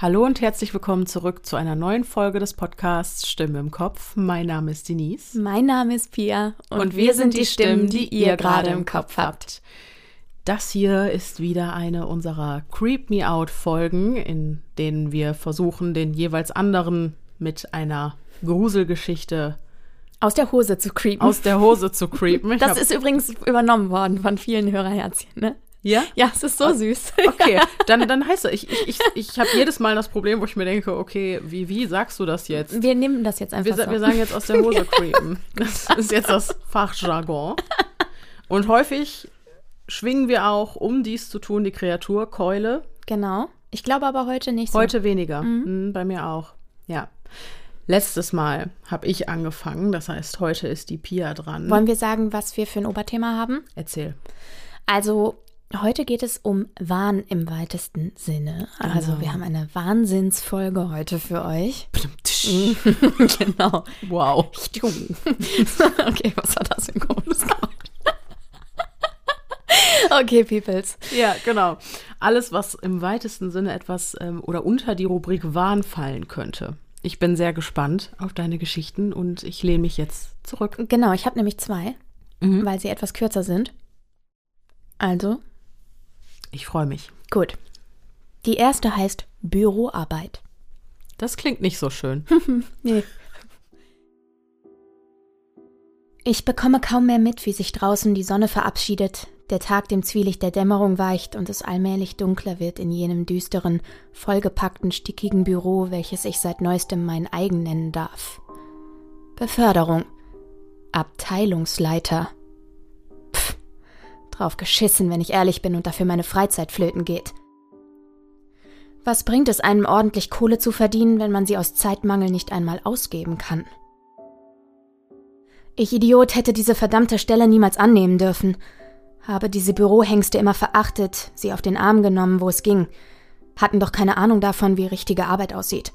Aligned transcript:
Hallo 0.00 0.24
und 0.24 0.40
herzlich 0.40 0.72
willkommen 0.72 1.06
zurück 1.06 1.44
zu 1.44 1.56
einer 1.56 1.74
neuen 1.74 2.04
Folge 2.04 2.38
des 2.38 2.54
Podcasts 2.54 3.28
Stimme 3.28 3.58
im 3.58 3.72
Kopf. 3.72 4.14
Mein 4.14 4.46
Name 4.46 4.70
ist 4.70 4.88
Denise. 4.88 5.36
Mein 5.40 5.66
Name 5.66 5.96
ist 5.96 6.12
Pia. 6.12 6.54
Und, 6.70 6.78
und 6.78 6.96
wir 6.96 7.14
sind 7.14 7.36
die 7.36 7.44
Stimmen, 7.44 7.88
die 7.88 8.06
ihr 8.06 8.36
gerade 8.36 8.70
im 8.70 8.84
Kopf 8.84 9.16
habt. 9.16 9.60
Das 10.44 10.70
hier 10.70 11.10
ist 11.10 11.40
wieder 11.40 11.72
eine 11.72 12.06
unserer 12.06 12.62
Creep 12.70 13.10
Me 13.10 13.28
Out 13.28 13.50
Folgen, 13.50 14.14
in 14.14 14.62
denen 14.78 15.10
wir 15.10 15.34
versuchen, 15.34 15.94
den 15.94 16.14
jeweils 16.14 16.52
anderen 16.52 17.14
mit 17.40 17.74
einer 17.74 18.14
Gruselgeschichte 18.44 19.58
aus 20.20 20.34
der 20.34 20.52
Hose 20.52 20.78
zu 20.78 20.90
creepen. 20.90 21.26
Aus 21.26 21.40
der 21.40 21.58
Hose 21.58 21.90
zu 21.90 22.06
creepen. 22.06 22.52
Ich 22.52 22.60
das 22.60 22.78
ist 22.78 22.94
übrigens 22.94 23.30
übernommen 23.46 23.90
worden 23.90 24.20
von 24.20 24.38
vielen 24.38 24.70
Hörerherzchen, 24.70 25.32
ne? 25.34 25.56
Ja? 25.88 26.04
Ja, 26.14 26.30
es 26.34 26.42
ist 26.42 26.58
so 26.58 26.72
süß. 26.72 27.12
Okay, 27.28 27.60
dann, 27.86 28.06
dann 28.08 28.26
heißt 28.26 28.46
es, 28.46 28.52
ich, 28.52 28.70
ich, 28.70 28.86
ich, 28.86 28.98
ich 29.14 29.38
habe 29.38 29.48
jedes 29.54 29.80
Mal 29.80 29.94
das 29.94 30.08
Problem, 30.08 30.40
wo 30.40 30.44
ich 30.44 30.56
mir 30.56 30.64
denke, 30.64 30.96
okay, 30.96 31.40
wie, 31.44 31.68
wie 31.68 31.86
sagst 31.86 32.18
du 32.18 32.26
das 32.26 32.48
jetzt? 32.48 32.82
Wir 32.82 32.94
nehmen 32.94 33.22
das 33.22 33.38
jetzt 33.38 33.54
einfach 33.54 33.76
wir, 33.76 33.84
so. 33.84 33.90
Wir 33.90 34.00
sagen 34.00 34.18
jetzt 34.18 34.34
aus 34.34 34.46
der 34.46 34.62
Hose 34.62 34.84
creepen. 34.90 35.38
Das 35.54 35.88
ist 35.96 36.10
jetzt 36.10 36.28
das 36.28 36.56
Fachjargon. 36.68 37.56
Und 38.48 38.68
häufig 38.68 39.28
schwingen 39.88 40.28
wir 40.28 40.46
auch, 40.46 40.76
um 40.76 41.02
dies 41.02 41.30
zu 41.30 41.38
tun, 41.38 41.64
die 41.64 41.70
Kreaturkeule. 41.70 42.82
Genau. 43.06 43.48
Ich 43.70 43.82
glaube 43.82 44.06
aber 44.06 44.26
heute 44.26 44.52
nicht 44.52 44.72
so. 44.72 44.78
Heute 44.78 45.02
weniger. 45.02 45.42
Mhm. 45.42 45.86
Mhm, 45.86 45.92
bei 45.92 46.04
mir 46.04 46.26
auch. 46.26 46.54
Ja. 46.86 47.08
Letztes 47.86 48.34
Mal 48.34 48.70
habe 48.86 49.06
ich 49.06 49.30
angefangen, 49.30 49.92
das 49.92 50.10
heißt, 50.10 50.40
heute 50.40 50.68
ist 50.68 50.90
die 50.90 50.98
Pia 50.98 51.32
dran. 51.32 51.70
Wollen 51.70 51.86
wir 51.86 51.96
sagen, 51.96 52.34
was 52.34 52.56
wir 52.58 52.66
für 52.66 52.80
ein 52.80 52.86
Oberthema 52.86 53.38
haben? 53.38 53.64
Erzähl. 53.76 54.14
Also, 54.84 55.38
Heute 55.76 56.06
geht 56.06 56.22
es 56.22 56.38
um 56.38 56.66
Wahn 56.80 57.22
im 57.28 57.50
weitesten 57.50 58.12
Sinne. 58.16 58.68
Genau. 58.80 58.94
Also 58.94 59.20
wir 59.20 59.32
haben 59.34 59.42
eine 59.42 59.68
Wahnsinnsfolge 59.74 60.90
heute 60.90 61.18
für 61.18 61.44
euch. 61.44 61.88
genau. 63.38 63.84
Wow. 64.08 64.46
okay, 66.06 66.32
was 66.36 66.56
war 66.56 66.64
das 66.64 66.86
für 66.86 66.94
ein 66.94 67.00
komisches 67.00 67.44
Okay, 70.10 70.44
Peoples. 70.44 70.96
Ja, 71.14 71.36
genau. 71.44 71.76
Alles, 72.18 72.50
was 72.50 72.74
im 72.74 73.02
weitesten 73.02 73.50
Sinne 73.50 73.74
etwas 73.74 74.16
ähm, 74.20 74.42
oder 74.42 74.64
unter 74.64 74.94
die 74.94 75.04
Rubrik 75.04 75.54
Wahn 75.54 75.82
fallen 75.82 76.28
könnte. 76.28 76.76
Ich 77.02 77.18
bin 77.18 77.36
sehr 77.36 77.52
gespannt 77.52 78.12
auf 78.18 78.32
deine 78.32 78.56
Geschichten 78.56 79.12
und 79.12 79.42
ich 79.42 79.62
lehne 79.62 79.80
mich 79.80 79.98
jetzt 79.98 80.30
zurück. 80.44 80.76
Genau, 80.88 81.12
ich 81.12 81.26
habe 81.26 81.36
nämlich 81.36 81.58
zwei, 81.58 81.94
mhm. 82.40 82.64
weil 82.64 82.80
sie 82.80 82.88
etwas 82.88 83.12
kürzer 83.12 83.42
sind. 83.42 83.74
Also, 84.96 85.40
ich 86.50 86.66
freue 86.66 86.86
mich. 86.86 87.10
Gut. 87.30 87.54
Die 88.46 88.54
erste 88.54 88.96
heißt 88.96 89.26
Büroarbeit. 89.42 90.42
Das 91.18 91.36
klingt 91.36 91.60
nicht 91.60 91.78
so 91.78 91.90
schön. 91.90 92.24
nee. 92.82 93.02
Ich 96.24 96.44
bekomme 96.44 96.80
kaum 96.80 97.06
mehr 97.06 97.18
mit, 97.18 97.46
wie 97.46 97.52
sich 97.52 97.72
draußen 97.72 98.14
die 98.14 98.22
Sonne 98.22 98.48
verabschiedet, 98.48 99.28
der 99.50 99.60
Tag 99.60 99.88
dem 99.88 100.02
Zwielicht 100.02 100.42
der 100.42 100.50
Dämmerung 100.50 100.98
weicht 100.98 101.36
und 101.36 101.48
es 101.48 101.62
allmählich 101.62 102.16
dunkler 102.16 102.60
wird 102.60 102.78
in 102.78 102.90
jenem 102.90 103.24
düsteren, 103.24 103.80
vollgepackten, 104.12 104.92
stickigen 104.92 105.44
Büro, 105.44 105.90
welches 105.90 106.24
ich 106.24 106.38
seit 106.38 106.60
neuestem 106.60 107.04
mein 107.06 107.26
eigen 107.32 107.62
nennen 107.62 107.92
darf. 107.92 108.40
Beförderung. 109.36 110.04
Abteilungsleiter 110.92 112.30
drauf 114.38 114.56
geschissen, 114.56 115.10
wenn 115.10 115.20
ich 115.20 115.32
ehrlich 115.32 115.62
bin 115.62 115.74
und 115.74 115.86
dafür 115.86 116.06
meine 116.06 116.22
Freizeit 116.22 116.72
flöten 116.72 117.04
geht. 117.04 117.34
Was 119.04 119.24
bringt 119.24 119.48
es 119.48 119.60
einem 119.60 119.86
ordentlich 119.86 120.30
Kohle 120.30 120.58
zu 120.58 120.72
verdienen, 120.72 121.18
wenn 121.18 121.32
man 121.32 121.46
sie 121.46 121.56
aus 121.56 121.74
Zeitmangel 121.74 122.30
nicht 122.30 122.52
einmal 122.52 122.80
ausgeben 122.84 123.38
kann? 123.38 123.64
Ich 125.76 125.92
Idiot 125.92 126.34
hätte 126.34 126.52
diese 126.52 126.74
verdammte 126.74 127.18
Stelle 127.18 127.46
niemals 127.46 127.76
annehmen 127.76 128.18
dürfen, 128.18 128.56
habe 129.22 129.48
diese 129.48 129.74
Bürohengste 129.74 130.38
immer 130.38 130.54
verachtet, 130.54 131.30
sie 131.34 131.52
auf 131.52 131.62
den 131.62 131.76
Arm 131.76 132.02
genommen, 132.02 132.40
wo 132.40 132.48
es 132.48 132.62
ging, 132.62 132.88
hatten 133.56 133.78
doch 133.80 133.92
keine 133.92 134.16
Ahnung 134.16 134.40
davon, 134.40 134.76
wie 134.76 134.86
richtige 134.86 135.26
Arbeit 135.26 135.54
aussieht. 135.54 135.92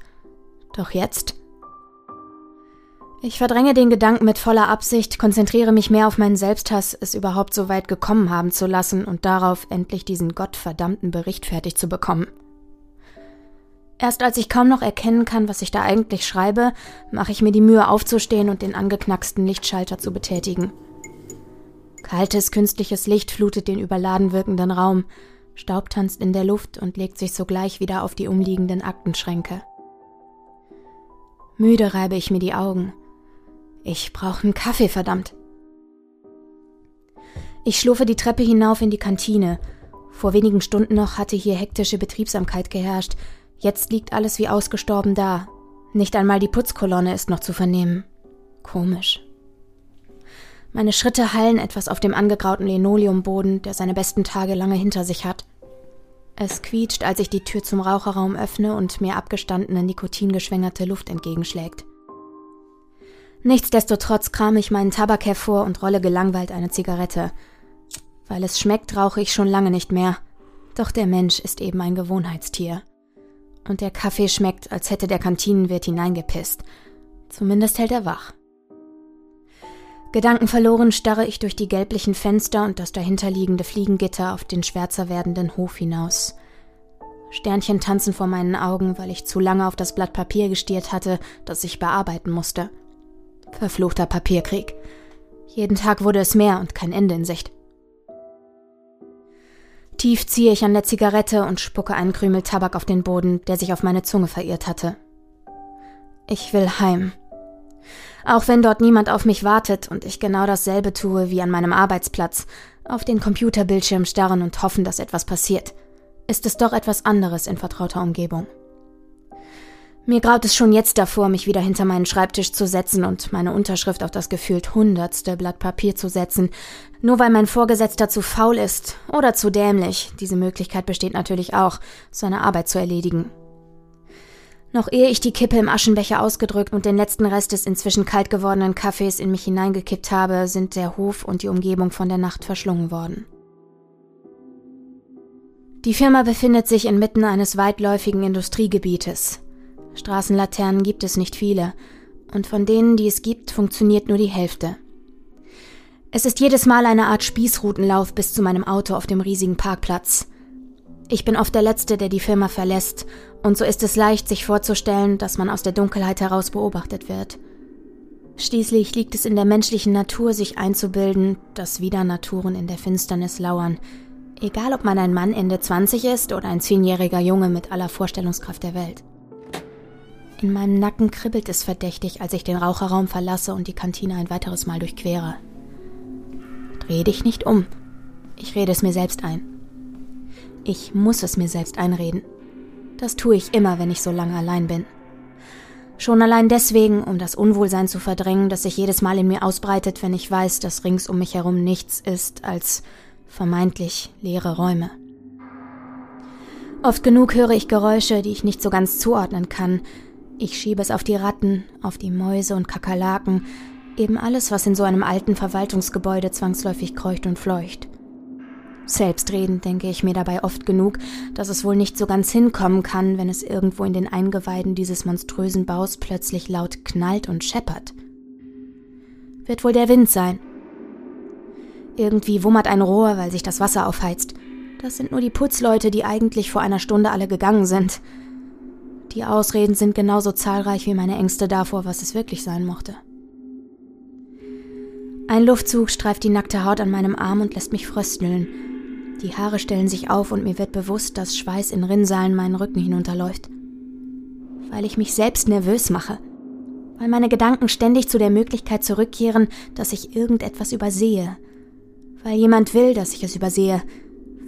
Doch 0.74 0.90
jetzt 0.90 1.34
ich 3.26 3.38
verdränge 3.38 3.72
den 3.72 3.88
Gedanken 3.88 4.26
mit 4.26 4.36
voller 4.36 4.68
Absicht, 4.68 5.18
konzentriere 5.18 5.72
mich 5.72 5.88
mehr 5.88 6.06
auf 6.06 6.18
meinen 6.18 6.36
Selbsthass, 6.36 6.92
es 6.92 7.14
überhaupt 7.14 7.54
so 7.54 7.70
weit 7.70 7.88
gekommen 7.88 8.28
haben 8.28 8.50
zu 8.50 8.66
lassen 8.66 9.06
und 9.06 9.24
darauf, 9.24 9.66
endlich 9.70 10.04
diesen 10.04 10.34
gottverdammten 10.34 11.10
Bericht 11.10 11.46
fertig 11.46 11.76
zu 11.76 11.88
bekommen. 11.88 12.26
Erst 13.96 14.22
als 14.22 14.36
ich 14.36 14.50
kaum 14.50 14.68
noch 14.68 14.82
erkennen 14.82 15.24
kann, 15.24 15.48
was 15.48 15.62
ich 15.62 15.70
da 15.70 15.80
eigentlich 15.80 16.26
schreibe, 16.26 16.74
mache 17.12 17.32
ich 17.32 17.40
mir 17.40 17.52
die 17.52 17.62
Mühe 17.62 17.88
aufzustehen 17.88 18.50
und 18.50 18.60
den 18.60 18.74
angeknacksten 18.74 19.46
Lichtschalter 19.46 19.96
zu 19.96 20.12
betätigen. 20.12 20.72
Kaltes, 22.02 22.50
künstliches 22.50 23.06
Licht 23.06 23.30
flutet 23.30 23.68
den 23.68 23.78
überladen 23.78 24.32
wirkenden 24.32 24.70
Raum, 24.70 25.06
Staub 25.54 25.88
tanzt 25.88 26.20
in 26.20 26.34
der 26.34 26.44
Luft 26.44 26.76
und 26.76 26.98
legt 26.98 27.16
sich 27.16 27.32
sogleich 27.32 27.80
wieder 27.80 28.02
auf 28.02 28.14
die 28.14 28.28
umliegenden 28.28 28.82
Aktenschränke. 28.82 29.62
Müde 31.56 31.94
reibe 31.94 32.16
ich 32.16 32.30
mir 32.30 32.40
die 32.40 32.52
Augen. 32.52 32.92
Ich 33.84 34.14
brauche 34.14 34.44
einen 34.44 34.54
Kaffee, 34.54 34.88
verdammt. 34.88 35.34
Ich 37.66 37.78
schlurfe 37.78 38.06
die 38.06 38.16
Treppe 38.16 38.42
hinauf 38.42 38.80
in 38.80 38.90
die 38.90 38.98
Kantine. 38.98 39.60
Vor 40.10 40.32
wenigen 40.32 40.62
Stunden 40.62 40.94
noch 40.94 41.18
hatte 41.18 41.36
hier 41.36 41.54
hektische 41.54 41.98
Betriebsamkeit 41.98 42.70
geherrscht. 42.70 43.12
Jetzt 43.58 43.92
liegt 43.92 44.14
alles 44.14 44.38
wie 44.38 44.48
ausgestorben 44.48 45.14
da. 45.14 45.48
Nicht 45.92 46.16
einmal 46.16 46.38
die 46.38 46.48
Putzkolonne 46.48 47.14
ist 47.14 47.28
noch 47.28 47.40
zu 47.40 47.52
vernehmen. 47.52 48.04
Komisch. 48.62 49.20
Meine 50.72 50.92
Schritte 50.92 51.34
hallen 51.34 51.58
etwas 51.58 51.88
auf 51.88 52.00
dem 52.00 52.14
angegrauten 52.14 52.66
Linoleumboden, 52.66 53.60
der 53.62 53.74
seine 53.74 53.94
besten 53.94 54.24
Tage 54.24 54.54
lange 54.54 54.74
hinter 54.76 55.04
sich 55.04 55.26
hat. 55.26 55.44
Es 56.36 56.62
quietscht, 56.62 57.04
als 57.04 57.20
ich 57.20 57.28
die 57.28 57.44
Tür 57.44 57.62
zum 57.62 57.80
Raucherraum 57.80 58.34
öffne 58.34 58.74
und 58.76 59.00
mir 59.00 59.16
abgestandene, 59.16 59.82
nikotingeschwängerte 59.82 60.84
Luft 60.84 61.10
entgegenschlägt. 61.10 61.84
Nichtsdestotrotz 63.46 64.32
kram 64.32 64.56
ich 64.56 64.70
meinen 64.70 64.90
Tabak 64.90 65.26
hervor 65.26 65.64
und 65.64 65.82
rolle 65.82 66.00
gelangweilt 66.00 66.50
eine 66.50 66.70
Zigarette. 66.70 67.30
Weil 68.26 68.42
es 68.42 68.58
schmeckt, 68.58 68.96
rauche 68.96 69.20
ich 69.20 69.34
schon 69.34 69.48
lange 69.48 69.70
nicht 69.70 69.92
mehr. 69.92 70.16
Doch 70.74 70.90
der 70.90 71.06
Mensch 71.06 71.40
ist 71.40 71.60
eben 71.60 71.82
ein 71.82 71.94
Gewohnheitstier. 71.94 72.82
Und 73.68 73.82
der 73.82 73.90
Kaffee 73.90 74.28
schmeckt, 74.28 74.72
als 74.72 74.90
hätte 74.90 75.06
der 75.06 75.18
Kantinenwirt 75.18 75.84
hineingepisst. 75.84 76.62
Zumindest 77.28 77.78
hält 77.78 77.92
er 77.92 78.06
wach. 78.06 78.32
Gedankenverloren 80.12 80.90
starre 80.90 81.26
ich 81.26 81.38
durch 81.38 81.54
die 81.54 81.68
gelblichen 81.68 82.14
Fenster 82.14 82.64
und 82.64 82.78
das 82.78 82.92
dahinterliegende 82.92 83.64
Fliegengitter 83.64 84.32
auf 84.32 84.44
den 84.44 84.62
schwärzer 84.62 85.10
werdenden 85.10 85.54
Hof 85.58 85.76
hinaus. 85.76 86.34
Sternchen 87.30 87.80
tanzen 87.80 88.14
vor 88.14 88.26
meinen 88.26 88.56
Augen, 88.56 88.96
weil 88.96 89.10
ich 89.10 89.26
zu 89.26 89.38
lange 89.38 89.66
auf 89.66 89.76
das 89.76 89.94
Blatt 89.94 90.14
Papier 90.14 90.48
gestiert 90.48 90.92
hatte, 90.92 91.18
das 91.44 91.62
ich 91.64 91.78
bearbeiten 91.78 92.30
musste. 92.30 92.70
Verfluchter 93.58 94.06
Papierkrieg. 94.06 94.74
Jeden 95.46 95.76
Tag 95.76 96.02
wurde 96.02 96.18
es 96.18 96.34
mehr 96.34 96.60
und 96.60 96.74
kein 96.74 96.92
Ende 96.92 97.14
in 97.14 97.24
Sicht. 97.24 97.52
Tief 99.96 100.26
ziehe 100.26 100.52
ich 100.52 100.64
an 100.64 100.74
der 100.74 100.82
Zigarette 100.82 101.44
und 101.44 101.60
spucke 101.60 101.94
einen 101.94 102.12
Krümel 102.12 102.42
Tabak 102.42 102.76
auf 102.76 102.84
den 102.84 103.02
Boden, 103.02 103.40
der 103.46 103.56
sich 103.56 103.72
auf 103.72 103.82
meine 103.82 104.02
Zunge 104.02 104.26
verirrt 104.26 104.66
hatte. 104.66 104.96
Ich 106.28 106.52
will 106.52 106.68
heim. 106.80 107.12
Auch 108.24 108.48
wenn 108.48 108.62
dort 108.62 108.80
niemand 108.80 109.10
auf 109.10 109.24
mich 109.24 109.44
wartet 109.44 109.88
und 109.88 110.04
ich 110.04 110.18
genau 110.18 110.46
dasselbe 110.46 110.92
tue 110.92 111.30
wie 111.30 111.42
an 111.42 111.50
meinem 111.50 111.72
Arbeitsplatz, 111.72 112.46
auf 112.84 113.04
den 113.04 113.20
Computerbildschirm 113.20 114.04
starren 114.04 114.42
und 114.42 114.62
hoffen, 114.62 114.84
dass 114.84 114.98
etwas 114.98 115.24
passiert, 115.24 115.74
ist 116.26 116.46
es 116.46 116.56
doch 116.56 116.72
etwas 116.72 117.04
anderes 117.04 117.46
in 117.46 117.56
vertrauter 117.56 118.02
Umgebung. 118.02 118.46
Mir 120.06 120.20
graut 120.20 120.44
es 120.44 120.54
schon 120.54 120.74
jetzt 120.74 120.98
davor, 120.98 121.30
mich 121.30 121.46
wieder 121.46 121.62
hinter 121.62 121.86
meinen 121.86 122.04
Schreibtisch 122.04 122.52
zu 122.52 122.66
setzen 122.66 123.04
und 123.04 123.32
meine 123.32 123.54
Unterschrift 123.54 124.02
auf 124.04 124.10
das 124.10 124.28
gefühlt 124.28 124.74
hundertste 124.74 125.34
Blatt 125.38 125.58
Papier 125.58 125.94
zu 125.94 126.10
setzen, 126.10 126.50
nur 127.00 127.18
weil 127.18 127.30
mein 127.30 127.46
Vorgesetzter 127.46 128.10
zu 128.10 128.20
faul 128.20 128.58
ist 128.58 128.96
oder 129.10 129.32
zu 129.32 129.48
dämlich, 129.48 130.12
diese 130.20 130.36
Möglichkeit 130.36 130.84
besteht 130.84 131.14
natürlich 131.14 131.54
auch, 131.54 131.80
seine 132.10 132.42
Arbeit 132.42 132.68
zu 132.68 132.78
erledigen. 132.78 133.30
Noch 134.74 134.92
ehe 134.92 135.08
ich 135.08 135.20
die 135.20 135.32
Kippe 135.32 135.56
im 135.56 135.70
Aschenbecher 135.70 136.20
ausgedrückt 136.20 136.74
und 136.74 136.84
den 136.84 136.98
letzten 136.98 137.24
Rest 137.24 137.52
des 137.52 137.64
inzwischen 137.64 138.04
kalt 138.04 138.28
gewordenen 138.28 138.74
Kaffees 138.74 139.20
in 139.20 139.30
mich 139.30 139.44
hineingekippt 139.44 140.10
habe, 140.10 140.48
sind 140.48 140.76
der 140.76 140.98
Hof 140.98 141.24
und 141.24 141.42
die 141.42 141.48
Umgebung 141.48 141.92
von 141.92 142.10
der 142.10 142.18
Nacht 142.18 142.44
verschlungen 142.44 142.90
worden. 142.90 143.24
Die 145.84 145.94
Firma 145.94 146.24
befindet 146.24 146.66
sich 146.66 146.86
inmitten 146.86 147.24
eines 147.24 147.56
weitläufigen 147.56 148.22
Industriegebietes, 148.22 149.43
Straßenlaternen 149.94 150.82
gibt 150.82 151.04
es 151.04 151.16
nicht 151.16 151.36
viele, 151.36 151.72
und 152.32 152.46
von 152.46 152.66
denen, 152.66 152.96
die 152.96 153.06
es 153.06 153.22
gibt, 153.22 153.50
funktioniert 153.50 154.08
nur 154.08 154.18
die 154.18 154.26
Hälfte. 154.26 154.76
Es 156.10 156.26
ist 156.26 156.40
jedes 156.40 156.66
Mal 156.66 156.86
eine 156.86 157.06
Art 157.06 157.24
Spießrutenlauf 157.24 158.14
bis 158.14 158.34
zu 158.34 158.42
meinem 158.42 158.64
Auto 158.64 158.94
auf 158.94 159.06
dem 159.06 159.20
riesigen 159.20 159.56
Parkplatz. 159.56 160.28
Ich 161.08 161.24
bin 161.24 161.36
oft 161.36 161.54
der 161.54 161.62
Letzte, 161.62 161.96
der 161.96 162.08
die 162.08 162.20
Firma 162.20 162.48
verlässt, 162.48 163.06
und 163.42 163.58
so 163.58 163.64
ist 163.64 163.82
es 163.82 163.96
leicht, 163.96 164.28
sich 164.28 164.46
vorzustellen, 164.46 165.18
dass 165.18 165.38
man 165.38 165.50
aus 165.50 165.62
der 165.62 165.72
Dunkelheit 165.72 166.20
heraus 166.20 166.50
beobachtet 166.50 167.08
wird. 167.08 167.38
Schließlich 168.36 168.94
liegt 168.94 169.14
es 169.14 169.26
in 169.26 169.36
der 169.36 169.44
menschlichen 169.44 169.92
Natur, 169.92 170.32
sich 170.32 170.58
einzubilden, 170.58 171.36
dass 171.54 171.80
wieder 171.80 172.04
Naturen 172.04 172.54
in 172.54 172.66
der 172.66 172.78
Finsternis 172.78 173.38
lauern, 173.38 173.78
egal 174.40 174.72
ob 174.72 174.84
man 174.84 174.98
ein 174.98 175.14
Mann 175.14 175.32
Ende 175.32 175.60
20 175.60 176.04
ist 176.04 176.32
oder 176.32 176.48
ein 176.48 176.60
zehnjähriger 176.60 177.20
Junge 177.20 177.48
mit 177.48 177.70
aller 177.70 177.88
Vorstellungskraft 177.88 178.62
der 178.62 178.74
Welt. 178.74 179.04
In 180.44 180.52
meinem 180.52 180.78
Nacken 180.78 181.10
kribbelt 181.10 181.48
es 181.48 181.62
verdächtig, 181.62 182.20
als 182.20 182.34
ich 182.34 182.44
den 182.44 182.58
Raucherraum 182.58 183.08
verlasse 183.08 183.54
und 183.54 183.66
die 183.66 183.72
Kantine 183.72 184.16
ein 184.16 184.28
weiteres 184.28 184.66
Mal 184.66 184.78
durchquere. 184.78 185.36
Dreh 186.80 187.02
dich 187.02 187.24
nicht 187.24 187.46
um. 187.46 187.64
Ich 188.36 188.54
rede 188.54 188.70
es 188.70 188.82
mir 188.82 188.92
selbst 188.92 189.24
ein. 189.24 189.40
Ich 190.62 190.94
muss 190.94 191.22
es 191.22 191.38
mir 191.38 191.48
selbst 191.48 191.78
einreden. 191.78 192.20
Das 192.98 193.16
tue 193.16 193.36
ich 193.36 193.54
immer, 193.54 193.78
wenn 193.78 193.90
ich 193.90 194.02
so 194.02 194.10
lange 194.10 194.36
allein 194.36 194.66
bin. 194.66 194.84
Schon 195.96 196.20
allein 196.20 196.50
deswegen, 196.50 197.02
um 197.02 197.16
das 197.16 197.34
Unwohlsein 197.34 197.88
zu 197.88 197.98
verdrängen, 197.98 198.50
das 198.50 198.64
sich 198.64 198.76
jedes 198.76 199.00
Mal 199.00 199.16
in 199.16 199.28
mir 199.28 199.44
ausbreitet, 199.44 200.02
wenn 200.02 200.12
ich 200.12 200.30
weiß, 200.30 200.60
dass 200.60 200.84
rings 200.84 201.08
um 201.08 201.18
mich 201.20 201.32
herum 201.32 201.64
nichts 201.64 202.00
ist 202.00 202.44
als 202.44 202.82
vermeintlich 203.28 204.12
leere 204.20 204.56
Räume. 204.56 204.90
Oft 206.82 207.02
genug 207.02 207.34
höre 207.34 207.52
ich 207.52 207.66
Geräusche, 207.66 208.20
die 208.20 208.30
ich 208.30 208.44
nicht 208.44 208.60
so 208.60 208.68
ganz 208.68 208.98
zuordnen 208.98 209.48
kann. 209.48 209.80
Ich 210.38 210.58
schiebe 210.58 210.82
es 210.82 210.90
auf 210.90 211.04
die 211.04 211.16
Ratten, 211.16 211.64
auf 211.82 211.96
die 211.96 212.10
Mäuse 212.10 212.56
und 212.56 212.66
Kakerlaken, 212.66 213.46
eben 213.96 214.18
alles, 214.18 214.50
was 214.50 214.66
in 214.66 214.74
so 214.74 214.82
einem 214.82 215.02
alten 215.02 215.36
Verwaltungsgebäude 215.36 216.30
zwangsläufig 216.30 216.96
kreucht 216.96 217.26
und 217.26 217.38
fleucht. 217.38 217.88
Selbstredend 218.86 219.64
denke 219.64 219.88
ich 219.88 220.02
mir 220.02 220.12
dabei 220.12 220.44
oft 220.44 220.66
genug, 220.66 220.98
dass 221.32 221.48
es 221.48 221.64
wohl 221.64 221.76
nicht 221.76 221.96
so 221.96 222.06
ganz 222.06 222.30
hinkommen 222.30 222.82
kann, 222.82 223.16
wenn 223.16 223.28
es 223.28 223.42
irgendwo 223.42 223.84
in 223.84 223.94
den 223.94 224.12
Eingeweiden 224.12 224.74
dieses 224.74 225.04
monströsen 225.04 225.64
Baus 225.64 225.96
plötzlich 225.96 226.48
laut 226.48 226.84
knallt 226.84 227.28
und 227.28 227.44
scheppert. 227.44 227.94
Wird 229.46 229.64
wohl 229.64 229.72
der 229.72 229.88
Wind 229.88 230.10
sein. 230.10 230.38
Irgendwie 231.96 232.42
wummert 232.42 232.66
ein 232.66 232.82
Rohr, 232.82 233.16
weil 233.16 233.30
sich 233.30 233.42
das 233.42 233.60
Wasser 233.60 233.86
aufheizt. 233.86 234.34
Das 234.82 234.96
sind 234.96 235.12
nur 235.12 235.20
die 235.20 235.30
Putzleute, 235.30 235.90
die 235.90 236.04
eigentlich 236.04 236.50
vor 236.50 236.60
einer 236.60 236.78
Stunde 236.78 237.10
alle 237.10 237.28
gegangen 237.28 237.64
sind. 237.64 238.02
Die 239.14 239.24
Ausreden 239.24 239.74
sind 239.74 239.94
genauso 239.94 240.32
zahlreich 240.32 240.86
wie 240.86 240.94
meine 240.94 241.16
Ängste 241.16 241.46
davor, 241.46 241.84
was 241.84 242.02
es 242.02 242.14
wirklich 242.14 242.42
sein 242.42 242.66
mochte. 242.66 242.96
Ein 245.28 245.44
Luftzug 245.44 245.90
streift 245.90 246.24
die 246.24 246.30
nackte 246.30 246.64
Haut 246.64 246.80
an 246.80 246.90
meinem 246.90 247.14
Arm 247.14 247.40
und 247.40 247.54
lässt 247.54 247.72
mich 247.72 247.86
frösteln. 247.86 248.48
Die 249.22 249.34
Haare 249.34 249.58
stellen 249.58 249.88
sich 249.88 250.10
auf 250.10 250.32
und 250.32 250.42
mir 250.42 250.58
wird 250.58 250.72
bewusst, 250.72 251.16
dass 251.16 251.36
Schweiß 251.36 251.70
in 251.70 251.84
Rinnsalen 251.84 252.34
meinen 252.34 252.56
Rücken 252.56 252.80
hinunterläuft. 252.80 253.48
Weil 254.70 254.84
ich 254.84 254.98
mich 254.98 255.14
selbst 255.14 255.48
nervös 255.48 255.90
mache. 255.90 256.18
Weil 256.98 257.08
meine 257.08 257.28
Gedanken 257.28 257.68
ständig 257.68 258.08
zu 258.08 258.18
der 258.18 258.30
Möglichkeit 258.30 258.84
zurückkehren, 258.84 259.48
dass 259.74 259.92
ich 259.92 260.14
irgendetwas 260.16 260.72
übersehe. 260.72 261.36
Weil 262.24 262.36
jemand 262.36 262.74
will, 262.74 262.94
dass 262.94 263.14
ich 263.14 263.22
es 263.22 263.36
übersehe. 263.36 263.80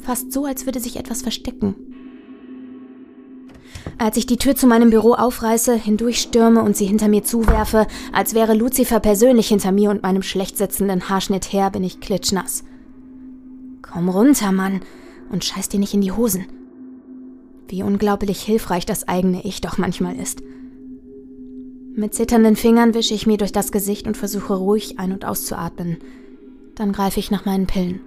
Fast 0.01 0.33
so, 0.33 0.45
als 0.45 0.67
würde 0.67 0.81
sich 0.81 0.97
etwas 0.97 1.23
verstecken. 1.23 1.75
Als 3.99 4.19
ich 4.19 4.27
die 4.27 4.37
Tür 4.37 4.55
zu 4.55 4.67
meinem 4.67 4.91
Büro 4.91 5.15
aufreiße, 5.15 5.75
hindurchstürme 5.75 6.63
und 6.63 6.77
sie 6.77 6.85
hinter 6.85 7.09
mir 7.09 7.25
zuwerfe, 7.25 7.87
als 8.13 8.35
wäre 8.35 8.55
Lucifer 8.55 9.01
persönlich 9.01 9.49
hinter 9.49 9.73
mir 9.73 9.91
und 9.91 10.03
meinem 10.03 10.23
schlecht 10.23 10.59
sitzenden 10.59 11.09
Haarschnitt 11.09 11.53
her, 11.53 11.71
bin 11.71 11.83
ich 11.83 12.01
klitschnass. 12.01 12.65
Komm 13.81 14.11
runter, 14.11 14.53
Mann, 14.53 14.83
und 15.31 15.45
scheiß 15.45 15.71
dir 15.71 15.81
nicht 15.81 15.95
in 15.95 16.03
die 16.03 16.13
Hosen. 16.13 16.47
Wie 17.69 17.83
unglaublich 17.83 18.43
hilfreich 18.43 18.85
das 18.85 19.09
eigene 19.09 19.43
Ich 19.45 19.63
doch 19.63 19.79
manchmal 19.79 20.17
ist. 20.17 20.43
Mit 21.95 22.15
zitternden 22.15 22.57
Fingern 22.57 22.93
wische 22.93 23.15
ich 23.15 23.27
mir 23.27 23.39
durch 23.39 23.53
das 23.53 23.73
Gesicht 23.73 24.07
und 24.07 24.19
versuche 24.19 24.55
ruhig 24.55 24.99
ein- 24.99 25.13
und 25.13 25.25
auszuatmen. 25.25 25.97
Dann 26.75 26.93
greife 26.93 27.19
ich 27.19 27.31
nach 27.31 27.47
meinen 27.47 27.67
Pillen, 27.67 28.01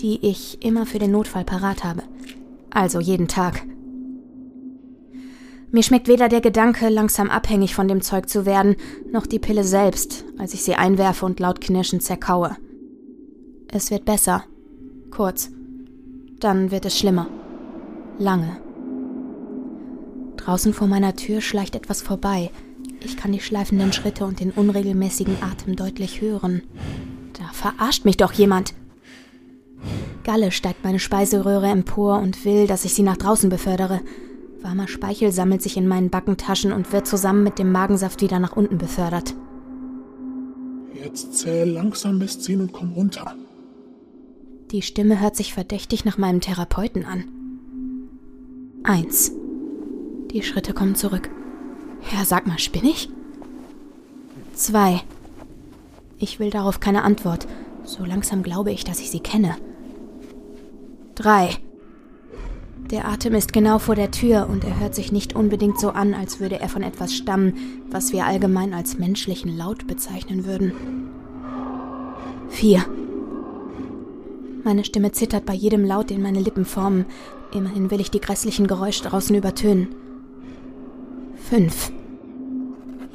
die 0.00 0.18
ich 0.26 0.58
immer 0.64 0.86
für 0.86 0.98
den 0.98 1.12
Notfall 1.12 1.44
parat 1.44 1.84
habe. 1.84 2.02
Also 2.70 2.98
jeden 2.98 3.28
Tag. 3.28 3.62
Mir 5.74 5.82
schmeckt 5.82 6.06
weder 6.06 6.28
der 6.28 6.42
Gedanke, 6.42 6.90
langsam 6.90 7.30
abhängig 7.30 7.74
von 7.74 7.88
dem 7.88 8.02
Zeug 8.02 8.28
zu 8.28 8.44
werden, 8.44 8.76
noch 9.10 9.26
die 9.26 9.38
Pille 9.38 9.64
selbst, 9.64 10.26
als 10.36 10.52
ich 10.52 10.62
sie 10.62 10.74
einwerfe 10.74 11.24
und 11.24 11.40
laut 11.40 11.62
knirschend 11.62 12.02
zerkaue. 12.02 12.56
Es 13.68 13.90
wird 13.90 14.04
besser. 14.04 14.44
Kurz. 15.10 15.50
Dann 16.40 16.70
wird 16.70 16.84
es 16.84 16.98
schlimmer. 16.98 17.26
Lange. 18.18 18.58
Draußen 20.36 20.74
vor 20.74 20.88
meiner 20.88 21.16
Tür 21.16 21.40
schleicht 21.40 21.74
etwas 21.74 22.02
vorbei. 22.02 22.50
Ich 23.00 23.16
kann 23.16 23.32
die 23.32 23.40
schleifenden 23.40 23.94
Schritte 23.94 24.26
und 24.26 24.40
den 24.40 24.50
unregelmäßigen 24.50 25.38
Atem 25.40 25.74
deutlich 25.74 26.20
hören. 26.20 26.62
Da 27.32 27.44
verarscht 27.54 28.04
mich 28.04 28.18
doch 28.18 28.32
jemand. 28.32 28.74
Galle 30.22 30.50
steigt 30.50 30.84
meine 30.84 30.98
Speiseröhre 30.98 31.68
empor 31.68 32.18
und 32.18 32.44
will, 32.44 32.66
dass 32.66 32.84
ich 32.84 32.92
sie 32.92 33.02
nach 33.02 33.16
draußen 33.16 33.48
befördere. 33.48 34.02
Warmer 34.62 34.88
Speichel 34.88 35.32
sammelt 35.32 35.62
sich 35.62 35.76
in 35.76 35.88
meinen 35.88 36.10
Backentaschen 36.10 36.72
und 36.72 36.92
wird 36.92 37.06
zusammen 37.06 37.42
mit 37.42 37.58
dem 37.58 37.72
Magensaft 37.72 38.22
wieder 38.22 38.38
nach 38.38 38.56
unten 38.56 38.78
befördert. 38.78 39.34
Jetzt 41.02 41.38
zähl 41.38 41.68
langsam 41.68 42.18
bis 42.18 42.40
10 42.40 42.60
und 42.60 42.72
komm 42.72 42.92
runter. 42.92 43.34
Die 44.70 44.82
Stimme 44.82 45.20
hört 45.20 45.36
sich 45.36 45.52
verdächtig 45.52 46.04
nach 46.04 46.16
meinem 46.16 46.40
Therapeuten 46.40 47.04
an. 47.04 47.24
Eins. 48.84 49.32
Die 50.30 50.42
Schritte 50.42 50.72
kommen 50.72 50.94
zurück. 50.94 51.30
Ja, 52.12 52.24
sag 52.24 52.46
mal, 52.46 52.58
spinne 52.58 52.90
ich? 52.90 53.10
Zwei. 54.54 55.02
Ich 56.18 56.38
will 56.38 56.50
darauf 56.50 56.80
keine 56.80 57.02
Antwort. 57.02 57.46
So 57.84 58.04
langsam 58.04 58.42
glaube 58.42 58.70
ich, 58.70 58.84
dass 58.84 59.00
ich 59.00 59.10
sie 59.10 59.20
kenne. 59.20 59.56
Drei. 61.14 61.50
Der 62.90 63.08
Atem 63.08 63.34
ist 63.34 63.52
genau 63.52 63.78
vor 63.78 63.94
der 63.94 64.10
Tür 64.10 64.48
und 64.50 64.64
er 64.64 64.78
hört 64.78 64.94
sich 64.94 65.12
nicht 65.12 65.34
unbedingt 65.34 65.80
so 65.80 65.90
an, 65.90 66.12
als 66.12 66.40
würde 66.40 66.60
er 66.60 66.68
von 66.68 66.82
etwas 66.82 67.14
stammen, 67.14 67.54
was 67.90 68.12
wir 68.12 68.26
allgemein 68.26 68.74
als 68.74 68.98
menschlichen 68.98 69.56
Laut 69.56 69.86
bezeichnen 69.86 70.44
würden. 70.44 70.72
Vier. 72.50 72.84
Meine 74.62 74.84
Stimme 74.84 75.12
zittert 75.12 75.46
bei 75.46 75.54
jedem 75.54 75.84
Laut, 75.84 76.10
den 76.10 76.22
meine 76.22 76.40
Lippen 76.40 76.64
formen. 76.64 77.06
Immerhin 77.52 77.90
will 77.90 78.00
ich 78.00 78.10
die 78.10 78.20
grässlichen 78.20 78.66
Geräusche 78.66 79.04
draußen 79.04 79.34
übertönen. 79.34 79.88
Fünf. 81.36 81.90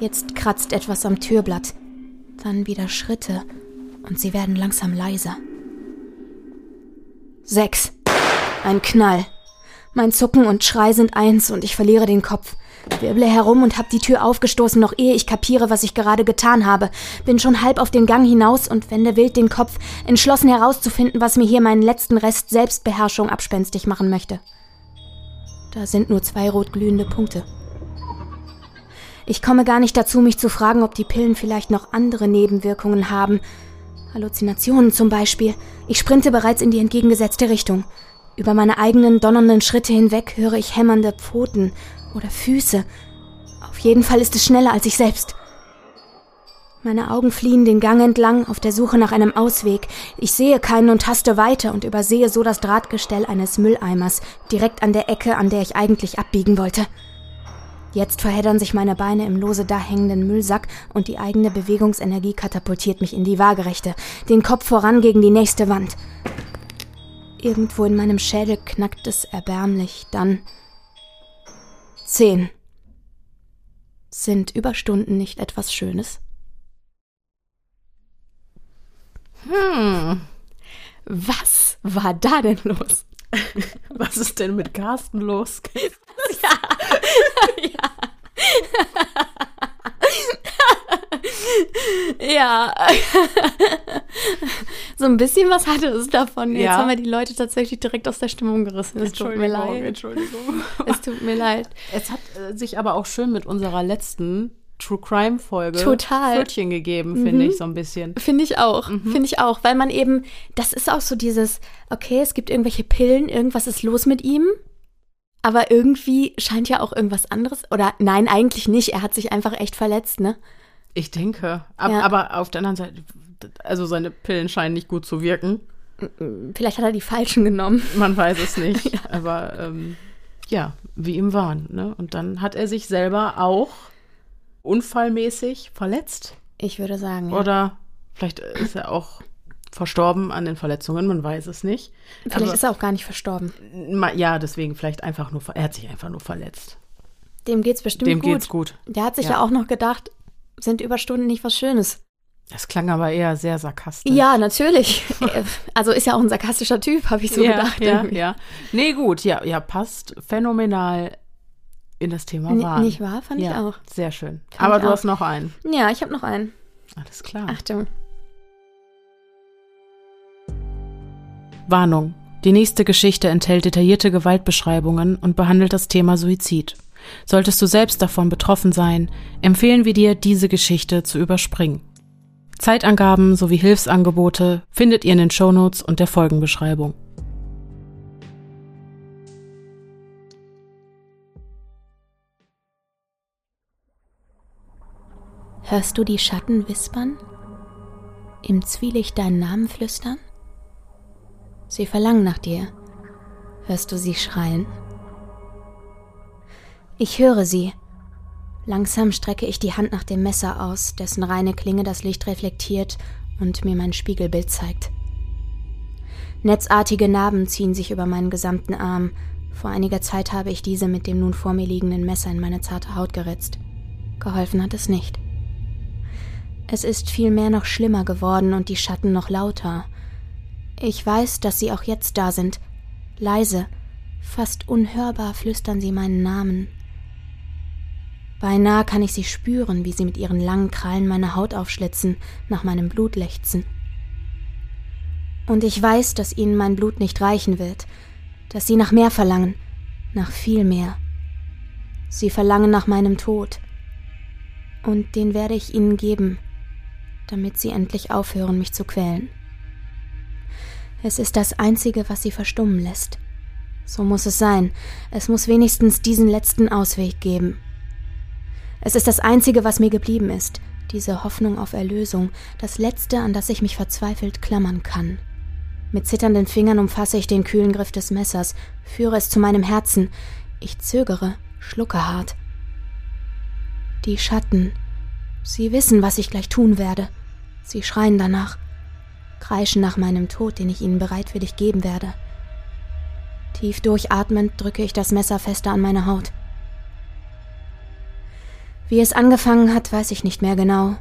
Jetzt 0.00 0.34
kratzt 0.34 0.72
etwas 0.72 1.06
am 1.06 1.20
Türblatt. 1.20 1.74
Dann 2.42 2.66
wieder 2.66 2.88
Schritte. 2.88 3.42
Und 4.08 4.18
sie 4.18 4.32
werden 4.32 4.56
langsam 4.56 4.92
leiser. 4.92 5.36
Sechs. 7.44 7.92
Ein 8.64 8.82
Knall. 8.82 9.24
Mein 9.98 10.12
Zucken 10.12 10.46
und 10.46 10.62
Schrei 10.62 10.92
sind 10.92 11.16
eins 11.16 11.50
und 11.50 11.64
ich 11.64 11.74
verliere 11.74 12.06
den 12.06 12.22
Kopf. 12.22 12.54
Wirble 13.00 13.26
herum 13.26 13.64
und 13.64 13.78
hab 13.78 13.90
die 13.90 13.98
Tür 13.98 14.24
aufgestoßen, 14.24 14.80
noch 14.80 14.92
ehe 14.96 15.12
ich 15.12 15.26
kapiere, 15.26 15.70
was 15.70 15.82
ich 15.82 15.92
gerade 15.92 16.24
getan 16.24 16.66
habe. 16.66 16.92
Bin 17.24 17.40
schon 17.40 17.62
halb 17.62 17.80
auf 17.80 17.90
den 17.90 18.06
Gang 18.06 18.24
hinaus 18.24 18.68
und 18.68 18.92
wende 18.92 19.16
wild 19.16 19.36
den 19.36 19.48
Kopf, 19.48 19.76
entschlossen 20.06 20.50
herauszufinden, 20.50 21.20
was 21.20 21.36
mir 21.36 21.48
hier 21.48 21.60
meinen 21.60 21.82
letzten 21.82 22.16
Rest 22.16 22.50
Selbstbeherrschung 22.50 23.28
abspenstig 23.28 23.88
machen 23.88 24.08
möchte. 24.08 24.38
Da 25.74 25.84
sind 25.84 26.10
nur 26.10 26.22
zwei 26.22 26.48
rotglühende 26.48 27.04
Punkte. 27.04 27.44
Ich 29.26 29.42
komme 29.42 29.64
gar 29.64 29.80
nicht 29.80 29.96
dazu, 29.96 30.20
mich 30.20 30.38
zu 30.38 30.48
fragen, 30.48 30.84
ob 30.84 30.94
die 30.94 31.02
Pillen 31.02 31.34
vielleicht 31.34 31.72
noch 31.72 31.92
andere 31.92 32.28
Nebenwirkungen 32.28 33.10
haben. 33.10 33.40
Halluzinationen 34.14 34.92
zum 34.92 35.08
Beispiel. 35.08 35.56
Ich 35.88 35.98
sprinte 35.98 36.30
bereits 36.30 36.62
in 36.62 36.70
die 36.70 36.78
entgegengesetzte 36.78 37.50
Richtung. 37.50 37.82
Über 38.38 38.54
meine 38.54 38.78
eigenen 38.78 39.18
donnernden 39.18 39.60
Schritte 39.60 39.92
hinweg 39.92 40.34
höre 40.36 40.52
ich 40.52 40.76
hämmernde 40.76 41.10
Pfoten 41.10 41.72
oder 42.14 42.30
Füße. 42.30 42.84
Auf 43.68 43.80
jeden 43.80 44.04
Fall 44.04 44.20
ist 44.20 44.36
es 44.36 44.44
schneller 44.44 44.72
als 44.72 44.86
ich 44.86 44.96
selbst. 44.96 45.34
Meine 46.84 47.10
Augen 47.10 47.32
fliehen 47.32 47.64
den 47.64 47.80
Gang 47.80 48.00
entlang 48.00 48.46
auf 48.46 48.60
der 48.60 48.70
Suche 48.70 48.96
nach 48.96 49.10
einem 49.10 49.36
Ausweg. 49.36 49.88
Ich 50.18 50.30
sehe 50.30 50.60
keinen 50.60 50.90
und 50.90 51.08
haste 51.08 51.36
weiter 51.36 51.74
und 51.74 51.82
übersehe 51.82 52.28
so 52.28 52.44
das 52.44 52.60
Drahtgestell 52.60 53.26
eines 53.26 53.58
Mülleimers, 53.58 54.20
direkt 54.52 54.84
an 54.84 54.92
der 54.92 55.10
Ecke, 55.10 55.36
an 55.36 55.50
der 55.50 55.60
ich 55.60 55.74
eigentlich 55.74 56.20
abbiegen 56.20 56.58
wollte. 56.58 56.86
Jetzt 57.92 58.20
verheddern 58.20 58.60
sich 58.60 58.72
meine 58.72 58.94
Beine 58.94 59.26
im 59.26 59.36
lose 59.36 59.64
dahängenden 59.64 60.28
Müllsack 60.28 60.68
und 60.94 61.08
die 61.08 61.18
eigene 61.18 61.50
Bewegungsenergie 61.50 62.34
katapultiert 62.34 63.00
mich 63.00 63.14
in 63.14 63.24
die 63.24 63.40
Waagerechte, 63.40 63.96
den 64.28 64.44
Kopf 64.44 64.64
voran 64.64 65.00
gegen 65.00 65.22
die 65.22 65.30
nächste 65.30 65.68
Wand. 65.68 65.96
Irgendwo 67.40 67.84
in 67.84 67.94
meinem 67.94 68.18
Schädel 68.18 68.56
knackt 68.56 69.06
es 69.06 69.24
erbärmlich, 69.24 70.06
dann 70.10 70.42
Zehn. 72.04 72.50
Sind 74.10 74.56
Überstunden 74.56 75.18
nicht 75.18 75.38
etwas 75.38 75.72
Schönes? 75.72 76.20
Hm. 79.44 80.22
Was 81.04 81.78
war 81.82 82.14
da 82.14 82.42
denn 82.42 82.58
los? 82.64 83.04
Was 83.90 84.16
ist 84.16 84.38
denn 84.38 84.56
mit 84.56 84.72
Carsten 84.74 85.20
los? 85.20 85.62
ja. 86.42 86.50
ja. 87.62 87.90
ja. 92.20 92.74
so 94.96 95.04
ein 95.04 95.16
bisschen 95.16 95.48
was 95.50 95.66
hatte 95.66 95.88
es 95.88 96.08
davon. 96.08 96.52
Jetzt 96.54 96.64
Ja. 96.64 96.76
haben 96.78 96.88
wir 96.88 96.96
die 96.96 97.08
Leute 97.08 97.34
tatsächlich 97.34 97.80
direkt 97.80 98.08
aus 98.08 98.18
der 98.18 98.28
Stimmung 98.28 98.64
gerissen. 98.64 99.00
Es 99.00 99.12
tut 99.12 99.36
mir 99.36 99.48
leid. 99.48 99.82
Entschuldigung. 99.82 100.62
Es 100.86 101.00
tut 101.00 101.22
mir 101.22 101.34
leid. 101.34 101.68
Es 101.92 102.10
hat 102.10 102.20
äh, 102.36 102.56
sich 102.56 102.78
aber 102.78 102.94
auch 102.94 103.06
schön 103.06 103.30
mit 103.32 103.46
unserer 103.46 103.82
letzten 103.82 104.52
True 104.78 104.98
Crime 105.00 105.38
Folge 105.38 105.78
Total. 105.80 106.36
Pfötchen 106.36 106.70
gegeben, 106.70 107.16
finde 107.24 107.46
ich 107.46 107.56
so 107.56 107.64
ein 107.64 107.74
bisschen. 107.74 108.14
Finde 108.16 108.44
ich 108.44 108.58
auch. 108.58 108.88
Finde 108.88 109.24
ich 109.24 109.38
auch. 109.40 109.64
Weil 109.64 109.74
man 109.74 109.90
eben, 109.90 110.24
das 110.54 110.72
ist 110.72 110.88
auch 110.90 111.00
so 111.00 111.16
dieses, 111.16 111.60
okay, 111.90 112.20
es 112.20 112.32
gibt 112.32 112.48
irgendwelche 112.48 112.84
Pillen, 112.84 113.28
irgendwas 113.28 113.66
ist 113.66 113.82
los 113.82 114.06
mit 114.06 114.22
ihm. 114.22 114.46
Aber 115.42 115.70
irgendwie 115.70 116.34
scheint 116.38 116.68
ja 116.68 116.80
auch 116.80 116.92
irgendwas 116.94 117.30
anderes. 117.30 117.62
Oder 117.70 117.94
nein, 117.98 118.28
eigentlich 118.28 118.68
nicht. 118.68 118.90
Er 118.90 119.02
hat 119.02 119.14
sich 119.14 119.32
einfach 119.32 119.52
echt 119.58 119.74
verletzt, 119.76 120.20
ne? 120.20 120.36
Ich 120.98 121.10
denke. 121.10 121.64
Ab, 121.76 121.90
Ja. 121.92 122.00
Aber 122.02 122.36
auf 122.36 122.50
der 122.50 122.58
anderen 122.60 122.76
Seite, 122.76 123.04
also 123.64 123.86
seine 123.86 124.10
Pillen 124.10 124.48
scheinen 124.48 124.74
nicht 124.74 124.88
gut 124.88 125.06
zu 125.06 125.22
wirken. 125.22 125.60
Vielleicht 126.54 126.78
hat 126.78 126.84
er 126.84 126.92
die 126.92 127.00
falschen 127.00 127.44
genommen. 127.44 127.82
Man 127.96 128.16
weiß 128.16 128.38
es 128.40 128.56
nicht. 128.56 128.98
Aber 129.12 129.58
ähm, 129.58 129.96
ja, 130.48 130.72
wie 130.96 131.16
ihm 131.16 131.32
waren. 131.32 131.66
Ne? 131.70 131.94
Und 131.96 132.14
dann 132.14 132.40
hat 132.40 132.54
er 132.54 132.66
sich 132.68 132.86
selber 132.86 133.38
auch 133.38 133.68
unfallmäßig 134.62 135.70
verletzt. 135.74 136.36
Ich 136.58 136.78
würde 136.78 136.98
sagen. 136.98 137.30
Ja. 137.30 137.38
Oder 137.38 137.76
vielleicht 138.14 138.40
ist 138.40 138.74
er 138.76 138.90
auch 138.90 139.22
verstorben 139.70 140.32
an 140.32 140.44
den 140.44 140.56
Verletzungen, 140.56 141.06
man 141.06 141.22
weiß 141.22 141.46
es 141.46 141.62
nicht. 141.62 141.92
Vielleicht 142.24 142.42
Aber- 142.42 142.54
ist 142.54 142.62
er 142.64 142.70
auch 142.70 142.78
gar 142.78 142.90
nicht 142.92 143.04
verstorben. 143.04 143.52
Ja, 144.16 144.38
deswegen 144.38 144.74
vielleicht 144.74 145.02
einfach 145.04 145.30
nur, 145.30 145.42
er 145.54 145.62
hat 145.64 145.74
sich 145.74 145.88
einfach 145.88 146.08
nur 146.08 146.20
verletzt. 146.20 146.78
Dem 147.46 147.62
geht's 147.62 147.82
bestimmt 147.82 148.08
Dem 148.10 148.20
gut. 148.20 148.32
geht's 148.32 148.48
gut. 148.48 148.74
Der 148.86 149.04
hat 149.04 149.16
sich 149.16 149.26
Ja. 149.26 149.32
ja. 149.32 149.40
auch 149.42 149.50
noch 149.50 149.66
gedacht, 149.66 150.10
sind 150.60 150.80
Überstunden 150.80 151.26
nicht 151.26 151.44
was 151.44 151.54
Schönes? 151.56 152.04
Das 152.50 152.66
klang 152.66 152.88
aber 152.88 153.10
eher 153.12 153.36
sehr 153.36 153.58
sarkastisch. 153.58 154.12
Ja, 154.12 154.38
natürlich. 154.38 155.04
Also 155.74 155.92
ist 155.92 156.06
ja 156.06 156.14
auch 156.14 156.20
ein 156.20 156.28
sarkastischer 156.28 156.80
Typ, 156.80 157.08
habe 157.10 157.22
ich 157.24 157.30
so 157.30 157.42
ja, 157.44 157.52
gedacht. 157.52 157.80
ja, 157.80 157.96
irgendwie. 157.98 158.16
ja. 158.16 158.36
Nee, 158.72 158.92
gut, 158.94 159.22
ja, 159.22 159.44
ja, 159.44 159.60
passt 159.60 160.14
phänomenal 160.26 161.16
in 162.00 162.10
das 162.10 162.26
Thema 162.26 162.50
N- 162.50 162.62
Wahn. 162.62 162.82
nicht 162.82 163.00
wahr? 163.00 163.22
Fand 163.22 163.40
ich 163.40 163.46
ja, 163.46 163.64
auch. 163.66 163.74
Sehr 163.92 164.10
schön. 164.10 164.40
Fand 164.50 164.62
aber 164.62 164.76
ich 164.76 164.82
du 164.82 164.88
auch. 164.88 164.92
hast 164.92 165.04
noch 165.04 165.20
einen. 165.20 165.54
Ja, 165.70 165.90
ich 165.90 166.02
habe 166.02 166.12
noch 166.12 166.22
einen. 166.24 166.52
Alles 166.96 167.22
klar. 167.22 167.46
Achtung. 167.48 167.86
Warnung. 171.68 172.14
Die 172.44 172.52
nächste 172.52 172.84
Geschichte 172.84 173.28
enthält 173.28 173.64
detaillierte 173.64 174.10
Gewaltbeschreibungen 174.10 175.16
und 175.16 175.36
behandelt 175.36 175.72
das 175.72 175.88
Thema 175.88 176.16
Suizid. 176.16 176.76
Solltest 177.26 177.60
du 177.60 177.66
selbst 177.66 178.02
davon 178.02 178.28
betroffen 178.28 178.72
sein, 178.72 179.10
empfehlen 179.42 179.84
wir 179.84 179.94
dir, 179.94 180.14
diese 180.14 180.48
Geschichte 180.48 181.02
zu 181.02 181.18
überspringen. 181.18 181.80
Zeitangaben 182.58 183.36
sowie 183.36 183.56
Hilfsangebote 183.56 184.62
findet 184.70 185.04
ihr 185.04 185.12
in 185.12 185.18
den 185.18 185.30
Shownotes 185.30 185.82
und 185.82 186.00
der 186.00 186.06
Folgenbeschreibung. 186.06 186.94
Hörst 195.62 195.98
du 195.98 196.04
die 196.04 196.18
Schatten 196.18 196.66
wispern? 196.66 197.18
Im 198.42 198.64
Zwielicht 198.64 199.18
deinen 199.18 199.38
Namen 199.38 199.68
flüstern? 199.68 200.16
Sie 201.68 201.84
verlangen 201.84 202.24
nach 202.24 202.38
dir. 202.38 202.68
Hörst 203.66 203.92
du 203.92 203.98
sie 203.98 204.14
schreien? 204.14 204.64
Ich 207.00 207.20
höre 207.20 207.44
sie. 207.44 207.72
Langsam 208.66 209.12
strecke 209.12 209.46
ich 209.46 209.60
die 209.60 209.72
Hand 209.72 209.92
nach 209.92 210.02
dem 210.02 210.24
Messer 210.24 210.60
aus, 210.60 210.96
dessen 210.96 211.22
reine 211.22 211.54
Klinge 211.54 211.84
das 211.84 212.02
Licht 212.02 212.26
reflektiert 212.26 212.98
und 213.38 213.64
mir 213.64 213.76
mein 213.76 213.92
Spiegelbild 213.92 214.50
zeigt. 214.50 214.90
Netzartige 216.42 217.08
Narben 217.08 217.46
ziehen 217.46 217.72
sich 217.72 217.92
über 217.92 218.04
meinen 218.04 218.30
gesamten 218.30 218.74
Arm. 218.74 219.12
Vor 219.52 219.70
einiger 219.70 220.00
Zeit 220.00 220.32
habe 220.32 220.50
ich 220.50 220.60
diese 220.60 220.88
mit 220.88 221.06
dem 221.06 221.20
nun 221.20 221.34
vor 221.34 221.52
mir 221.52 221.66
liegenden 221.66 222.04
Messer 222.04 222.32
in 222.32 222.40
meine 222.40 222.62
zarte 222.62 222.96
Haut 222.96 223.12
geritzt. 223.12 223.60
Geholfen 224.18 224.60
hat 224.60 224.74
es 224.74 224.88
nicht. 224.88 225.20
Es 226.66 226.82
ist 226.82 227.10
vielmehr 227.10 227.48
noch 227.48 227.64
schlimmer 227.64 228.04
geworden 228.04 228.54
und 228.54 228.68
die 228.68 228.76
Schatten 228.76 229.12
noch 229.12 229.30
lauter. 229.30 229.84
Ich 230.80 231.06
weiß, 231.06 231.38
dass 231.38 231.60
sie 231.60 231.70
auch 231.70 231.84
jetzt 231.84 232.18
da 232.18 232.32
sind. 232.32 232.58
Leise, 233.18 233.66
fast 234.20 234.68
unhörbar 234.68 235.34
flüstern 235.34 235.80
sie 235.80 235.92
meinen 235.92 236.24
Namen. 236.24 236.66
Beinahe 238.40 238.84
kann 238.84 239.02
ich 239.02 239.12
sie 239.12 239.24
spüren, 239.24 239.84
wie 239.84 239.92
sie 239.92 240.04
mit 240.04 240.16
ihren 240.16 240.38
langen 240.38 240.70
Krallen 240.70 241.08
meine 241.08 241.34
Haut 241.34 241.54
aufschlitzen, 241.54 242.16
nach 242.48 242.62
meinem 242.62 242.88
Blut 242.88 243.16
lechzen. 243.16 243.64
Und 245.46 245.64
ich 245.64 245.80
weiß, 245.80 246.14
dass 246.14 246.36
ihnen 246.36 246.56
mein 246.56 246.76
Blut 246.76 247.00
nicht 247.00 247.20
reichen 247.20 247.58
wird, 247.58 247.86
dass 248.50 248.66
sie 248.66 248.76
nach 248.76 248.92
mehr 248.92 249.10
verlangen, 249.10 249.54
nach 250.14 250.30
viel 250.30 250.62
mehr. 250.62 250.98
Sie 252.10 252.30
verlangen 252.30 252.70
nach 252.70 252.86
meinem 252.86 253.16
Tod. 253.16 253.58
Und 254.84 255.16
den 255.16 255.34
werde 255.34 255.54
ich 255.54 255.74
ihnen 255.74 255.96
geben, 255.96 256.38
damit 257.26 257.58
sie 257.58 257.70
endlich 257.70 258.10
aufhören, 258.10 258.58
mich 258.58 258.72
zu 258.72 258.84
quälen. 258.84 259.28
Es 261.02 261.18
ist 261.18 261.36
das 261.36 261.58
Einzige, 261.58 262.08
was 262.08 262.22
sie 262.22 262.30
verstummen 262.30 262.78
lässt. 262.78 263.18
So 263.84 264.04
muss 264.04 264.26
es 264.26 264.38
sein. 264.38 264.72
Es 265.10 265.28
muss 265.28 265.48
wenigstens 265.48 266.02
diesen 266.02 266.28
letzten 266.28 266.68
Ausweg 266.68 267.20
geben. 267.20 267.58
Es 268.80 268.94
ist 268.94 269.06
das 269.06 269.20
Einzige, 269.20 269.64
was 269.64 269.80
mir 269.80 269.90
geblieben 269.90 270.30
ist, 270.30 270.60
diese 270.92 271.24
Hoffnung 271.24 271.58
auf 271.58 271.72
Erlösung, 271.72 272.30
das 272.58 272.78
Letzte, 272.78 273.18
an 273.18 273.32
das 273.32 273.48
ich 273.48 273.62
mich 273.62 273.76
verzweifelt 273.76 274.40
klammern 274.40 274.82
kann. 274.82 275.18
Mit 275.90 276.06
zitternden 276.06 276.46
Fingern 276.46 276.78
umfasse 276.78 277.16
ich 277.16 277.26
den 277.26 277.44
kühlen 277.44 277.72
Griff 277.72 277.92
des 277.92 278.10
Messers, 278.10 278.54
führe 278.84 279.16
es 279.16 279.30
zu 279.30 279.40
meinem 279.40 279.62
Herzen. 279.62 280.10
Ich 280.60 280.78
zögere, 280.78 281.34
schlucke 281.58 282.06
hart. 282.06 282.36
Die 284.04 284.18
Schatten. 284.18 284.72
Sie 285.42 285.72
wissen, 285.72 286.02
was 286.02 286.18
ich 286.18 286.30
gleich 286.30 286.48
tun 286.48 286.78
werde. 286.78 287.08
Sie 287.62 287.82
schreien 287.82 288.18
danach, 288.18 288.58
kreischen 289.40 289.80
nach 289.80 289.96
meinem 289.96 290.28
Tod, 290.28 290.58
den 290.58 290.68
ich 290.68 290.82
ihnen 290.82 290.98
bereitwillig 290.98 291.56
geben 291.56 291.84
werde. 291.84 292.12
Tief 293.54 293.80
durchatmend 293.80 294.52
drücke 294.56 294.82
ich 294.82 294.92
das 294.92 295.10
Messer 295.10 295.38
fester 295.38 295.72
an 295.72 295.80
meine 295.80 296.06
Haut. 296.06 296.32
Wie 298.88 299.00
es 299.00 299.12
angefangen 299.12 299.74
hat, 299.74 299.92
weiß 299.92 300.10
ich 300.12 300.24
nicht 300.24 300.40
mehr 300.40 300.56
genau. 300.56 300.96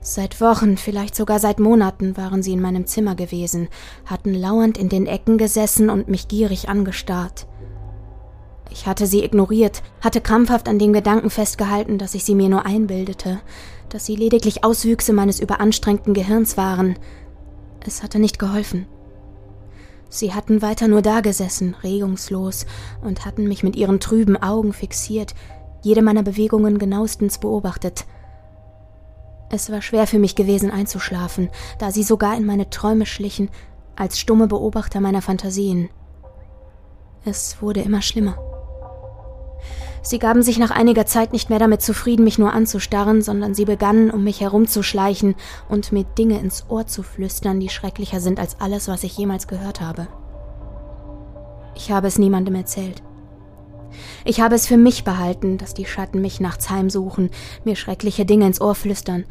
Seit 0.00 0.40
Wochen, 0.40 0.76
vielleicht 0.76 1.14
sogar 1.14 1.38
seit 1.38 1.60
Monaten 1.60 2.16
waren 2.16 2.42
sie 2.42 2.52
in 2.52 2.60
meinem 2.60 2.86
Zimmer 2.86 3.14
gewesen, 3.14 3.68
hatten 4.04 4.34
lauernd 4.34 4.76
in 4.76 4.88
den 4.88 5.06
Ecken 5.06 5.38
gesessen 5.38 5.90
und 5.90 6.08
mich 6.08 6.26
gierig 6.26 6.68
angestarrt. 6.68 7.46
Ich 8.72 8.86
hatte 8.86 9.06
sie 9.06 9.22
ignoriert, 9.22 9.82
hatte 10.00 10.20
krampfhaft 10.20 10.68
an 10.68 10.80
dem 10.80 10.92
Gedanken 10.92 11.30
festgehalten, 11.30 11.98
dass 11.98 12.14
ich 12.14 12.24
sie 12.24 12.34
mir 12.34 12.48
nur 12.48 12.66
einbildete, 12.66 13.40
dass 13.90 14.06
sie 14.06 14.16
lediglich 14.16 14.64
Auswüchse 14.64 15.12
meines 15.12 15.38
überanstrengten 15.38 16.14
Gehirns 16.14 16.56
waren. 16.56 16.98
Es 17.86 18.02
hatte 18.02 18.18
nicht 18.18 18.40
geholfen. 18.40 18.86
Sie 20.08 20.34
hatten 20.34 20.62
weiter 20.62 20.88
nur 20.88 21.02
dagesessen, 21.02 21.76
regungslos, 21.82 22.66
und 23.02 23.24
hatten 23.24 23.46
mich 23.46 23.62
mit 23.62 23.76
ihren 23.76 24.00
trüben 24.00 24.36
Augen 24.36 24.72
fixiert, 24.72 25.34
jede 25.82 26.02
meiner 26.02 26.22
Bewegungen 26.22 26.78
genauestens 26.78 27.38
beobachtet. 27.38 28.06
Es 29.50 29.70
war 29.70 29.82
schwer 29.82 30.06
für 30.06 30.18
mich 30.18 30.34
gewesen 30.34 30.70
einzuschlafen, 30.70 31.50
da 31.78 31.90
sie 31.90 32.02
sogar 32.02 32.36
in 32.36 32.46
meine 32.46 32.70
Träume 32.70 33.04
schlichen, 33.04 33.50
als 33.96 34.18
stumme 34.18 34.46
Beobachter 34.46 35.00
meiner 35.00 35.20
Fantasien. 35.20 35.90
Es 37.24 37.60
wurde 37.60 37.82
immer 37.82 38.00
schlimmer. 38.00 38.38
Sie 40.04 40.18
gaben 40.18 40.42
sich 40.42 40.58
nach 40.58 40.72
einiger 40.72 41.06
Zeit 41.06 41.32
nicht 41.32 41.50
mehr 41.50 41.60
damit 41.60 41.82
zufrieden, 41.82 42.24
mich 42.24 42.38
nur 42.38 42.52
anzustarren, 42.52 43.22
sondern 43.22 43.54
sie 43.54 43.64
begannen, 43.64 44.10
um 44.10 44.24
mich 44.24 44.40
herumzuschleichen 44.40 45.36
und 45.68 45.92
mir 45.92 46.02
Dinge 46.02 46.40
ins 46.40 46.64
Ohr 46.68 46.86
zu 46.86 47.04
flüstern, 47.04 47.60
die 47.60 47.68
schrecklicher 47.68 48.20
sind 48.20 48.40
als 48.40 48.60
alles, 48.60 48.88
was 48.88 49.04
ich 49.04 49.16
jemals 49.16 49.46
gehört 49.46 49.80
habe. 49.80 50.08
Ich 51.76 51.92
habe 51.92 52.08
es 52.08 52.18
niemandem 52.18 52.56
erzählt. 52.56 53.02
Ich 54.24 54.40
habe 54.40 54.54
es 54.54 54.66
für 54.66 54.76
mich 54.76 55.04
behalten, 55.04 55.58
dass 55.58 55.74
die 55.74 55.86
Schatten 55.86 56.20
mich 56.20 56.40
nachts 56.40 56.70
heimsuchen, 56.70 57.30
mir 57.64 57.76
schreckliche 57.76 58.24
Dinge 58.24 58.46
ins 58.46 58.60
Ohr 58.60 58.74
flüstern, 58.74 59.24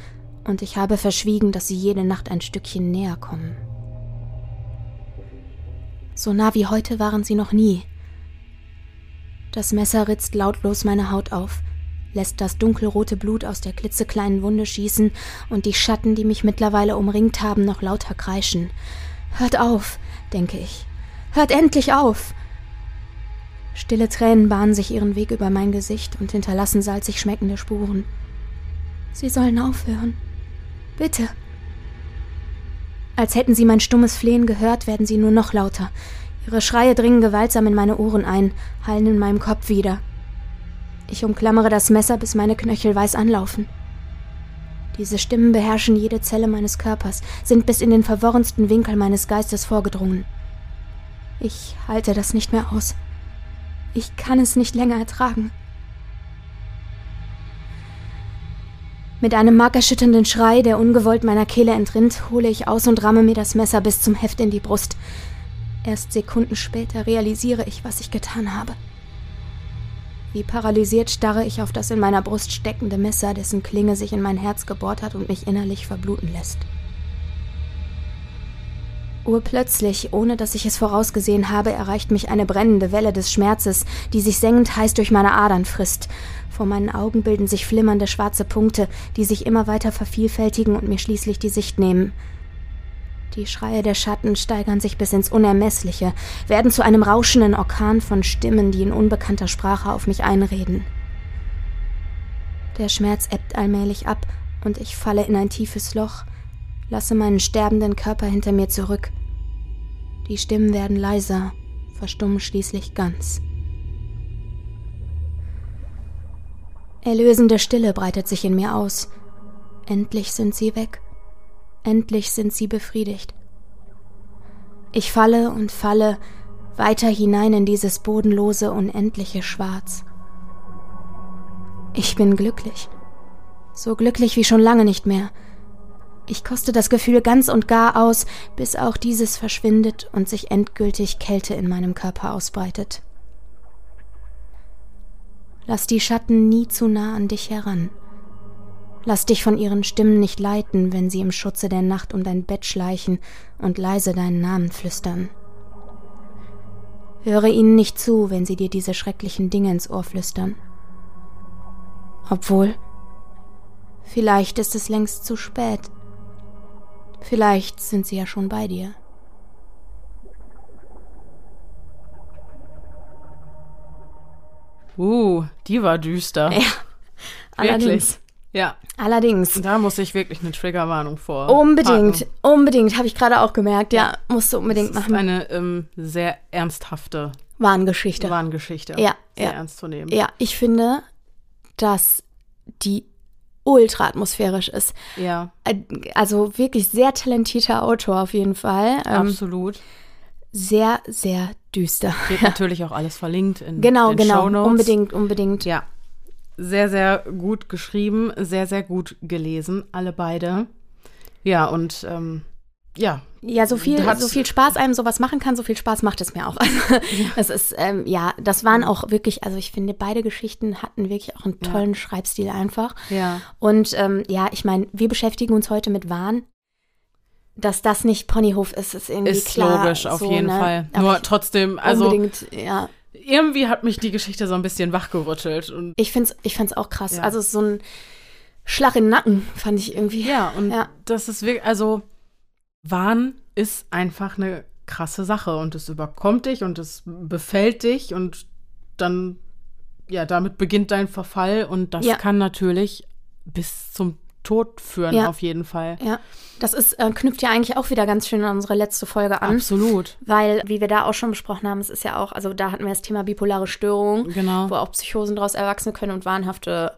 und 0.43 0.61
ich 0.61 0.77
habe 0.77 0.97
verschwiegen, 0.97 1.51
dass 1.51 1.67
sie 1.67 1.75
jede 1.75 2.03
Nacht 2.03 2.31
ein 2.31 2.41
Stückchen 2.41 2.91
näher 2.91 3.15
kommen. 3.15 3.55
So 6.15 6.33
nah 6.33 6.53
wie 6.53 6.67
heute 6.67 6.99
waren 6.99 7.23
sie 7.23 7.35
noch 7.35 7.51
nie. 7.51 7.83
Das 9.51 9.73
Messer 9.73 10.07
ritzt 10.07 10.35
lautlos 10.35 10.83
meine 10.83 11.11
Haut 11.11 11.31
auf, 11.31 11.61
lässt 12.13 12.41
das 12.41 12.57
dunkelrote 12.57 13.17
Blut 13.17 13.45
aus 13.45 13.61
der 13.61 13.73
klitzekleinen 13.73 14.41
Wunde 14.41 14.65
schießen 14.65 15.11
und 15.49 15.65
die 15.65 15.73
Schatten, 15.73 16.15
die 16.15 16.25
mich 16.25 16.43
mittlerweile 16.43 16.97
umringt 16.97 17.41
haben, 17.41 17.65
noch 17.65 17.81
lauter 17.81 18.13
kreischen. 18.13 18.69
Hört 19.37 19.59
auf, 19.59 19.99
denke 20.33 20.57
ich. 20.57 20.85
Hört 21.31 21.51
endlich 21.51 21.93
auf! 21.93 22.33
Stille 23.73 24.09
Tränen 24.09 24.49
bahnen 24.49 24.73
sich 24.73 24.91
ihren 24.91 25.15
Weg 25.15 25.31
über 25.31 25.49
mein 25.49 25.71
Gesicht 25.71 26.17
und 26.19 26.31
hinterlassen 26.31 26.81
salzig 26.81 27.19
schmeckende 27.19 27.57
Spuren. 27.57 28.05
Sie 29.13 29.29
sollen 29.29 29.59
aufhören. 29.59 30.15
Bitte. 30.97 31.29
Als 33.15 33.35
hätten 33.35 33.55
sie 33.55 33.65
mein 33.65 33.79
stummes 33.79 34.15
Flehen 34.15 34.45
gehört, 34.45 34.87
werden 34.87 35.05
sie 35.05 35.17
nur 35.17 35.31
noch 35.31 35.53
lauter. 35.53 35.89
Ihre 36.47 36.61
Schreie 36.61 36.95
dringen 36.95 37.21
gewaltsam 37.21 37.67
in 37.67 37.73
meine 37.73 37.97
Ohren 37.97 38.25
ein, 38.25 38.51
hallen 38.85 39.05
in 39.05 39.19
meinem 39.19 39.39
Kopf 39.39 39.69
wieder. 39.69 39.99
Ich 41.09 41.23
umklammere 41.23 41.69
das 41.69 41.89
Messer, 41.89 42.17
bis 42.17 42.35
meine 42.35 42.55
Knöchel 42.55 42.95
weiß 42.95 43.15
anlaufen. 43.15 43.67
Diese 44.97 45.17
Stimmen 45.17 45.51
beherrschen 45.51 45.95
jede 45.95 46.21
Zelle 46.21 46.47
meines 46.47 46.77
Körpers, 46.77 47.21
sind 47.43 47.65
bis 47.65 47.81
in 47.81 47.89
den 47.89 48.03
verworrensten 48.03 48.69
Winkel 48.69 48.95
meines 48.95 49.27
Geistes 49.27 49.65
vorgedrungen. 49.65 50.25
Ich 51.39 51.75
halte 51.87 52.13
das 52.13 52.33
nicht 52.33 52.53
mehr 52.53 52.71
aus. 52.71 52.95
Ich 53.93 54.15
kann 54.15 54.39
es 54.39 54.55
nicht 54.55 54.75
länger 54.75 54.97
ertragen. 54.97 55.51
Mit 59.19 59.35
einem 59.35 59.55
markerschütternden 59.55 60.25
Schrei, 60.25 60.61
der 60.61 60.79
ungewollt 60.79 61.23
meiner 61.23 61.45
Kehle 61.45 61.73
entrinnt, 61.73 62.31
hole 62.31 62.47
ich 62.47 62.67
aus 62.67 62.87
und 62.87 63.03
ramme 63.03 63.21
mir 63.21 63.35
das 63.35 63.53
Messer 63.53 63.79
bis 63.79 64.01
zum 64.01 64.15
Heft 64.15 64.39
in 64.39 64.49
die 64.49 64.59
Brust. 64.59 64.97
Erst 65.83 66.13
Sekunden 66.13 66.55
später 66.55 67.05
realisiere 67.05 67.65
ich, 67.67 67.83
was 67.83 67.99
ich 67.99 68.09
getan 68.09 68.55
habe. 68.55 68.73
Wie 70.33 70.43
paralysiert 70.43 71.11
starre 71.11 71.43
ich 71.43 71.61
auf 71.61 71.71
das 71.71 71.91
in 71.91 71.99
meiner 71.99 72.21
Brust 72.21 72.51
steckende 72.51 72.97
Messer, 72.97 73.33
dessen 73.33 73.61
Klinge 73.61 73.95
sich 73.95 74.13
in 74.13 74.21
mein 74.21 74.37
Herz 74.37 74.65
gebohrt 74.65 75.01
hat 75.01 75.13
und 75.13 75.27
mich 75.27 75.45
innerlich 75.45 75.85
verbluten 75.85 76.31
lässt. 76.31 76.57
Urplötzlich, 79.23 80.13
ohne 80.13 80.35
dass 80.35 80.55
ich 80.55 80.65
es 80.65 80.77
vorausgesehen 80.77 81.49
habe, 81.49 81.71
erreicht 81.71 82.09
mich 82.09 82.29
eine 82.29 82.45
brennende 82.45 82.91
Welle 82.91 83.13
des 83.13 83.31
Schmerzes, 83.31 83.85
die 84.13 84.21
sich 84.21 84.39
sengend 84.39 84.75
heiß 84.75 84.95
durch 84.95 85.11
meine 85.11 85.33
Adern 85.33 85.65
frisst. 85.65 86.09
Vor 86.49 86.65
meinen 86.65 86.89
Augen 86.89 87.21
bilden 87.21 87.47
sich 87.47 87.65
flimmernde 87.65 88.07
schwarze 88.07 88.45
Punkte, 88.45 88.87
die 89.17 89.25
sich 89.25 89.45
immer 89.45 89.67
weiter 89.67 89.91
vervielfältigen 89.91 90.75
und 90.75 90.87
mir 90.87 90.97
schließlich 90.97 91.37
die 91.37 91.49
Sicht 91.49 91.77
nehmen. 91.77 92.13
Die 93.35 93.45
Schreie 93.45 93.83
der 93.83 93.93
Schatten 93.93 94.35
steigern 94.35 94.81
sich 94.81 94.97
bis 94.97 95.13
ins 95.13 95.31
Unermessliche, 95.31 96.13
werden 96.47 96.71
zu 96.71 96.83
einem 96.83 97.03
rauschenden 97.03 97.55
Orkan 97.55 98.01
von 98.01 98.23
Stimmen, 98.23 98.71
die 98.71 98.81
in 98.81 98.91
unbekannter 98.91 99.47
Sprache 99.47 99.91
auf 99.91 100.07
mich 100.07 100.23
einreden. 100.23 100.83
Der 102.77 102.89
Schmerz 102.89 103.29
ebbt 103.31 103.55
allmählich 103.55 104.07
ab 104.07 104.25
und 104.65 104.79
ich 104.79 104.97
falle 104.97 105.23
in 105.23 105.35
ein 105.35 105.49
tiefes 105.49 105.93
Loch, 105.93 106.25
lasse 106.91 107.15
meinen 107.15 107.39
sterbenden 107.39 107.95
Körper 107.95 108.27
hinter 108.27 108.51
mir 108.51 108.67
zurück. 108.67 109.11
Die 110.27 110.37
Stimmen 110.37 110.73
werden 110.73 110.97
leiser, 110.97 111.53
verstummen 111.97 112.39
schließlich 112.39 112.93
ganz. 112.93 113.41
Erlösende 117.01 117.57
Stille 117.57 117.93
breitet 117.93 118.27
sich 118.27 118.45
in 118.45 118.55
mir 118.55 118.75
aus. 118.75 119.09
Endlich 119.87 120.33
sind 120.33 120.53
sie 120.53 120.75
weg. 120.75 121.01
Endlich 121.83 122.31
sind 122.31 122.53
sie 122.53 122.67
befriedigt. 122.67 123.33
Ich 124.91 125.11
falle 125.11 125.49
und 125.49 125.71
falle 125.71 126.17
weiter 126.75 127.07
hinein 127.07 127.53
in 127.53 127.65
dieses 127.65 127.99
bodenlose, 127.99 128.71
unendliche 128.71 129.41
Schwarz. 129.41 130.03
Ich 131.93 132.15
bin 132.15 132.35
glücklich. 132.35 132.89
So 133.73 133.95
glücklich 133.95 134.35
wie 134.35 134.43
schon 134.43 134.61
lange 134.61 134.83
nicht 134.83 135.05
mehr. 135.05 135.31
Ich 136.31 136.45
koste 136.45 136.71
das 136.71 136.89
Gefühl 136.89 137.19
ganz 137.19 137.49
und 137.49 137.67
gar 137.67 138.01
aus, 138.01 138.25
bis 138.55 138.77
auch 138.77 138.95
dieses 138.95 139.35
verschwindet 139.35 140.09
und 140.13 140.29
sich 140.29 140.49
endgültig 140.49 141.19
Kälte 141.19 141.55
in 141.55 141.67
meinem 141.67 141.93
Körper 141.93 142.31
ausbreitet. 142.31 143.01
Lass 145.65 145.87
die 145.87 145.99
Schatten 145.99 146.47
nie 146.47 146.69
zu 146.69 146.87
nah 146.87 147.17
an 147.17 147.27
dich 147.27 147.49
heran. 147.49 147.89
Lass 149.03 149.25
dich 149.25 149.43
von 149.43 149.57
ihren 149.57 149.83
Stimmen 149.83 150.21
nicht 150.21 150.39
leiten, 150.39 150.93
wenn 150.93 151.09
sie 151.09 151.19
im 151.19 151.33
Schutze 151.33 151.67
der 151.67 151.81
Nacht 151.81 152.13
um 152.13 152.23
dein 152.23 152.43
Bett 152.45 152.63
schleichen 152.63 153.19
und 153.57 153.77
leise 153.77 154.13
deinen 154.13 154.39
Namen 154.39 154.71
flüstern. 154.71 155.27
Höre 157.23 157.47
ihnen 157.47 157.75
nicht 157.75 157.99
zu, 157.99 158.29
wenn 158.29 158.45
sie 158.45 158.55
dir 158.55 158.69
diese 158.69 158.93
schrecklichen 158.93 159.49
Dinge 159.49 159.71
ins 159.71 159.89
Ohr 159.89 160.05
flüstern. 160.05 160.55
Obwohl, 162.29 162.73
vielleicht 164.05 164.59
ist 164.59 164.75
es 164.75 164.87
längst 164.87 165.25
zu 165.25 165.35
spät. 165.35 165.91
Vielleicht 167.21 167.79
sind 167.79 168.05
sie 168.05 168.17
ja 168.17 168.25
schon 168.25 168.49
bei 168.49 168.67
dir. 168.67 168.93
Uh, 174.97 175.45
die 175.67 175.81
war 175.81 175.97
düster. 175.97 176.51
Ja, 176.51 176.61
allerdings. 177.55 177.85
Wirklich. 177.85 178.17
Ja. 178.53 178.75
Allerdings. 178.97 179.53
Da 179.61 179.77
muss 179.77 179.97
ich 179.97 180.13
wirklich 180.13 180.41
eine 180.41 180.51
Triggerwarnung 180.51 181.17
vor. 181.17 181.49
Unbedingt, 181.49 182.19
packen. 182.19 182.31
unbedingt, 182.41 182.97
habe 182.97 183.07
ich 183.07 183.15
gerade 183.15 183.39
auch 183.41 183.53
gemerkt. 183.53 183.93
Ja, 183.93 184.17
musst 184.27 184.51
du 184.51 184.57
unbedingt 184.57 184.89
Das 184.89 185.03
ist 185.03 185.09
machen. 185.09 185.29
eine 185.29 185.49
ähm, 185.49 185.87
sehr 185.95 186.37
ernsthafte 186.51 187.31
Warngeschichte. 187.57 188.29
Warngeschichte. 188.29 188.93
Ja, 188.97 189.15
Sehr 189.37 189.45
ja. 189.45 189.51
ernst 189.51 189.77
zu 189.77 189.87
nehmen. 189.87 190.09
Ja, 190.11 190.29
ich 190.37 190.57
finde, 190.57 191.03
dass 191.77 192.23
die 192.83 193.05
ultra 193.63 194.07
atmosphärisch 194.07 194.69
ist. 194.69 194.93
Ja, 195.17 195.51
Äh, 195.63 195.75
Also 196.15 196.57
wirklich 196.57 196.87
sehr 196.89 197.13
talentierter 197.13 197.83
Autor 197.83 198.21
auf 198.21 198.33
jeden 198.33 198.55
Fall. 198.55 198.97
Ähm, 199.05 199.27
absolut. 199.27 199.79
sehr, 200.51 200.99
sehr 201.07 201.51
düster. 201.75 202.13
Wird 202.27 202.41
natürlich 202.41 202.83
auch 202.83 202.91
alles 202.91 203.17
verlinkt 203.17 203.61
in 203.61 203.81
Genau, 203.81 204.09
den 204.09 204.17
genau. 204.17 204.41
Shownotes. 204.43 204.71
Unbedingt, 204.71 205.13
unbedingt. 205.13 205.65
Ja. 205.65 205.83
Sehr, 206.57 206.89
sehr 206.89 207.19
gut 207.19 207.69
geschrieben, 207.69 208.31
sehr, 208.37 208.67
sehr 208.67 208.83
gut 208.83 209.15
gelesen, 209.21 209.83
alle 209.91 210.11
beide. 210.13 210.67
Ja, 211.43 211.65
und 211.65 212.05
ähm, 212.09 212.41
ja, 212.97 213.21
Ja, 213.43 213.65
so 213.65 213.75
viel, 213.75 213.97
so 214.17 214.27
viel 214.27 214.45
Spaß 214.45 214.77
einem 214.77 214.93
sowas 214.93 215.19
machen 215.19 215.39
kann, 215.39 215.55
so 215.55 215.63
viel 215.63 215.75
Spaß 215.75 216.03
macht 216.03 216.21
es 216.21 216.35
mir 216.35 216.47
auch. 216.47 216.57
Also, 216.57 216.69
es 217.35 217.49
ist, 217.49 217.75
ähm, 217.77 218.05
ja, 218.05 218.33
das 218.39 218.63
waren 218.63 218.83
auch 218.83 219.09
wirklich, 219.09 219.43
also 219.43 219.57
ich 219.57 219.71
finde, 219.71 219.95
beide 219.95 220.21
Geschichten 220.21 220.81
hatten 220.83 221.09
wirklich 221.09 221.35
auch 221.37 221.45
einen 221.45 221.59
tollen 221.59 221.95
Schreibstil 221.95 222.49
einfach. 222.49 222.95
ja, 223.09 223.41
Und 223.57 223.93
ähm, 223.97 224.23
ja, 224.27 224.47
ich 224.51 224.63
meine, 224.63 224.87
wir 224.93 225.07
beschäftigen 225.07 225.53
uns 225.55 225.69
heute 225.71 225.89
mit 225.89 226.09
Wahn. 226.09 226.43
Dass 227.57 227.81
das 227.81 228.05
nicht 228.05 228.27
Ponyhof 228.27 228.71
ist, 228.73 228.93
ist 228.95 229.09
irgendwie 229.09 229.31
ist 229.33 229.47
klar. 229.49 229.83
logisch, 229.83 230.05
auf 230.05 230.19
so, 230.19 230.31
jeden 230.31 230.47
ne? 230.47 230.57
Fall. 230.57 230.89
Aber 230.93 231.01
Nur 231.03 231.21
trotzdem, 231.21 231.79
also 231.79 232.05
unbedingt, 232.05 232.47
ja. 232.51 232.89
irgendwie 233.11 233.67
hat 233.67 233.83
mich 233.83 233.97
die 233.97 234.09
Geschichte 234.11 234.47
so 234.47 234.53
ein 234.53 234.61
bisschen 234.61 234.93
wachgerüttelt. 234.93 235.69
Und 235.69 235.93
Ich 235.97 236.11
finde 236.13 236.29
es 236.31 236.37
ich 236.43 236.55
find's 236.55 236.73
auch 236.73 236.89
krass. 236.89 237.17
Ja. 237.17 237.23
Also 237.23 237.41
so 237.41 237.59
ein 237.61 237.81
Schlag 238.63 238.95
in 238.95 239.03
den 239.05 239.09
Nacken 239.09 239.47
fand 239.55 239.79
ich 239.79 239.95
irgendwie. 239.95 240.25
ja, 240.27 240.53
und 240.57 240.71
Ja. 240.71 240.89
das 241.05 241.27
ist 241.27 241.41
wirklich, 241.43 241.63
also 241.65 242.03
Wahn 242.83 243.35
ist 243.55 243.85
einfach 243.91 244.37
eine 244.37 244.63
krasse 244.85 245.23
Sache 245.25 245.55
und 245.57 245.75
es 245.75 245.87
überkommt 245.89 246.45
dich 246.47 246.63
und 246.63 246.79
es 246.79 247.03
befällt 247.05 247.83
dich 247.83 248.13
und 248.13 248.45
dann, 248.97 249.37
ja, 250.09 250.25
damit 250.25 250.57
beginnt 250.57 250.91
dein 250.91 251.07
Verfall 251.07 251.65
und 251.65 251.93
das 251.93 252.05
Ja. 252.05 252.15
kann 252.15 252.37
natürlich 252.37 253.07
bis 253.45 253.93
zum 253.93 254.17
Tod 254.43 254.81
führen, 254.81 255.13
Ja. 255.15 255.29
auf 255.29 255.41
jeden 255.43 255.63
Fall. 255.63 255.97
Ja, 256.03 256.19
das 256.59 256.73
ist, 256.73 256.93
äh, 256.93 257.11
knüpft 257.11 257.43
ja 257.43 257.49
eigentlich 257.49 257.77
auch 257.77 257.91
wieder 257.91 258.07
ganz 258.07 258.27
schön 258.27 258.43
an 258.43 258.55
unsere 258.55 258.73
letzte 258.73 259.05
Folge 259.05 259.41
an. 259.43 259.57
Absolut. 259.57 260.17
Weil, 260.25 260.63
wie 260.65 260.81
wir 260.81 260.87
da 260.87 261.05
auch 261.05 261.13
schon 261.13 261.29
besprochen 261.29 261.69
haben, 261.69 261.79
es 261.79 261.91
ist 261.91 262.03
ja 262.03 262.17
auch, 262.17 262.31
also 262.31 262.51
da 262.53 262.71
hatten 262.71 262.83
wir 262.83 262.89
das 262.89 263.03
Thema 263.03 263.23
bipolare 263.23 263.67
Störung, 263.67 264.29
Genau. 264.29 264.69
wo 264.71 264.75
auch 264.75 264.91
Psychosen 264.91 265.35
daraus 265.35 265.53
erwachsen 265.53 265.93
können 265.93 266.11
und 266.11 266.25
wahnhafte 266.25 266.97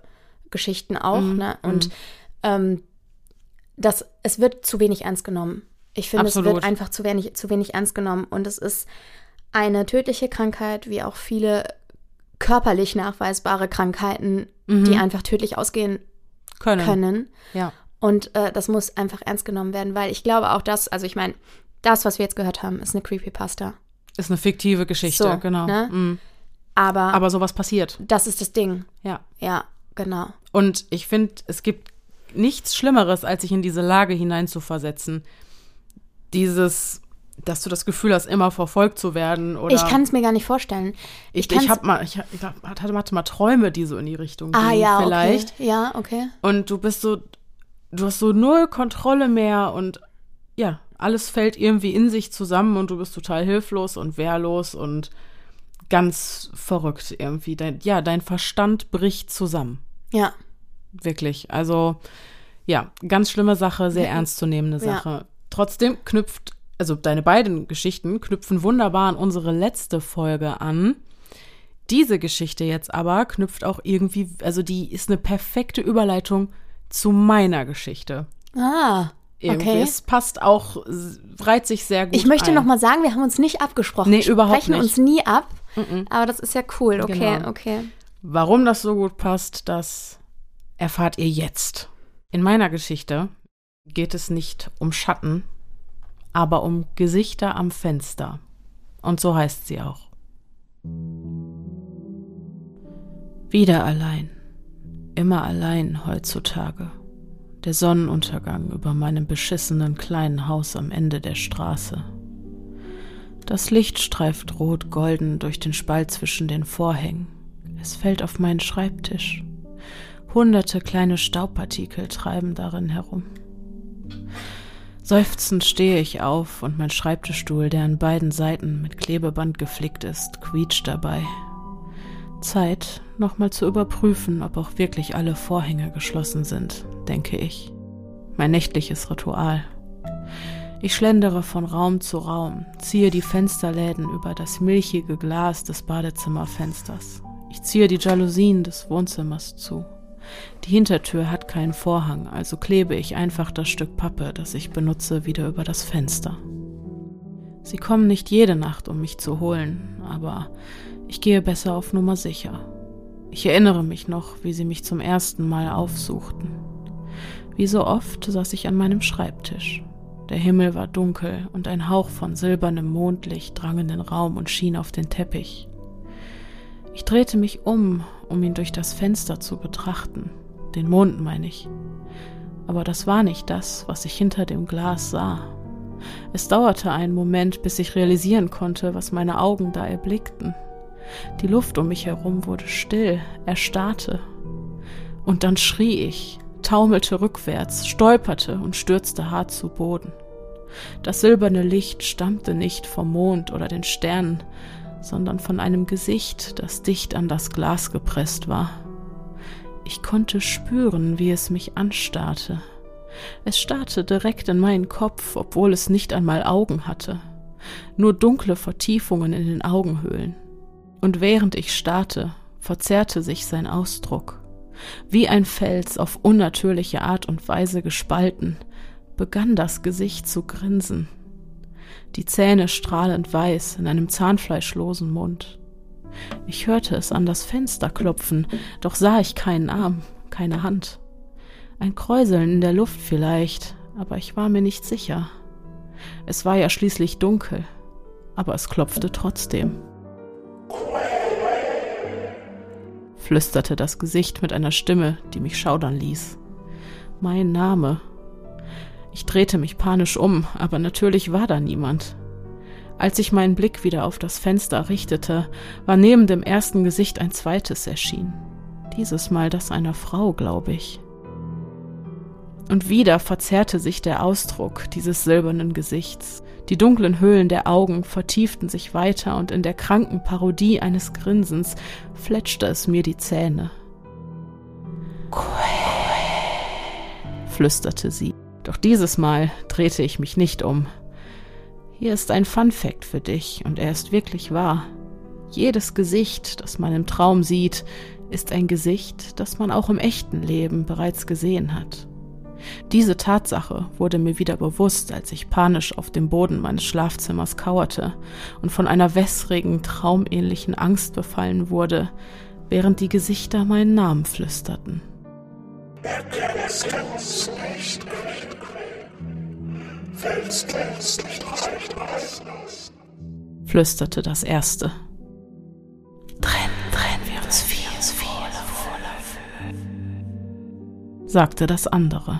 Geschichten 0.51 0.95
auch. 0.97 1.19
Mhm, 1.19 1.35
Ne? 1.35 1.57
Und 1.63 1.89
ähm, 2.43 2.83
das, 3.75 4.05
es 4.23 4.39
wird 4.39 4.65
zu 4.65 4.79
wenig 4.79 5.03
ernst 5.03 5.25
genommen. 5.25 5.63
Ich 5.93 6.09
finde, 6.09 6.25
es 6.25 6.35
Absolut. 6.35 6.55
wird 6.55 6.63
einfach 6.63 6.89
zu 6.89 7.03
wenig, 7.03 7.35
zu 7.35 7.49
wenig 7.49 7.73
ernst 7.73 7.93
genommen. 7.95 8.25
Und 8.25 8.47
es 8.47 8.57
ist 8.57 8.87
eine 9.51 9.85
tödliche 9.85 10.29
Krankheit, 10.29 10.89
wie 10.89 11.03
auch 11.03 11.15
viele 11.15 11.63
körperlich 12.39 12.95
nachweisbare 12.95 13.67
Krankheiten, 13.67 14.47
die 14.67 14.95
einfach 14.97 15.21
tödlich 15.21 15.57
ausgehen 15.57 15.99
Können. 16.59 16.85
können. 16.85 17.27
Ja. 17.53 17.71
Und 17.99 18.35
äh, 18.35 18.51
das 18.51 18.67
muss 18.67 18.97
einfach 18.97 19.21
ernst 19.25 19.45
genommen 19.45 19.73
werden, 19.73 19.93
weil 19.93 20.11
ich 20.11 20.23
glaube 20.23 20.51
auch 20.51 20.61
das, 20.61 20.87
also 20.87 21.05
ich 21.05 21.15
meine, 21.15 21.35
das, 21.81 22.05
was 22.05 22.17
wir 22.17 22.23
jetzt 22.23 22.35
gehört 22.35 22.63
haben, 22.63 22.79
ist 22.79 22.95
eine 22.95 23.01
Creepypasta. 23.01 23.73
Ist 24.17 24.29
eine 24.31 24.37
fiktive 24.37 24.85
Geschichte, 24.85 25.23
So, 25.23 25.37
genau. 25.37 25.65
ne? 25.67 25.89
Mhm. 25.91 26.19
Aber, 26.75 27.13
Aber 27.13 27.29
sowas 27.29 27.53
passiert. 27.53 27.97
das 27.99 28.25
ist 28.25 28.41
das 28.41 28.51
Ding. 28.51 28.85
Ja. 29.03 29.19
Ja, 29.39 29.65
genau. 29.95 30.27
Und 30.51 30.85
ich 30.89 31.07
finde, 31.07 31.35
es 31.47 31.61
gibt 31.61 31.91
nichts 32.33 32.75
Schlimmeres, 32.75 33.23
als 33.25 33.41
sich 33.43 33.51
in 33.51 33.61
diese 33.61 33.81
Lage 33.81 34.13
hineinzuversetzen. 34.13 35.23
Dieses, 36.33 37.01
dass 37.45 37.61
du 37.63 37.69
das 37.69 37.85
Gefühl 37.85 38.13
hast, 38.13 38.25
immer 38.25 38.51
verfolgt 38.51 38.99
zu 38.99 39.13
werden. 39.15 39.55
Oder 39.57 39.75
ich 39.75 39.85
kann 39.85 40.01
es 40.03 40.11
mir 40.11 40.21
gar 40.21 40.31
nicht 40.31 40.45
vorstellen. 40.45 40.93
ich, 41.31 41.47
kann's- 41.47 41.63
ich 41.63 41.69
hab 41.69 41.83
mal, 41.83 42.03
ich, 42.03 42.19
ich 42.31 42.41
hatte, 42.43 42.61
hatte 43.01 43.13
mal 43.13 43.23
Träume, 43.23 43.71
die 43.71 43.85
so 43.85 43.97
in 43.97 44.05
die 44.05 44.15
Richtung 44.15 44.53
Ah 44.53 44.69
gingen, 44.69 44.81
ja, 44.81 44.99
vielleicht. 45.01 45.53
okay. 45.53 45.65
Ja, 45.67 45.91
okay. 45.95 46.27
Und 46.41 46.69
du 46.69 46.77
bist 46.77 47.01
so, 47.01 47.21
du 47.91 48.05
hast 48.05 48.19
so 48.19 48.33
null 48.33 48.67
Kontrolle 48.67 49.27
mehr 49.27 49.73
und 49.73 49.99
ja, 50.55 50.79
alles 50.97 51.29
fällt 51.29 51.57
irgendwie 51.57 51.93
in 51.93 52.09
sich 52.09 52.31
zusammen 52.31 52.77
und 52.77 52.89
du 52.91 52.97
bist 52.97 53.13
total 53.15 53.43
hilflos 53.43 53.97
und 53.97 54.17
wehrlos 54.17 54.73
und 54.75 55.09
ganz 55.89 56.49
verrückt 56.53 57.15
irgendwie. 57.17 57.55
Dein, 57.55 57.79
ja, 57.83 58.01
dein 58.01 58.21
Verstand 58.21 58.91
bricht 58.91 59.31
zusammen. 59.31 59.79
Ja. 60.11 60.33
Wirklich. 60.93 61.51
Also, 61.51 61.97
ja, 62.65 62.91
ganz 63.07 63.31
schlimme 63.31 63.55
Sache, 63.55 63.91
sehr 63.91 64.09
ernstzunehmende 64.09 64.79
Sache. 64.79 65.09
Ja. 65.09 65.25
Trotzdem 65.53 66.03
knüpft, 66.03 66.53
also 66.79 66.95
deine 66.95 67.21
beiden 67.21 67.67
Geschichten 67.67 68.19
knüpfen 68.19 68.63
wunderbar 68.63 69.09
an 69.09 69.15
unsere 69.15 69.51
letzte 69.51 70.01
Folge 70.01 70.61
an. 70.61 70.95
Diese 71.91 72.17
Geschichte 72.17 72.63
jetzt 72.63 72.91
aber 72.91 73.25
knüpft 73.25 73.63
auch 73.63 73.79
irgendwie, 73.83 74.31
also 74.41 74.63
die 74.63 74.91
ist 74.91 75.09
eine 75.09 75.17
perfekte 75.17 75.81
Überleitung 75.81 76.49
zu 76.89 77.11
meiner 77.11 77.65
Geschichte. 77.65 78.25
Ah. 78.57 79.11
Irgendwie. 79.37 79.69
Okay. 79.69 79.81
Es 79.83 80.01
passt 80.01 80.41
auch, 80.41 80.83
reiht 81.39 81.67
sich 81.67 81.85
sehr 81.85 82.07
gut. 82.07 82.15
Ich 82.15 82.25
möchte 82.25 82.49
ein. 82.49 82.55
noch 82.55 82.63
mal 82.63 82.79
sagen, 82.79 83.03
wir 83.03 83.11
haben 83.11 83.21
uns 83.21 83.37
nicht 83.37 83.61
abgesprochen. 83.61 84.09
Nee, 84.09 84.25
wir 84.25 84.31
überhaupt 84.31 84.63
sprechen 84.63 84.81
uns 84.81 84.97
nie 84.97 85.23
ab. 85.23 85.49
Mm 85.75 85.81
-mm. 85.81 86.05
Aber 86.09 86.25
das 86.25 86.39
ist 86.39 86.55
ja 86.55 86.63
cool. 86.79 86.99
Okay, 86.99 87.37
genau. 87.37 87.47
okay. 87.47 87.81
Warum 88.23 88.65
das 88.65 88.81
so 88.81 88.95
gut 88.95 89.17
passt, 89.17 89.69
das 89.69 90.17
erfahrt 90.77 91.19
ihr 91.19 91.29
jetzt. 91.29 91.89
In 92.31 92.41
meiner 92.41 92.71
Geschichte 92.71 93.29
geht 93.85 94.13
es 94.13 94.29
nicht 94.29 94.71
um 94.79 94.91
Schatten, 94.91 95.43
aber 96.31 96.63
um 96.63 96.85
Gesichter 96.95 97.55
am 97.55 97.71
Fenster. 97.71 98.39
Und 99.01 99.19
so 99.19 99.35
heißt 99.35 99.67
sie 99.67 99.81
auch. 99.81 100.09
Wieder 103.49 103.85
allein. 103.85 104.29
Immer 105.15 105.43
allein 105.43 106.05
heutzutage 106.07 106.91
der 107.63 107.73
Sonnenuntergang 107.73 108.69
über 108.71 108.93
meinem 108.93 109.25
beschissenen 109.25 109.95
kleinen 109.95 110.47
Haus 110.47 110.75
am 110.75 110.91
Ende 110.91 111.21
der 111.21 111.35
Straße. 111.35 112.03
Das 113.45 113.71
Licht 113.71 113.99
streift 113.99 114.59
rot-golden 114.59 115.39
durch 115.39 115.59
den 115.59 115.73
Spalt 115.73 116.11
zwischen 116.11 116.47
den 116.47 116.65
Vorhängen. 116.65 117.27
Es 117.79 117.95
fällt 117.95 118.23
auf 118.23 118.39
meinen 118.39 118.59
Schreibtisch. 118.59 119.43
Hunderte 120.33 120.79
kleine 120.79 121.17
Staubpartikel 121.17 122.07
treiben 122.07 122.55
darin 122.55 122.89
herum. 122.89 123.23
Seufzend 125.01 125.65
stehe 125.65 125.99
ich 125.99 126.21
auf 126.21 126.63
und 126.63 126.77
mein 126.77 126.89
Schreibtischstuhl, 126.89 127.69
der 127.69 127.83
an 127.83 127.97
beiden 127.97 128.31
Seiten 128.31 128.81
mit 128.81 128.97
Klebeband 128.97 129.57
geflickt 129.57 130.05
ist, 130.05 130.39
quietscht 130.41 130.87
dabei. 130.87 131.21
Zeit, 132.41 133.01
nochmal 133.17 133.49
zu 133.49 133.67
überprüfen, 133.67 134.41
ob 134.41 134.57
auch 134.57 134.77
wirklich 134.77 135.15
alle 135.15 135.35
Vorhänge 135.35 135.91
geschlossen 135.91 136.43
sind, 136.43 136.85
denke 137.07 137.37
ich. 137.37 137.73
Mein 138.37 138.51
nächtliches 138.51 139.09
Ritual. 139.09 139.63
Ich 140.81 140.95
schlendere 140.95 141.43
von 141.43 141.63
Raum 141.63 142.01
zu 142.01 142.17
Raum, 142.17 142.65
ziehe 142.77 143.09
die 143.09 143.21
Fensterläden 143.21 144.09
über 144.09 144.33
das 144.33 144.59
milchige 144.59 145.17
Glas 145.17 145.63
des 145.63 145.83
Badezimmerfensters. 145.83 147.21
Ich 147.49 147.61
ziehe 147.61 147.87
die 147.87 147.99
Jalousien 147.99 148.63
des 148.63 148.89
Wohnzimmers 148.89 149.55
zu. 149.55 149.85
Die 150.63 150.71
Hintertür 150.71 151.29
hat 151.29 151.47
keinen 151.47 151.73
Vorhang, 151.73 152.27
also 152.27 152.57
klebe 152.57 152.95
ich 152.95 153.15
einfach 153.15 153.51
das 153.51 153.69
Stück 153.69 153.97
Pappe, 153.97 154.33
das 154.33 154.53
ich 154.53 154.71
benutze, 154.71 155.25
wieder 155.25 155.47
über 155.47 155.63
das 155.63 155.83
Fenster. 155.83 156.37
Sie 157.63 157.77
kommen 157.77 158.07
nicht 158.07 158.29
jede 158.29 158.55
Nacht, 158.55 158.89
um 158.89 158.99
mich 158.99 159.17
zu 159.17 159.39
holen, 159.39 160.01
aber 160.07 160.49
ich 161.07 161.21
gehe 161.21 161.41
besser 161.41 161.75
auf 161.75 161.93
Nummer 161.93 162.15
sicher. 162.15 162.65
Ich 163.31 163.45
erinnere 163.45 163.83
mich 163.83 164.07
noch, 164.07 164.43
wie 164.43 164.53
sie 164.53 164.65
mich 164.65 164.83
zum 164.83 164.99
ersten 164.99 165.47
Mal 165.47 165.71
aufsuchten. 165.71 166.51
Wie 167.55 167.67
so 167.67 167.85
oft 167.85 168.25
saß 168.25 168.53
ich 168.53 168.67
an 168.67 168.75
meinem 168.75 169.01
Schreibtisch. 169.01 169.83
Der 170.29 170.37
Himmel 170.37 170.73
war 170.73 170.87
dunkel 170.87 171.47
und 171.53 171.67
ein 171.67 171.89
Hauch 171.89 172.09
von 172.09 172.35
silbernem 172.35 172.89
Mondlicht 172.89 173.61
drang 173.61 173.77
in 173.77 173.87
den 173.87 174.01
Raum 174.01 174.37
und 174.37 174.49
schien 174.49 174.75
auf 174.75 174.91
den 174.91 175.09
Teppich. 175.09 175.67
Ich 176.93 177.05
drehte 177.05 177.37
mich 177.37 177.65
um, 177.65 178.03
um 178.29 178.43
ihn 178.43 178.53
durch 178.53 178.71
das 178.71 178.93
Fenster 178.93 179.39
zu 179.39 179.57
betrachten, 179.57 180.29
den 180.75 180.89
Mond 180.89 181.19
meine 181.19 181.47
ich. 181.47 181.67
Aber 182.67 182.83
das 182.83 183.07
war 183.07 183.23
nicht 183.23 183.49
das, 183.49 183.85
was 183.87 184.05
ich 184.05 184.13
hinter 184.13 184.45
dem 184.45 184.65
Glas 184.65 185.09
sah. 185.09 185.39
Es 186.33 186.47
dauerte 186.47 186.91
einen 186.91 187.13
Moment, 187.13 187.61
bis 187.61 187.79
ich 187.79 187.95
realisieren 187.95 188.49
konnte, 188.49 188.93
was 188.93 189.11
meine 189.11 189.39
Augen 189.39 189.71
da 189.71 189.85
erblickten. 189.85 190.53
Die 191.41 191.47
Luft 191.47 191.77
um 191.77 191.87
mich 191.87 192.05
herum 192.05 192.45
wurde 192.45 192.67
still, 192.67 193.19
erstarrte. 193.45 194.19
Und 195.25 195.43
dann 195.43 195.57
schrie 195.57 196.01
ich, 196.01 196.39
taumelte 196.61 197.21
rückwärts, 197.21 197.87
stolperte 197.87 198.57
und 198.57 198.75
stürzte 198.75 199.31
hart 199.31 199.51
zu 199.51 199.69
Boden. 199.69 200.11
Das 201.01 201.21
silberne 201.21 201.61
Licht 201.61 202.03
stammte 202.03 202.53
nicht 202.53 202.85
vom 202.85 203.11
Mond 203.11 203.51
oder 203.51 203.67
den 203.67 203.83
Sternen, 203.83 204.43
sondern 205.03 205.39
von 205.39 205.59
einem 205.59 205.85
Gesicht, 205.85 206.59
das 206.59 206.81
dicht 206.81 207.15
an 207.15 207.27
das 207.27 207.49
Glas 207.49 207.91
gepresst 207.91 208.47
war. 208.47 208.69
Ich 209.85 210.01
konnte 210.01 210.41
spüren, 210.41 211.19
wie 211.19 211.31
es 211.31 211.49
mich 211.49 211.77
anstarrte. 211.77 212.61
Es 213.45 213.59
starrte 213.59 214.03
direkt 214.03 214.49
in 214.49 214.59
meinen 214.59 214.89
Kopf, 214.89 215.35
obwohl 215.35 215.73
es 215.73 215.89
nicht 215.89 216.13
einmal 216.13 216.43
Augen 216.43 216.87
hatte, 216.87 217.19
nur 217.97 218.13
dunkle 218.13 218.55
Vertiefungen 218.55 219.33
in 219.33 219.45
den 219.45 219.61
Augenhöhlen 219.61 220.35
und 221.03 221.19
während 221.19 221.55
ich 221.55 221.75
starrte, 221.75 222.33
verzerrte 222.61 223.21
sich 223.21 223.45
sein 223.45 223.67
Ausdruck. 223.67 224.39
Wie 225.09 225.27
ein 225.27 225.43
Fels 225.43 225.97
auf 225.97 226.17
unnatürliche 226.21 227.01
Art 227.01 227.27
und 227.27 227.45
Weise 227.49 227.81
gespalten, 227.81 228.55
begann 229.17 229.57
das 229.57 229.81
Gesicht 229.81 230.29
zu 230.29 230.43
grinsen. 230.43 231.09
Die 232.15 232.25
Zähne 232.25 232.67
strahlend 232.67 233.33
weiß 233.33 233.77
in 233.77 233.87
einem 233.87 234.09
zahnfleischlosen 234.09 235.11
Mund. 235.11 235.59
Ich 236.45 236.67
hörte 236.67 236.95
es 236.95 237.11
an 237.11 237.25
das 237.25 237.43
Fenster 237.43 237.89
klopfen, 237.89 238.47
doch 238.81 238.95
sah 238.95 239.19
ich 239.19 239.35
keinen 239.35 239.69
Arm, 239.69 240.03
keine 240.29 240.63
Hand. 240.63 240.99
Ein 241.79 241.95
Kräuseln 241.95 242.53
in 242.53 242.61
der 242.61 242.73
Luft 242.73 242.99
vielleicht, 242.99 243.75
aber 243.97 244.17
ich 244.17 244.35
war 244.35 244.49
mir 244.49 244.61
nicht 244.61 244.85
sicher. 244.85 245.29
Es 246.25 246.45
war 246.45 246.55
ja 246.55 246.69
schließlich 246.69 247.17
dunkel, 247.17 247.65
aber 248.35 248.53
es 248.53 248.69
klopfte 248.69 249.11
trotzdem. 249.11 249.77
flüsterte 253.23 253.75
das 253.75 253.97
Gesicht 253.97 254.41
mit 254.41 254.53
einer 254.53 254.71
Stimme, 254.71 255.17
die 255.33 255.39
mich 255.39 255.57
schaudern 255.57 255.95
ließ. 255.95 256.37
Mein 257.21 257.51
Name. 257.51 258.01
Ich 259.13 259.25
drehte 259.25 259.57
mich 259.57 259.77
panisch 259.77 260.17
um, 260.17 260.45
aber 260.57 260.79
natürlich 260.79 261.31
war 261.31 261.47
da 261.47 261.59
niemand. 261.59 262.15
Als 262.97 263.19
ich 263.19 263.31
meinen 263.31 263.55
Blick 263.55 263.83
wieder 263.83 264.05
auf 264.05 264.19
das 264.19 264.39
Fenster 264.39 264.89
richtete, 264.89 265.49
war 265.85 265.97
neben 265.97 266.27
dem 266.27 266.43
ersten 266.43 266.83
Gesicht 266.83 267.19
ein 267.19 267.31
zweites 267.31 267.87
erschienen. 267.87 268.33
Dieses 268.97 269.31
Mal 269.31 269.49
das 269.49 269.71
einer 269.71 269.93
Frau, 269.93 270.33
glaube 270.33 270.73
ich. 270.73 270.99
Und 272.69 272.89
wieder 272.89 273.19
verzerrte 273.19 273.79
sich 273.79 274.01
der 274.01 274.23
Ausdruck 274.23 274.89
dieses 274.91 275.23
silbernen 275.23 275.73
Gesichts. 275.73 276.43
Die 276.69 276.77
dunklen 276.77 277.19
Höhlen 277.19 277.49
der 277.49 277.67
Augen 277.67 278.03
vertieften 278.03 278.69
sich 278.69 278.93
weiter 278.93 279.37
und 279.37 279.51
in 279.51 279.63
der 279.63 279.73
kranken 279.73 280.23
Parodie 280.23 280.79
eines 280.79 281.11
Grinsens 281.11 281.75
fletschte 282.13 282.67
es 282.67 282.87
mir 282.87 283.03
die 283.03 283.17
Zähne. 283.17 283.71
flüsterte 287.53 288.11
sie. 288.11 288.33
Doch 288.63 288.77
dieses 288.77 289.17
Mal 289.17 289.51
drehte 289.67 290.03
ich 290.03 290.19
mich 290.19 290.37
nicht 290.37 290.63
um. 290.63 290.87
Hier 291.91 292.13
ist 292.13 292.31
ein 292.31 292.45
Fun 292.45 292.71
Fact 292.71 293.05
für 293.05 293.21
dich, 293.21 293.63
und 293.65 293.79
er 293.79 293.91
ist 293.91 294.11
wirklich 294.11 294.51
wahr. 294.51 294.85
Jedes 295.51 295.93
Gesicht, 295.93 296.61
das 296.61 296.79
man 296.79 296.93
im 296.93 297.05
Traum 297.05 297.43
sieht, 297.43 297.85
ist 298.31 298.51
ein 298.51 298.67
Gesicht, 298.67 299.39
das 299.39 299.59
man 299.59 299.71
auch 299.71 299.89
im 299.89 299.99
echten 299.99 300.41
Leben 300.41 300.85
bereits 300.85 301.27
gesehen 301.27 301.75
hat. 301.75 302.07
Diese 302.91 303.17
Tatsache 303.17 303.85
wurde 303.97 304.17
mir 304.17 304.39
wieder 304.39 304.57
bewusst, 304.57 305.11
als 305.11 305.31
ich 305.31 305.49
panisch 305.49 305.97
auf 305.97 306.11
dem 306.11 306.29
Boden 306.29 306.59
meines 306.59 306.83
Schlafzimmers 306.83 307.57
kauerte 307.57 308.13
und 308.61 308.71
von 308.71 308.87
einer 308.87 309.15
wässrigen, 309.15 309.83
traumähnlichen 309.83 310.73
Angst 310.73 311.13
befallen 311.13 311.69
wurde, 311.69 312.09
während 312.69 313.01
die 313.01 313.09
Gesichter 313.09 313.65
meinen 313.65 313.93
Namen 313.95 314.25
flüsterten. 314.25 315.01
Erkennst 316.01 316.91
du 316.91 316.97
uns 317.13 317.49
nicht, 317.75 318.05
Willst 320.23 320.71
du 321.21 321.27
nicht 321.27 321.45
reichen 321.45 321.93
flüsterte 323.73 324.21
das 324.21 324.43
erste. 324.43 324.91
Trennen, 326.39 326.69
trennen 326.91 327.23
wir 327.25 327.43
uns 327.43 327.63
viel, 327.63 327.89
viel, 327.99 328.29
sagte 331.25 331.65
das 331.65 331.87
andere. 331.87 332.39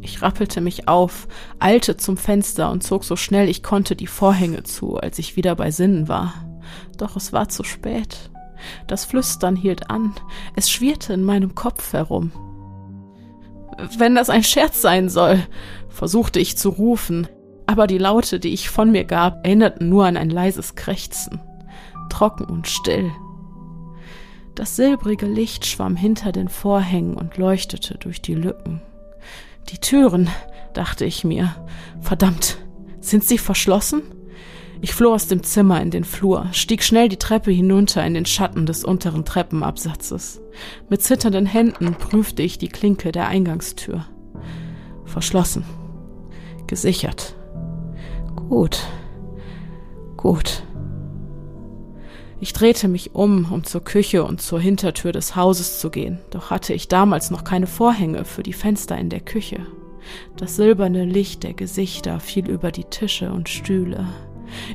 Ich 0.00 0.22
rappelte 0.22 0.62
mich 0.62 0.88
auf, 0.88 1.28
eilte 1.58 1.98
zum 1.98 2.16
Fenster 2.16 2.70
und 2.70 2.82
zog 2.82 3.04
so 3.04 3.14
schnell 3.14 3.50
ich 3.50 3.62
konnte 3.62 3.94
die 3.94 4.06
Vorhänge 4.06 4.62
zu, 4.62 4.96
als 4.96 5.18
ich 5.18 5.36
wieder 5.36 5.54
bei 5.54 5.70
Sinnen 5.70 6.08
war. 6.08 6.32
Doch 6.96 7.14
es 7.14 7.34
war 7.34 7.50
zu 7.50 7.62
spät. 7.62 8.30
Das 8.86 9.04
Flüstern 9.04 9.56
hielt 9.56 9.90
an, 9.90 10.14
es 10.56 10.70
schwirrte 10.70 11.12
in 11.12 11.24
meinem 11.24 11.54
Kopf 11.54 11.92
herum. 11.92 12.32
Wenn 13.96 14.14
das 14.14 14.30
ein 14.30 14.42
Scherz 14.42 14.82
sein 14.82 15.08
soll, 15.08 15.38
versuchte 15.88 16.40
ich 16.40 16.56
zu 16.56 16.70
rufen, 16.70 17.28
aber 17.66 17.86
die 17.86 17.98
Laute, 17.98 18.40
die 18.40 18.52
ich 18.52 18.70
von 18.70 18.90
mir 18.90 19.04
gab, 19.04 19.44
erinnerten 19.44 19.88
nur 19.88 20.06
an 20.06 20.16
ein 20.16 20.30
leises 20.30 20.74
Krächzen, 20.74 21.40
trocken 22.10 22.44
und 22.44 22.66
still. 22.66 23.10
Das 24.54 24.74
silbrige 24.74 25.26
Licht 25.26 25.66
schwamm 25.66 25.94
hinter 25.94 26.32
den 26.32 26.48
Vorhängen 26.48 27.14
und 27.14 27.36
leuchtete 27.36 27.96
durch 27.98 28.20
die 28.20 28.34
Lücken. 28.34 28.80
Die 29.68 29.78
Türen, 29.78 30.28
dachte 30.72 31.04
ich 31.04 31.24
mir. 31.24 31.54
Verdammt, 32.00 32.58
sind 33.00 33.24
sie 33.24 33.38
verschlossen? 33.38 34.02
Ich 34.80 34.94
floh 34.94 35.14
aus 35.14 35.26
dem 35.26 35.42
Zimmer 35.42 35.82
in 35.82 35.90
den 35.90 36.04
Flur, 36.04 36.46
stieg 36.52 36.84
schnell 36.84 37.08
die 37.08 37.16
Treppe 37.16 37.50
hinunter 37.50 38.04
in 38.06 38.14
den 38.14 38.26
Schatten 38.26 38.64
des 38.64 38.84
unteren 38.84 39.24
Treppenabsatzes. 39.24 40.40
Mit 40.88 41.02
zitternden 41.02 41.46
Händen 41.46 41.94
prüfte 41.94 42.42
ich 42.42 42.58
die 42.58 42.68
Klinke 42.68 43.10
der 43.10 43.26
Eingangstür. 43.26 44.06
Verschlossen. 45.04 45.64
Gesichert. 46.66 47.34
Gut. 48.36 48.80
Gut. 50.16 50.62
Ich 52.40 52.52
drehte 52.52 52.86
mich 52.86 53.16
um, 53.16 53.50
um 53.50 53.64
zur 53.64 53.82
Küche 53.82 54.24
und 54.24 54.40
zur 54.40 54.60
Hintertür 54.60 55.10
des 55.10 55.34
Hauses 55.34 55.80
zu 55.80 55.90
gehen, 55.90 56.20
doch 56.30 56.50
hatte 56.50 56.72
ich 56.72 56.86
damals 56.86 57.32
noch 57.32 57.42
keine 57.42 57.66
Vorhänge 57.66 58.24
für 58.24 58.44
die 58.44 58.52
Fenster 58.52 58.96
in 58.96 59.10
der 59.10 59.20
Küche. 59.20 59.66
Das 60.36 60.54
silberne 60.54 61.04
Licht 61.04 61.42
der 61.42 61.54
Gesichter 61.54 62.20
fiel 62.20 62.48
über 62.48 62.70
die 62.70 62.84
Tische 62.84 63.32
und 63.32 63.48
Stühle. 63.48 64.06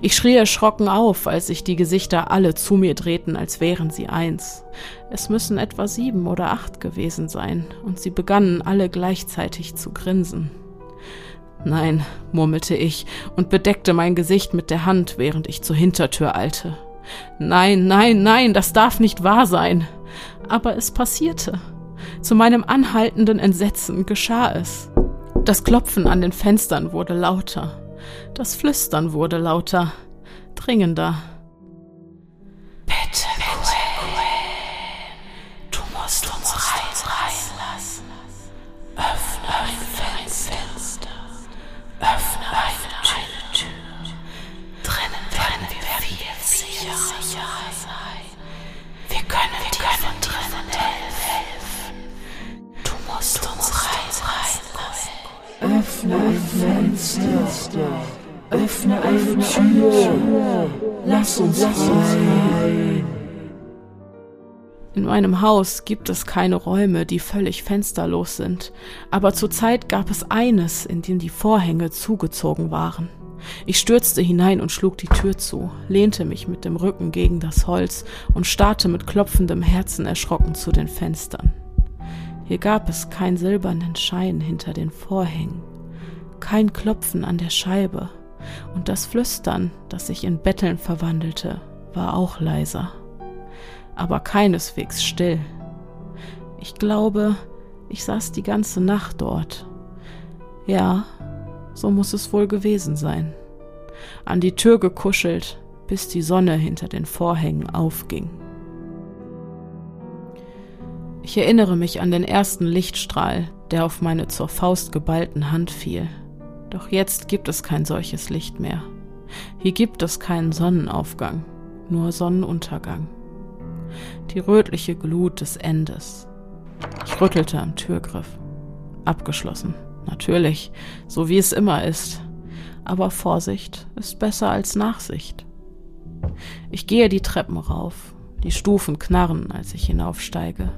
Ich 0.01 0.15
schrie 0.15 0.35
erschrocken 0.35 0.87
auf, 0.87 1.27
als 1.27 1.47
sich 1.47 1.63
die 1.63 1.75
Gesichter 1.75 2.31
alle 2.31 2.53
zu 2.53 2.75
mir 2.75 2.95
drehten, 2.95 3.35
als 3.35 3.59
wären 3.59 3.89
sie 3.89 4.07
eins. 4.07 4.63
Es 5.11 5.29
müssen 5.29 5.57
etwa 5.57 5.87
sieben 5.87 6.27
oder 6.27 6.51
acht 6.51 6.79
gewesen 6.79 7.29
sein, 7.29 7.65
und 7.83 7.99
sie 7.99 8.09
begannen 8.09 8.61
alle 8.61 8.89
gleichzeitig 8.89 9.75
zu 9.75 9.91
grinsen. 9.91 10.51
Nein, 11.65 12.05
murmelte 12.31 12.75
ich 12.75 13.05
und 13.35 13.49
bedeckte 13.49 13.93
mein 13.93 14.15
Gesicht 14.15 14.53
mit 14.53 14.69
der 14.69 14.85
Hand, 14.85 15.15
während 15.17 15.47
ich 15.47 15.61
zur 15.61 15.75
Hintertür 15.75 16.35
eilte. 16.35 16.77
Nein, 17.39 17.87
nein, 17.87 18.23
nein, 18.23 18.53
das 18.53 18.73
darf 18.73 18.99
nicht 18.99 19.23
wahr 19.23 19.45
sein. 19.45 19.87
Aber 20.49 20.75
es 20.75 20.91
passierte. 20.91 21.59
Zu 22.21 22.35
meinem 22.35 22.63
anhaltenden 22.63 23.39
Entsetzen 23.39 24.05
geschah 24.05 24.51
es. 24.53 24.89
Das 25.45 25.63
Klopfen 25.63 26.07
an 26.07 26.21
den 26.21 26.31
Fenstern 26.31 26.91
wurde 26.91 27.13
lauter. 27.13 27.82
Das 28.33 28.55
Flüstern 28.55 29.13
wurde 29.13 29.37
lauter, 29.37 29.93
dringender. 30.55 31.15
Öffne 58.53 59.01
eine 59.01 59.39
Tür. 59.39 60.69
Lass 61.05 61.39
uns 61.39 61.63
rein. 61.63 63.03
In 64.93 65.05
meinem 65.05 65.41
Haus 65.41 65.85
gibt 65.85 66.09
es 66.09 66.27
keine 66.27 66.55
Räume, 66.55 67.07
die 67.07 67.17
völlig 67.17 67.63
fensterlos 67.63 68.37
sind, 68.37 68.71
aber 69.09 69.33
zurzeit 69.33 69.89
gab 69.89 70.11
es 70.11 70.29
eines, 70.29 70.85
in 70.85 71.01
dem 71.01 71.17
die 71.17 71.29
Vorhänge 71.29 71.89
zugezogen 71.89 72.69
waren. 72.69 73.09
Ich 73.65 73.79
stürzte 73.79 74.21
hinein 74.21 74.61
und 74.61 74.71
schlug 74.71 74.99
die 74.99 75.07
Tür 75.07 75.35
zu, 75.35 75.71
lehnte 75.89 76.23
mich 76.23 76.47
mit 76.47 76.63
dem 76.63 76.75
Rücken 76.75 77.11
gegen 77.11 77.39
das 77.39 77.65
Holz 77.65 78.05
und 78.35 78.45
starrte 78.45 78.87
mit 78.87 79.07
klopfendem 79.07 79.63
Herzen 79.63 80.05
erschrocken 80.05 80.53
zu 80.53 80.71
den 80.71 80.87
Fenstern. 80.87 81.53
Hier 82.45 82.59
gab 82.59 82.87
es 82.87 83.09
keinen 83.09 83.37
silbernen 83.37 83.95
Schein 83.95 84.39
hinter 84.39 84.73
den 84.73 84.91
Vorhängen, 84.91 85.63
kein 86.39 86.71
Klopfen 86.71 87.25
an 87.25 87.39
der 87.39 87.49
Scheibe, 87.49 88.09
und 88.75 88.89
das 88.89 89.05
Flüstern, 89.05 89.71
das 89.89 90.07
sich 90.07 90.23
in 90.23 90.39
Betteln 90.39 90.77
verwandelte, 90.77 91.61
war 91.93 92.15
auch 92.15 92.39
leiser, 92.39 92.91
aber 93.95 94.19
keineswegs 94.19 95.03
still. 95.03 95.39
Ich 96.59 96.75
glaube, 96.75 97.35
ich 97.89 98.03
saß 98.03 98.31
die 98.31 98.43
ganze 98.43 98.81
Nacht 98.81 99.21
dort. 99.21 99.67
Ja, 100.65 101.05
so 101.73 101.91
muss 101.91 102.13
es 102.13 102.31
wohl 102.33 102.47
gewesen 102.47 102.95
sein. 102.95 103.33
An 104.25 104.39
die 104.39 104.55
Tür 104.55 104.79
gekuschelt, 104.79 105.61
bis 105.87 106.07
die 106.07 106.21
Sonne 106.21 106.55
hinter 106.55 106.87
den 106.87 107.05
Vorhängen 107.05 107.69
aufging. 107.69 108.29
Ich 111.21 111.37
erinnere 111.37 111.75
mich 111.75 112.01
an 112.01 112.11
den 112.11 112.23
ersten 112.23 112.65
Lichtstrahl, 112.65 113.49
der 113.71 113.85
auf 113.85 114.01
meine 114.01 114.27
zur 114.27 114.49
Faust 114.49 114.91
geballten 114.91 115.51
Hand 115.51 115.71
fiel. 115.71 116.07
Doch 116.73 116.89
jetzt 116.89 117.27
gibt 117.27 117.47
es 117.47 117.61
kein 117.61 117.85
solches 117.85 118.31
Licht 118.31 118.59
mehr. 118.59 118.81
Hier 119.59 119.73
gibt 119.73 120.01
es 120.01 120.19
keinen 120.19 120.51
Sonnenaufgang, 120.51 121.45
nur 121.87 122.11
Sonnenuntergang. 122.11 123.07
Die 124.31 124.39
rötliche 124.39 124.95
Glut 124.95 125.41
des 125.41 125.55
Endes. 125.55 126.27
Ich 127.05 127.21
rüttelte 127.21 127.59
am 127.59 127.75
Türgriff. 127.75 128.39
Abgeschlossen. 129.05 129.75
Natürlich, 130.07 130.71
so 131.07 131.29
wie 131.29 131.37
es 131.37 131.53
immer 131.53 131.83
ist. 131.85 132.21
Aber 132.85 133.11
Vorsicht 133.11 133.87
ist 133.95 134.17
besser 134.17 134.49
als 134.49 134.75
Nachsicht. 134.75 135.45
Ich 136.71 136.87
gehe 136.87 137.07
die 137.07 137.21
Treppen 137.21 137.57
rauf. 137.57 138.15
Die 138.43 138.51
Stufen 138.51 138.97
knarren, 138.97 139.51
als 139.51 139.75
ich 139.75 139.85
hinaufsteige. 139.85 140.71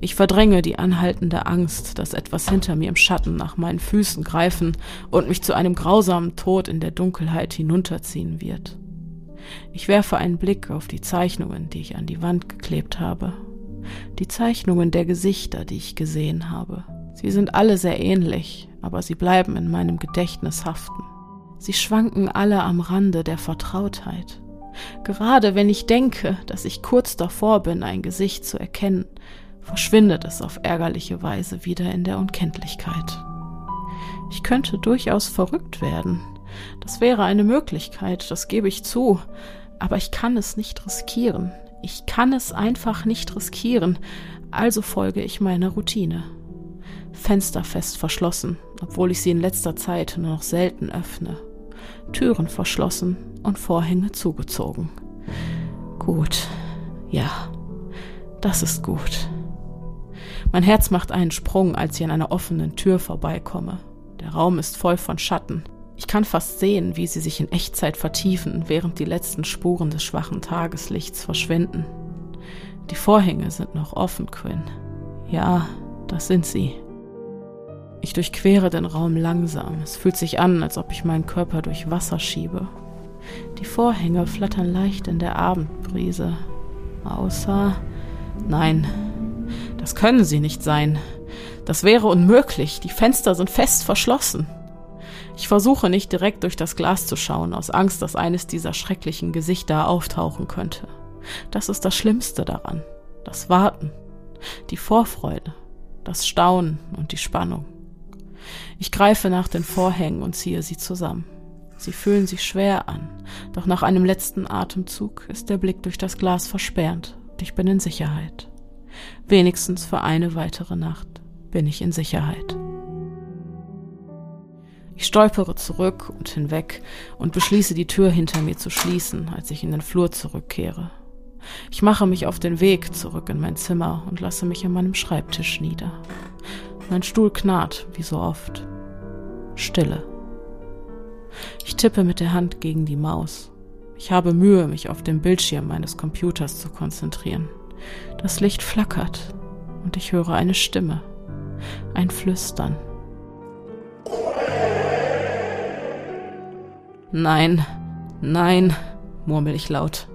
Ich 0.00 0.14
verdränge 0.14 0.62
die 0.62 0.78
anhaltende 0.78 1.46
Angst, 1.46 1.98
dass 1.98 2.12
etwas 2.12 2.48
hinter 2.48 2.76
mir 2.76 2.88
im 2.88 2.96
Schatten 2.96 3.36
nach 3.36 3.56
meinen 3.56 3.78
Füßen 3.78 4.24
greifen 4.24 4.76
und 5.10 5.28
mich 5.28 5.42
zu 5.42 5.54
einem 5.54 5.74
grausamen 5.74 6.36
Tod 6.36 6.68
in 6.68 6.80
der 6.80 6.90
Dunkelheit 6.90 7.54
hinunterziehen 7.54 8.40
wird. 8.40 8.78
Ich 9.72 9.88
werfe 9.88 10.16
einen 10.16 10.38
Blick 10.38 10.70
auf 10.70 10.88
die 10.88 11.00
Zeichnungen, 11.00 11.70
die 11.70 11.80
ich 11.80 11.96
an 11.96 12.06
die 12.06 12.22
Wand 12.22 12.48
geklebt 12.48 13.00
habe. 13.00 13.32
Die 14.18 14.28
Zeichnungen 14.28 14.90
der 14.90 15.04
Gesichter, 15.04 15.64
die 15.64 15.76
ich 15.76 15.94
gesehen 15.94 16.50
habe. 16.50 16.84
Sie 17.14 17.30
sind 17.30 17.54
alle 17.54 17.78
sehr 17.78 18.00
ähnlich, 18.00 18.68
aber 18.82 19.02
sie 19.02 19.14
bleiben 19.14 19.56
in 19.56 19.70
meinem 19.70 19.98
Gedächtnis 19.98 20.64
haften. 20.64 21.02
Sie 21.58 21.72
schwanken 21.72 22.28
alle 22.28 22.62
am 22.62 22.80
Rande 22.80 23.24
der 23.24 23.38
Vertrautheit. 23.38 24.42
Gerade 25.04 25.54
wenn 25.54 25.70
ich 25.70 25.86
denke, 25.86 26.36
dass 26.46 26.64
ich 26.64 26.82
kurz 26.82 27.16
davor 27.16 27.62
bin, 27.62 27.82
ein 27.82 28.02
Gesicht 28.02 28.44
zu 28.44 28.58
erkennen, 28.58 29.06
verschwindet 29.66 30.24
es 30.24 30.40
auf 30.40 30.60
ärgerliche 30.62 31.22
Weise 31.22 31.64
wieder 31.64 31.92
in 31.92 32.04
der 32.04 32.18
Unkenntlichkeit. 32.18 33.18
Ich 34.30 34.42
könnte 34.42 34.78
durchaus 34.78 35.26
verrückt 35.28 35.82
werden. 35.82 36.20
Das 36.80 37.00
wäre 37.00 37.24
eine 37.24 37.44
Möglichkeit, 37.44 38.30
das 38.30 38.48
gebe 38.48 38.68
ich 38.68 38.84
zu, 38.84 39.20
aber 39.78 39.96
ich 39.96 40.10
kann 40.10 40.36
es 40.36 40.56
nicht 40.56 40.86
riskieren. 40.86 41.52
Ich 41.82 42.06
kann 42.06 42.32
es 42.32 42.52
einfach 42.52 43.04
nicht 43.04 43.34
riskieren, 43.36 43.98
also 44.50 44.82
folge 44.82 45.22
ich 45.22 45.40
meiner 45.40 45.70
Routine. 45.70 46.24
Fenster 47.12 47.64
fest 47.64 47.98
verschlossen, 47.98 48.58
obwohl 48.80 49.10
ich 49.10 49.20
sie 49.20 49.30
in 49.30 49.40
letzter 49.40 49.74
Zeit 49.74 50.16
nur 50.16 50.30
noch 50.30 50.42
selten 50.42 50.90
öffne. 50.90 51.38
Türen 52.12 52.48
verschlossen 52.48 53.16
und 53.42 53.58
Vorhänge 53.58 54.12
zugezogen. 54.12 54.90
Gut, 55.98 56.46
ja, 57.10 57.50
das 58.40 58.62
ist 58.62 58.82
gut. 58.82 59.28
Mein 60.52 60.62
Herz 60.62 60.90
macht 60.90 61.12
einen 61.12 61.30
Sprung, 61.30 61.74
als 61.74 61.98
ich 61.98 62.04
an 62.04 62.10
einer 62.10 62.32
offenen 62.32 62.76
Tür 62.76 62.98
vorbeikomme. 62.98 63.78
Der 64.20 64.30
Raum 64.30 64.58
ist 64.58 64.76
voll 64.76 64.96
von 64.96 65.18
Schatten. 65.18 65.64
Ich 65.96 66.06
kann 66.06 66.24
fast 66.24 66.60
sehen, 66.60 66.96
wie 66.96 67.06
sie 67.06 67.20
sich 67.20 67.40
in 67.40 67.50
Echtzeit 67.50 67.96
vertiefen, 67.96 68.64
während 68.66 68.98
die 68.98 69.04
letzten 69.04 69.44
Spuren 69.44 69.90
des 69.90 70.02
schwachen 70.02 70.42
Tageslichts 70.42 71.24
verschwinden. 71.24 71.84
Die 72.90 72.94
Vorhänge 72.94 73.50
sind 73.50 73.74
noch 73.74 73.94
offen, 73.94 74.30
Quinn. 74.30 74.62
Ja, 75.28 75.66
das 76.06 76.28
sind 76.28 76.46
sie. 76.46 76.74
Ich 78.02 78.12
durchquere 78.12 78.70
den 78.70 78.84
Raum 78.84 79.16
langsam. 79.16 79.78
Es 79.82 79.96
fühlt 79.96 80.16
sich 80.16 80.38
an, 80.38 80.62
als 80.62 80.78
ob 80.78 80.92
ich 80.92 81.04
meinen 81.04 81.26
Körper 81.26 81.62
durch 81.62 81.90
Wasser 81.90 82.18
schiebe. 82.18 82.68
Die 83.58 83.64
Vorhänge 83.64 84.26
flattern 84.26 84.72
leicht 84.72 85.08
in 85.08 85.18
der 85.18 85.36
Abendbrise. 85.36 86.36
Außer. 87.04 87.74
Nein, 88.46 88.86
das 89.86 89.94
können 89.94 90.24
sie 90.24 90.40
nicht 90.40 90.64
sein. 90.64 90.98
Das 91.64 91.84
wäre 91.84 92.08
unmöglich. 92.08 92.80
Die 92.80 92.88
Fenster 92.88 93.36
sind 93.36 93.48
fest 93.48 93.84
verschlossen. 93.84 94.48
Ich 95.36 95.46
versuche 95.46 95.88
nicht 95.88 96.10
direkt 96.10 96.42
durch 96.42 96.56
das 96.56 96.74
Glas 96.74 97.06
zu 97.06 97.14
schauen, 97.14 97.54
aus 97.54 97.70
Angst, 97.70 98.02
dass 98.02 98.16
eines 98.16 98.48
dieser 98.48 98.74
schrecklichen 98.74 99.30
Gesichter 99.30 99.86
auftauchen 99.86 100.48
könnte. 100.48 100.88
Das 101.52 101.68
ist 101.68 101.84
das 101.84 101.94
Schlimmste 101.94 102.44
daran. 102.44 102.82
Das 103.24 103.48
Warten, 103.48 103.92
die 104.70 104.76
Vorfreude, 104.76 105.54
das 106.02 106.26
Staunen 106.26 106.80
und 106.96 107.12
die 107.12 107.16
Spannung. 107.16 107.64
Ich 108.80 108.90
greife 108.90 109.30
nach 109.30 109.46
den 109.46 109.62
Vorhängen 109.62 110.24
und 110.24 110.34
ziehe 110.34 110.64
sie 110.64 110.76
zusammen. 110.76 111.26
Sie 111.76 111.92
fühlen 111.92 112.26
sich 112.26 112.42
schwer 112.42 112.88
an, 112.88 113.08
doch 113.52 113.66
nach 113.66 113.84
einem 113.84 114.04
letzten 114.04 114.50
Atemzug 114.50 115.26
ist 115.28 115.48
der 115.48 115.58
Blick 115.58 115.84
durch 115.84 115.96
das 115.96 116.18
Glas 116.18 116.48
versperrt 116.48 117.16
und 117.30 117.40
ich 117.40 117.54
bin 117.54 117.68
in 117.68 117.78
Sicherheit. 117.78 118.48
Wenigstens 119.26 119.84
für 119.84 120.02
eine 120.02 120.34
weitere 120.34 120.76
Nacht 120.76 121.08
bin 121.50 121.66
ich 121.66 121.82
in 121.82 121.92
Sicherheit. 121.92 122.56
Ich 124.94 125.04
stolpere 125.04 125.54
zurück 125.54 126.10
und 126.18 126.28
hinweg 126.28 126.82
und 127.18 127.32
beschließe 127.32 127.74
die 127.74 127.86
Tür 127.86 128.10
hinter 128.10 128.40
mir 128.40 128.56
zu 128.56 128.70
schließen, 128.70 129.28
als 129.28 129.50
ich 129.50 129.62
in 129.62 129.70
den 129.70 129.82
Flur 129.82 130.10
zurückkehre. 130.10 130.90
Ich 131.70 131.82
mache 131.82 132.06
mich 132.06 132.26
auf 132.26 132.40
den 132.40 132.60
Weg 132.60 132.94
zurück 132.94 133.28
in 133.28 133.38
mein 133.38 133.56
Zimmer 133.56 134.04
und 134.08 134.20
lasse 134.20 134.46
mich 134.46 134.64
an 134.64 134.72
meinem 134.72 134.94
Schreibtisch 134.94 135.60
nieder. 135.60 135.92
Mein 136.90 137.02
Stuhl 137.02 137.30
knarrt, 137.30 137.86
wie 137.94 138.02
so 138.02 138.18
oft. 138.18 138.66
Stille. 139.54 140.04
Ich 141.64 141.76
tippe 141.76 142.04
mit 142.04 142.20
der 142.20 142.32
Hand 142.32 142.60
gegen 142.60 142.86
die 142.86 142.96
Maus. 142.96 143.50
Ich 143.98 144.12
habe 144.12 144.32
Mühe, 144.32 144.66
mich 144.66 144.88
auf 144.88 145.02
den 145.02 145.20
Bildschirm 145.20 145.68
meines 145.68 145.96
Computers 145.96 146.58
zu 146.58 146.68
konzentrieren. 146.68 147.48
Das 148.18 148.40
Licht 148.40 148.62
flackert 148.62 149.34
und 149.84 149.96
ich 149.96 150.12
höre 150.12 150.30
eine 150.30 150.54
Stimme, 150.54 151.02
ein 151.94 152.10
Flüstern. 152.10 152.76
Nein, 157.12 157.64
nein, 158.20 158.74
murmel 159.26 159.54
ich 159.54 159.68
laut. 159.68 160.08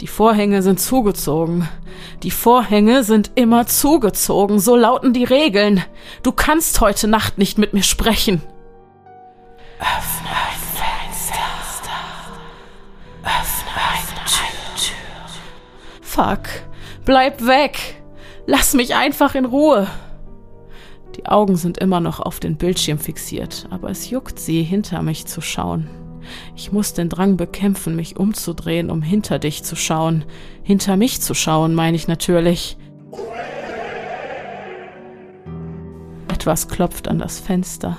Die 0.00 0.06
Vorhänge 0.06 0.62
sind 0.62 0.78
zugezogen. 0.78 1.68
Die 2.22 2.30
Vorhänge 2.30 3.02
sind 3.02 3.32
immer 3.34 3.66
zugezogen, 3.66 4.58
so 4.60 4.76
lauten 4.76 5.12
die 5.12 5.24
Regeln. 5.24 5.82
Du 6.22 6.32
kannst 6.32 6.80
heute 6.80 7.08
Nacht 7.08 7.38
nicht 7.38 7.58
mit 7.58 7.72
mir 7.72 7.82
sprechen. 7.82 8.42
Öffne 9.80 10.28
ein 10.28 10.60
Fenster. 10.76 11.34
Öffne 13.22 13.72
eine 13.74 14.24
Tür. 14.76 14.94
Fuck, 16.02 16.48
bleib 17.04 17.46
weg. 17.46 18.02
Lass 18.46 18.74
mich 18.74 18.94
einfach 18.94 19.34
in 19.34 19.44
Ruhe. 19.44 19.86
Die 21.16 21.26
Augen 21.26 21.56
sind 21.56 21.78
immer 21.78 22.00
noch 22.00 22.20
auf 22.20 22.40
den 22.40 22.56
Bildschirm 22.56 22.98
fixiert, 22.98 23.66
aber 23.70 23.90
es 23.90 24.10
juckt 24.10 24.38
sie, 24.38 24.62
hinter 24.62 25.02
mich 25.02 25.26
zu 25.26 25.40
schauen. 25.40 25.88
Ich 26.56 26.72
muss 26.72 26.94
den 26.94 27.08
Drang 27.08 27.36
bekämpfen, 27.36 27.96
mich 27.96 28.16
umzudrehen, 28.16 28.90
um 28.90 29.02
hinter 29.02 29.38
dich 29.38 29.62
zu 29.62 29.76
schauen. 29.76 30.24
Hinter 30.62 30.96
mich 30.96 31.20
zu 31.20 31.34
schauen, 31.34 31.74
meine 31.74 31.96
ich 31.96 32.08
natürlich. 32.08 32.76
Etwas 36.28 36.68
klopft 36.68 37.08
an 37.08 37.18
das 37.18 37.38
Fenster. 37.38 37.96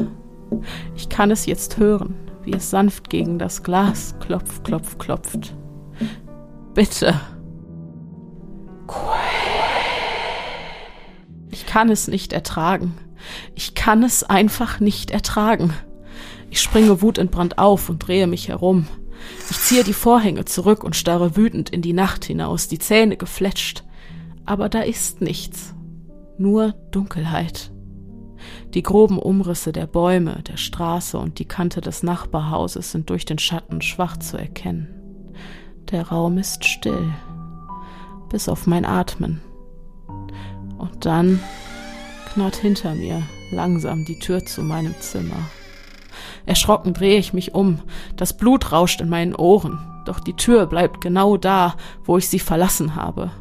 Ich 0.95 1.09
kann 1.09 1.31
es 1.31 1.45
jetzt 1.45 1.77
hören, 1.77 2.15
wie 2.43 2.53
es 2.53 2.69
sanft 2.69 3.09
gegen 3.09 3.39
das 3.39 3.63
Glas 3.63 4.15
klopft, 4.19 4.63
klopft, 4.63 4.99
klopft. 4.99 5.55
Bitte. 6.73 7.15
Ich 11.51 11.65
kann 11.65 11.89
es 11.89 12.07
nicht 12.07 12.33
ertragen. 12.33 12.93
Ich 13.55 13.75
kann 13.75 14.03
es 14.03 14.23
einfach 14.23 14.79
nicht 14.79 15.11
ertragen. 15.11 15.73
Ich 16.49 16.61
springe 16.61 17.01
wutentbrannt 17.01 17.57
auf 17.57 17.89
und 17.89 17.99
drehe 17.99 18.27
mich 18.27 18.47
herum. 18.47 18.87
Ich 19.49 19.57
ziehe 19.57 19.83
die 19.83 19.93
Vorhänge 19.93 20.45
zurück 20.45 20.83
und 20.83 20.95
starre 20.95 21.35
wütend 21.35 21.69
in 21.69 21.81
die 21.81 21.93
Nacht 21.93 22.25
hinaus, 22.25 22.67
die 22.67 22.79
Zähne 22.79 23.17
gefletscht. 23.17 23.83
Aber 24.45 24.69
da 24.69 24.81
ist 24.81 25.21
nichts. 25.21 25.73
Nur 26.37 26.73
Dunkelheit. 26.91 27.71
Die 28.73 28.83
groben 28.83 29.17
Umrisse 29.17 29.71
der 29.71 29.87
Bäume, 29.87 30.43
der 30.47 30.57
Straße 30.57 31.17
und 31.17 31.39
die 31.39 31.45
Kante 31.45 31.81
des 31.81 32.03
Nachbarhauses 32.03 32.91
sind 32.91 33.09
durch 33.09 33.25
den 33.25 33.39
Schatten 33.39 33.81
schwach 33.81 34.17
zu 34.17 34.37
erkennen. 34.37 34.87
Der 35.91 36.09
Raum 36.09 36.37
ist 36.37 36.65
still, 36.65 37.13
bis 38.35 38.49
auf 38.49 38.67
mein 38.67 38.83
Atmen. 38.83 39.39
Und 40.77 41.05
dann 41.05 41.39
knarrt 42.33 42.57
hinter 42.57 42.93
mir 42.93 43.23
langsam 43.49 44.03
die 44.03 44.19
Tür 44.19 44.45
zu 44.45 44.61
meinem 44.61 44.93
Zimmer. 44.99 45.37
Erschrocken 46.45 46.93
drehe 46.93 47.17
ich 47.17 47.31
mich 47.31 47.55
um. 47.55 47.79
Das 48.17 48.35
Blut 48.35 48.73
rauscht 48.73 48.99
in 48.99 49.07
meinen 49.07 49.35
Ohren. 49.35 49.79
Doch 50.03 50.19
die 50.19 50.33
Tür 50.33 50.65
bleibt 50.65 50.99
genau 50.99 51.37
da, 51.37 51.77
wo 52.03 52.17
ich 52.17 52.27
sie 52.27 52.39
verlassen 52.39 52.95
habe. 52.95 53.31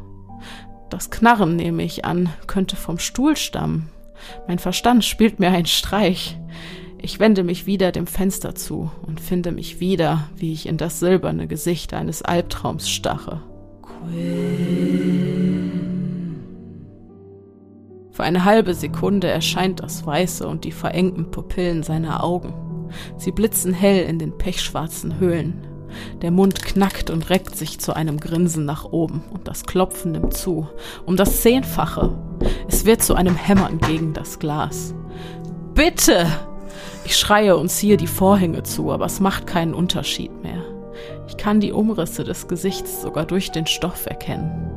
Das 0.89 1.09
Knarren, 1.09 1.57
nehme 1.57 1.83
ich 1.83 2.05
an, 2.05 2.29
könnte 2.47 2.77
vom 2.77 2.97
Stuhl 2.97 3.35
stammen. 3.35 3.89
Mein 4.47 4.59
Verstand 4.59 5.03
spielt 5.03 5.41
mir 5.41 5.49
einen 5.49 5.65
Streich. 5.65 6.39
Ich 7.01 7.19
wende 7.19 7.43
mich 7.43 7.65
wieder 7.65 7.91
dem 7.91 8.07
Fenster 8.07 8.55
zu 8.55 8.89
und 9.05 9.19
finde 9.19 9.51
mich 9.51 9.81
wieder, 9.81 10.29
wie 10.37 10.53
ich 10.53 10.67
in 10.67 10.77
das 10.77 11.01
silberne 11.01 11.47
Gesicht 11.47 11.93
eines 11.93 12.21
Albtraums 12.21 12.89
stache. 12.89 13.41
Für 18.11 18.23
eine 18.23 18.45
halbe 18.45 18.73
Sekunde 18.73 19.27
erscheint 19.27 19.81
das 19.81 20.05
Weiße 20.05 20.47
und 20.47 20.63
die 20.63 20.71
verengten 20.71 21.31
Pupillen 21.31 21.83
seiner 21.83 22.23
Augen. 22.23 22.53
Sie 23.17 23.31
blitzen 23.31 23.73
hell 23.73 24.05
in 24.05 24.19
den 24.19 24.37
pechschwarzen 24.37 25.19
Höhlen. 25.19 25.67
Der 26.21 26.31
Mund 26.31 26.63
knackt 26.63 27.09
und 27.09 27.29
reckt 27.29 27.55
sich 27.55 27.79
zu 27.79 27.95
einem 27.95 28.19
Grinsen 28.19 28.65
nach 28.65 28.85
oben 28.85 29.23
und 29.33 29.47
das 29.47 29.65
Klopfen 29.65 30.13
nimmt 30.13 30.33
zu, 30.33 30.67
um 31.05 31.17
das 31.17 31.41
Zehnfache. 31.41 32.17
Es 32.67 32.85
wird 32.85 33.01
zu 33.01 33.15
einem 33.15 33.35
Hämmern 33.35 33.79
gegen 33.79 34.13
das 34.13 34.39
Glas. 34.39 34.93
Bitte! 35.73 36.27
Ich 37.05 37.17
schreie 37.17 37.55
und 37.55 37.69
ziehe 37.69 37.97
die 37.97 38.07
Vorhänge 38.07 38.63
zu, 38.63 38.91
aber 38.91 39.05
es 39.05 39.19
macht 39.19 39.45
keinen 39.45 39.73
Unterschied 39.73 40.31
mehr. 40.41 40.74
Ich 41.27 41.37
kann 41.37 41.59
die 41.59 41.71
Umrisse 41.71 42.23
des 42.23 42.47
Gesichts 42.47 43.01
sogar 43.01 43.25
durch 43.25 43.51
den 43.51 43.65
Stoff 43.65 44.05
erkennen. 44.05 44.71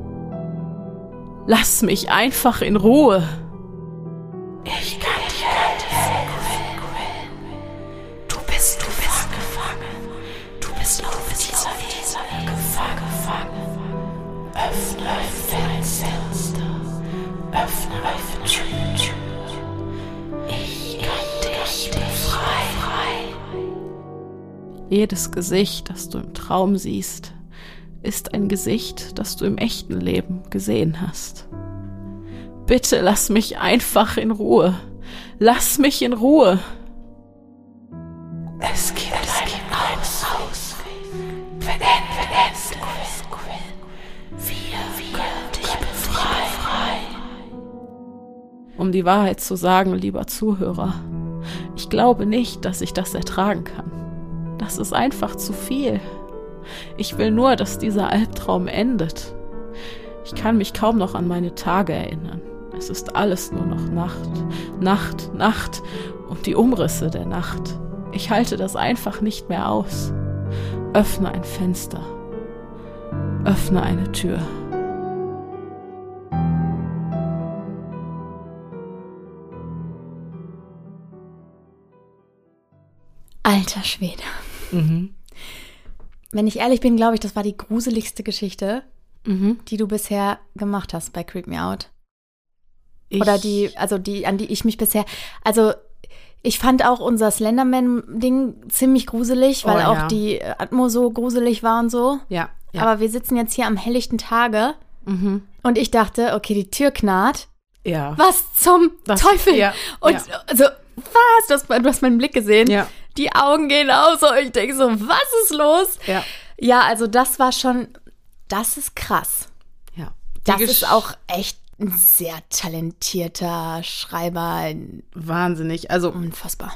Lass 1.46 1.82
mich 1.82 2.10
einfach 2.10 2.60
in 2.62 2.76
Ruhe! 2.76 3.22
Ich 4.64 4.98
kann 5.00 5.22
dir 5.28 5.46
helfen. 5.46 5.88
Du 8.28 8.36
bist, 8.46 8.80
du 8.82 8.86
bist 8.86 9.28
gefangen. 9.30 9.96
Du 10.60 10.68
bist 10.78 11.04
auf 11.04 11.28
dieser 11.32 11.70
Insel 11.98 12.20
gefangen. 12.44 13.78
Öffne 14.54 15.16
Fenster. 15.48 16.66
Öffne 17.52 17.96
eine 18.04 18.44
Tür. 18.44 18.67
Jedes 24.90 25.30
Gesicht, 25.30 25.90
das 25.90 26.08
du 26.08 26.18
im 26.18 26.32
Traum 26.32 26.76
siehst, 26.76 27.34
ist 28.02 28.32
ein 28.32 28.48
Gesicht, 28.48 29.18
das 29.18 29.36
du 29.36 29.44
im 29.44 29.58
echten 29.58 30.00
Leben 30.00 30.42
gesehen 30.48 31.02
hast. 31.02 31.46
Bitte 32.66 33.00
lass 33.00 33.28
mich 33.28 33.58
einfach 33.58 34.16
in 34.16 34.30
Ruhe. 34.30 34.74
Lass 35.38 35.78
mich 35.78 36.00
in 36.02 36.14
Ruhe. 36.14 36.58
Es 38.60 38.94
gibt 38.94 39.12
einen 39.12 39.98
Ausweg. 40.48 40.86
Beende 41.60 42.24
es, 42.50 42.70
Gwen. 43.30 43.62
Wir 44.38 44.78
können 45.12 45.52
dich 45.52 45.76
befreien. 45.76 47.16
Um 48.78 48.90
die 48.90 49.04
Wahrheit 49.04 49.40
zu 49.40 49.54
sagen, 49.54 49.94
lieber 49.94 50.26
Zuhörer, 50.26 50.94
ich 51.76 51.88
glaube 51.90 52.26
nicht, 52.26 52.64
dass 52.64 52.80
ich 52.80 52.92
das 52.92 53.14
ertragen 53.14 53.64
kann. 53.64 53.97
Das 54.68 54.76
ist 54.76 54.92
einfach 54.92 55.34
zu 55.34 55.54
viel. 55.54 55.98
Ich 56.98 57.16
will 57.16 57.30
nur, 57.30 57.56
dass 57.56 57.78
dieser 57.78 58.10
Albtraum 58.10 58.66
endet. 58.66 59.34
Ich 60.26 60.34
kann 60.34 60.58
mich 60.58 60.74
kaum 60.74 60.98
noch 60.98 61.14
an 61.14 61.26
meine 61.26 61.54
Tage 61.54 61.94
erinnern. 61.94 62.42
Es 62.76 62.90
ist 62.90 63.16
alles 63.16 63.50
nur 63.50 63.64
noch 63.64 63.88
Nacht, 63.88 64.28
Nacht, 64.78 65.32
Nacht 65.34 65.82
und 66.28 66.44
die 66.44 66.54
Umrisse 66.54 67.08
der 67.08 67.24
Nacht. 67.24 67.80
Ich 68.12 68.28
halte 68.28 68.58
das 68.58 68.76
einfach 68.76 69.22
nicht 69.22 69.48
mehr 69.48 69.70
aus. 69.70 70.12
Öffne 70.92 71.32
ein 71.32 71.44
Fenster. 71.44 72.02
Öffne 73.46 73.82
eine 73.82 74.12
Tür. 74.12 74.38
Alter 83.42 83.82
Schwede. 83.82 84.24
Mhm. 84.72 85.14
Wenn 86.30 86.46
ich 86.46 86.58
ehrlich 86.58 86.80
bin, 86.80 86.96
glaube 86.96 87.14
ich, 87.14 87.20
das 87.20 87.34
war 87.36 87.42
die 87.42 87.56
gruseligste 87.56 88.22
Geschichte, 88.22 88.82
Mhm. 89.24 89.58
die 89.68 89.76
du 89.76 89.86
bisher 89.88 90.38
gemacht 90.56 90.94
hast 90.94 91.12
bei 91.12 91.24
Creep 91.24 91.46
Me 91.46 91.62
Out. 91.62 91.88
Ich, 93.08 93.20
Oder 93.20 93.38
die, 93.38 93.70
also 93.76 93.96
die, 93.98 94.26
an 94.26 94.36
die 94.38 94.46
ich 94.52 94.64
mich 94.64 94.76
bisher, 94.76 95.04
also 95.42 95.72
ich 96.42 96.58
fand 96.58 96.84
auch 96.84 97.00
unser 97.00 97.30
Slenderman-Ding 97.30 98.68
ziemlich 98.68 99.06
gruselig, 99.06 99.64
weil 99.64 99.78
Oh, 99.78 99.88
auch 99.90 99.94
ja. 99.96 100.06
die 100.08 100.42
Atmo 100.44 100.88
so 100.88 101.10
gruselig 101.10 101.62
war 101.62 101.80
und 101.80 101.90
so. 101.90 102.20
Ja, 102.28 102.50
Ja. 102.72 102.82
aber 102.82 103.00
wir 103.00 103.08
sitzen 103.10 103.36
jetzt 103.36 103.54
hier 103.54 103.66
am 103.66 103.76
helllichten 103.76 104.18
Tage 104.18 104.74
Mhm. 105.06 105.42
und 105.62 105.78
ich 105.78 105.90
dachte, 105.90 106.34
okay, 106.34 106.54
die 106.54 106.70
Tür 106.70 106.90
knarrt. 106.90 107.48
Ja. 107.84 108.14
Was 108.18 108.52
zum 108.54 108.90
Das- 109.06 109.20
Teufel? 109.22 109.54
ja, 109.56 109.72
und 110.00 110.12
ja. 110.12 110.20
also, 110.46 110.64
was? 110.96 111.46
Du 111.48 111.54
hast, 111.54 111.68
du 111.70 111.88
hast 111.88 112.02
meinen 112.02 112.18
Blick 112.18 112.34
gesehen. 112.34 112.68
Ja. 112.70 112.86
Die 113.18 113.32
Augen 113.34 113.68
gehen 113.68 113.90
aus 113.90 114.22
und 114.22 114.36
ich 114.42 114.52
denke 114.52 114.74
so, 114.76 114.84
was 114.88 115.28
ist 115.44 115.52
los? 115.54 115.98
Ja. 116.06 116.24
Ja, 116.60 116.80
also 116.82 117.06
das 117.06 117.38
war 117.38 117.52
schon, 117.52 117.88
das 118.48 118.76
ist 118.76 118.96
krass. 118.96 119.48
Ja. 119.96 120.12
Die 120.38 120.44
Das 120.52 120.60
ist 120.62 120.90
auch 120.90 121.12
echt 121.26 121.58
ein 121.80 121.92
sehr 121.96 122.34
talentierter 122.50 123.82
Schreiber. 123.84 124.72
wahnsinnig. 125.14 125.90
Also 125.90 126.10
Unfassbar. 126.10 126.74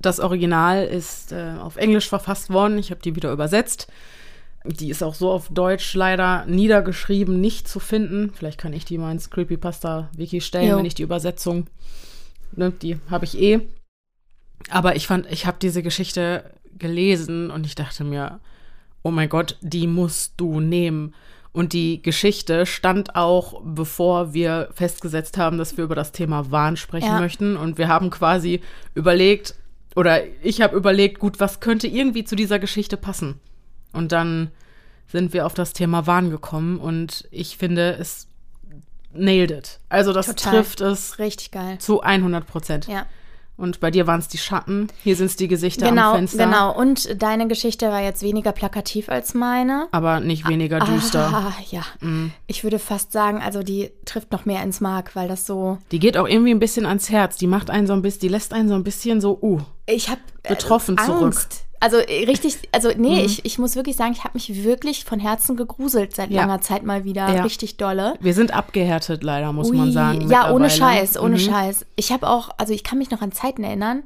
das 0.00 0.18
Original 0.18 0.84
ist 0.84 1.30
äh, 1.32 1.54
auf 1.60 1.76
Englisch 1.76 2.08
verfasst 2.08 2.50
worden. 2.50 2.78
Ich 2.78 2.90
habe 2.90 3.00
die 3.00 3.14
wieder 3.14 3.30
übersetzt. 3.32 3.86
Die 4.64 4.90
ist 4.90 5.02
auch 5.02 5.14
so 5.14 5.30
auf 5.30 5.48
Deutsch 5.50 5.94
leider 5.94 6.44
niedergeschrieben, 6.46 7.40
nicht 7.40 7.66
zu 7.68 7.80
finden. 7.80 8.32
Vielleicht 8.34 8.58
kann 8.58 8.72
ich 8.72 8.84
die 8.84 8.98
mal 8.98 9.12
ins 9.12 9.30
Creepypasta-Wiki 9.30 10.40
stellen, 10.40 10.68
Jo. 10.70 10.76
wenn 10.78 10.84
ich 10.84 10.94
die 10.94 11.02
Übersetzung, 11.02 11.66
ne, 12.52 12.70
die 12.70 12.98
habe 13.10 13.24
ich 13.24 13.38
eh. 13.40 13.60
Aber 14.68 14.96
ich 14.96 15.06
fand, 15.06 15.26
ich 15.30 15.46
habe 15.46 15.56
diese 15.60 15.82
Geschichte 15.82 16.50
gelesen 16.78 17.50
und 17.50 17.64
ich 17.66 17.74
dachte 17.74 18.04
mir, 18.04 18.40
oh 19.02 19.10
mein 19.10 19.28
Gott, 19.28 19.56
die 19.60 19.86
musst 19.86 20.34
du 20.36 20.60
nehmen. 20.60 21.14
Und 21.52 21.72
die 21.72 22.00
Geschichte 22.00 22.64
stand 22.64 23.16
auch, 23.16 23.60
bevor 23.64 24.32
wir 24.34 24.68
festgesetzt 24.72 25.36
haben, 25.36 25.58
dass 25.58 25.76
wir 25.76 25.84
über 25.84 25.96
das 25.96 26.12
Thema 26.12 26.50
Wahn 26.52 26.76
sprechen 26.76 27.08
Ja. 27.08 27.20
möchten. 27.20 27.56
Und 27.56 27.76
wir 27.78 27.88
haben 27.88 28.10
quasi 28.10 28.60
überlegt, 28.94 29.54
oder 29.96 30.22
ich 30.42 30.60
habe 30.60 30.76
überlegt, 30.76 31.18
gut, 31.18 31.40
was 31.40 31.58
könnte 31.58 31.88
irgendwie 31.88 32.24
zu 32.24 32.36
dieser 32.36 32.60
Geschichte 32.60 32.96
passen? 32.96 33.40
Und 33.92 34.12
dann 34.12 34.52
sind 35.08 35.32
wir 35.32 35.44
auf 35.44 35.54
das 35.54 35.72
Thema 35.72 36.06
Wahn 36.06 36.30
gekommen 36.30 36.78
und 36.78 37.26
ich 37.32 37.56
finde, 37.56 37.96
es 37.98 38.28
nailed 39.12 39.50
it. 39.50 39.80
Also 39.88 40.12
das 40.12 40.26
Total. 40.26 40.52
trifft 40.54 40.80
es 40.80 41.18
Richtig 41.18 41.50
geil. 41.50 41.78
zu 41.78 42.00
100 42.02 42.46
Prozent. 42.46 42.86
Ja. 42.86 43.06
Und 43.60 43.80
bei 43.80 43.90
dir 43.90 44.06
waren 44.06 44.20
es 44.20 44.28
die 44.28 44.38
Schatten, 44.38 44.88
hier 45.04 45.14
sind 45.16 45.26
es 45.26 45.36
die 45.36 45.46
Gesichter 45.48 45.88
Genau, 45.90 46.10
am 46.10 46.16
Fenster. 46.16 46.44
genau. 46.46 46.76
Und 46.76 47.22
deine 47.22 47.46
Geschichte 47.46 47.88
war 47.90 48.00
jetzt 48.02 48.22
weniger 48.22 48.52
plakativ 48.52 49.08
als 49.08 49.34
meine. 49.34 49.88
Aber 49.92 50.20
nicht 50.20 50.48
weniger 50.48 50.80
düster. 50.80 51.28
Mhm. 51.28 51.34
Ah, 51.34 51.52
ja. 51.70 51.82
Ich 52.46 52.64
würde 52.64 52.78
fast 52.78 53.12
sagen, 53.12 53.40
also 53.42 53.62
die 53.62 53.90
trifft 54.04 54.32
noch 54.32 54.46
mehr 54.46 54.62
ins 54.62 54.80
Mark, 54.80 55.14
weil 55.14 55.28
das 55.28 55.46
so. 55.46 55.78
Die 55.92 55.98
geht 55.98 56.16
auch 56.16 56.26
irgendwie 56.26 56.50
ein 56.52 56.58
bisschen 56.58 56.86
ans 56.86 57.10
Herz. 57.10 57.36
Die 57.36 57.46
macht 57.46 57.70
einen 57.70 57.86
so 57.86 57.92
ein 57.92 58.02
bisschen, 58.02 58.20
die 58.20 58.28
lässt 58.28 58.52
einen 58.52 58.68
so 58.68 58.74
ein 58.74 58.84
bisschen 58.84 59.20
so, 59.20 59.38
uh. 59.40 59.60
Ich 59.86 60.08
habe 60.08 60.20
Betroffen 60.42 60.96
Angst. 60.98 61.10
zurück. 61.52 61.69
Also 61.80 61.96
äh, 61.96 62.24
richtig, 62.26 62.58
also 62.72 62.90
nee, 62.96 63.20
Mhm. 63.20 63.24
ich, 63.24 63.44
ich 63.44 63.58
muss 63.58 63.74
wirklich 63.74 63.96
sagen, 63.96 64.12
ich 64.12 64.22
habe 64.24 64.34
mich 64.34 64.64
wirklich 64.64 65.04
von 65.04 65.18
Herzen 65.18 65.56
gegruselt 65.56 66.14
seit 66.14 66.30
Ja. 66.30 66.42
langer 66.42 66.60
Zeit 66.60 66.82
mal 66.84 67.04
wieder. 67.04 67.26
Ja. 67.34 67.42
Richtig 67.42 67.78
dolle. 67.78 68.14
Wir 68.20 68.34
sind 68.34 68.52
abgehärtet, 68.54 69.22
leider, 69.22 69.52
muss 69.52 69.72
man 69.72 69.88
Ui, 69.88 69.92
sagen. 69.92 70.28
Ja, 70.30 70.52
ohne. 70.52 70.68
Scheiß, 70.70 71.18
ohne 71.18 71.36
Mhm. 71.36 71.38
Scheiß. 71.40 71.86
Ich 71.96 72.12
habe 72.12 72.28
auch, 72.28 72.50
also 72.58 72.72
ich 72.74 72.84
kann 72.84 72.98
mich 72.98 73.10
noch 73.10 73.22
an 73.22 73.32
Zeiten 73.32 73.64
erinnern, 73.64 74.02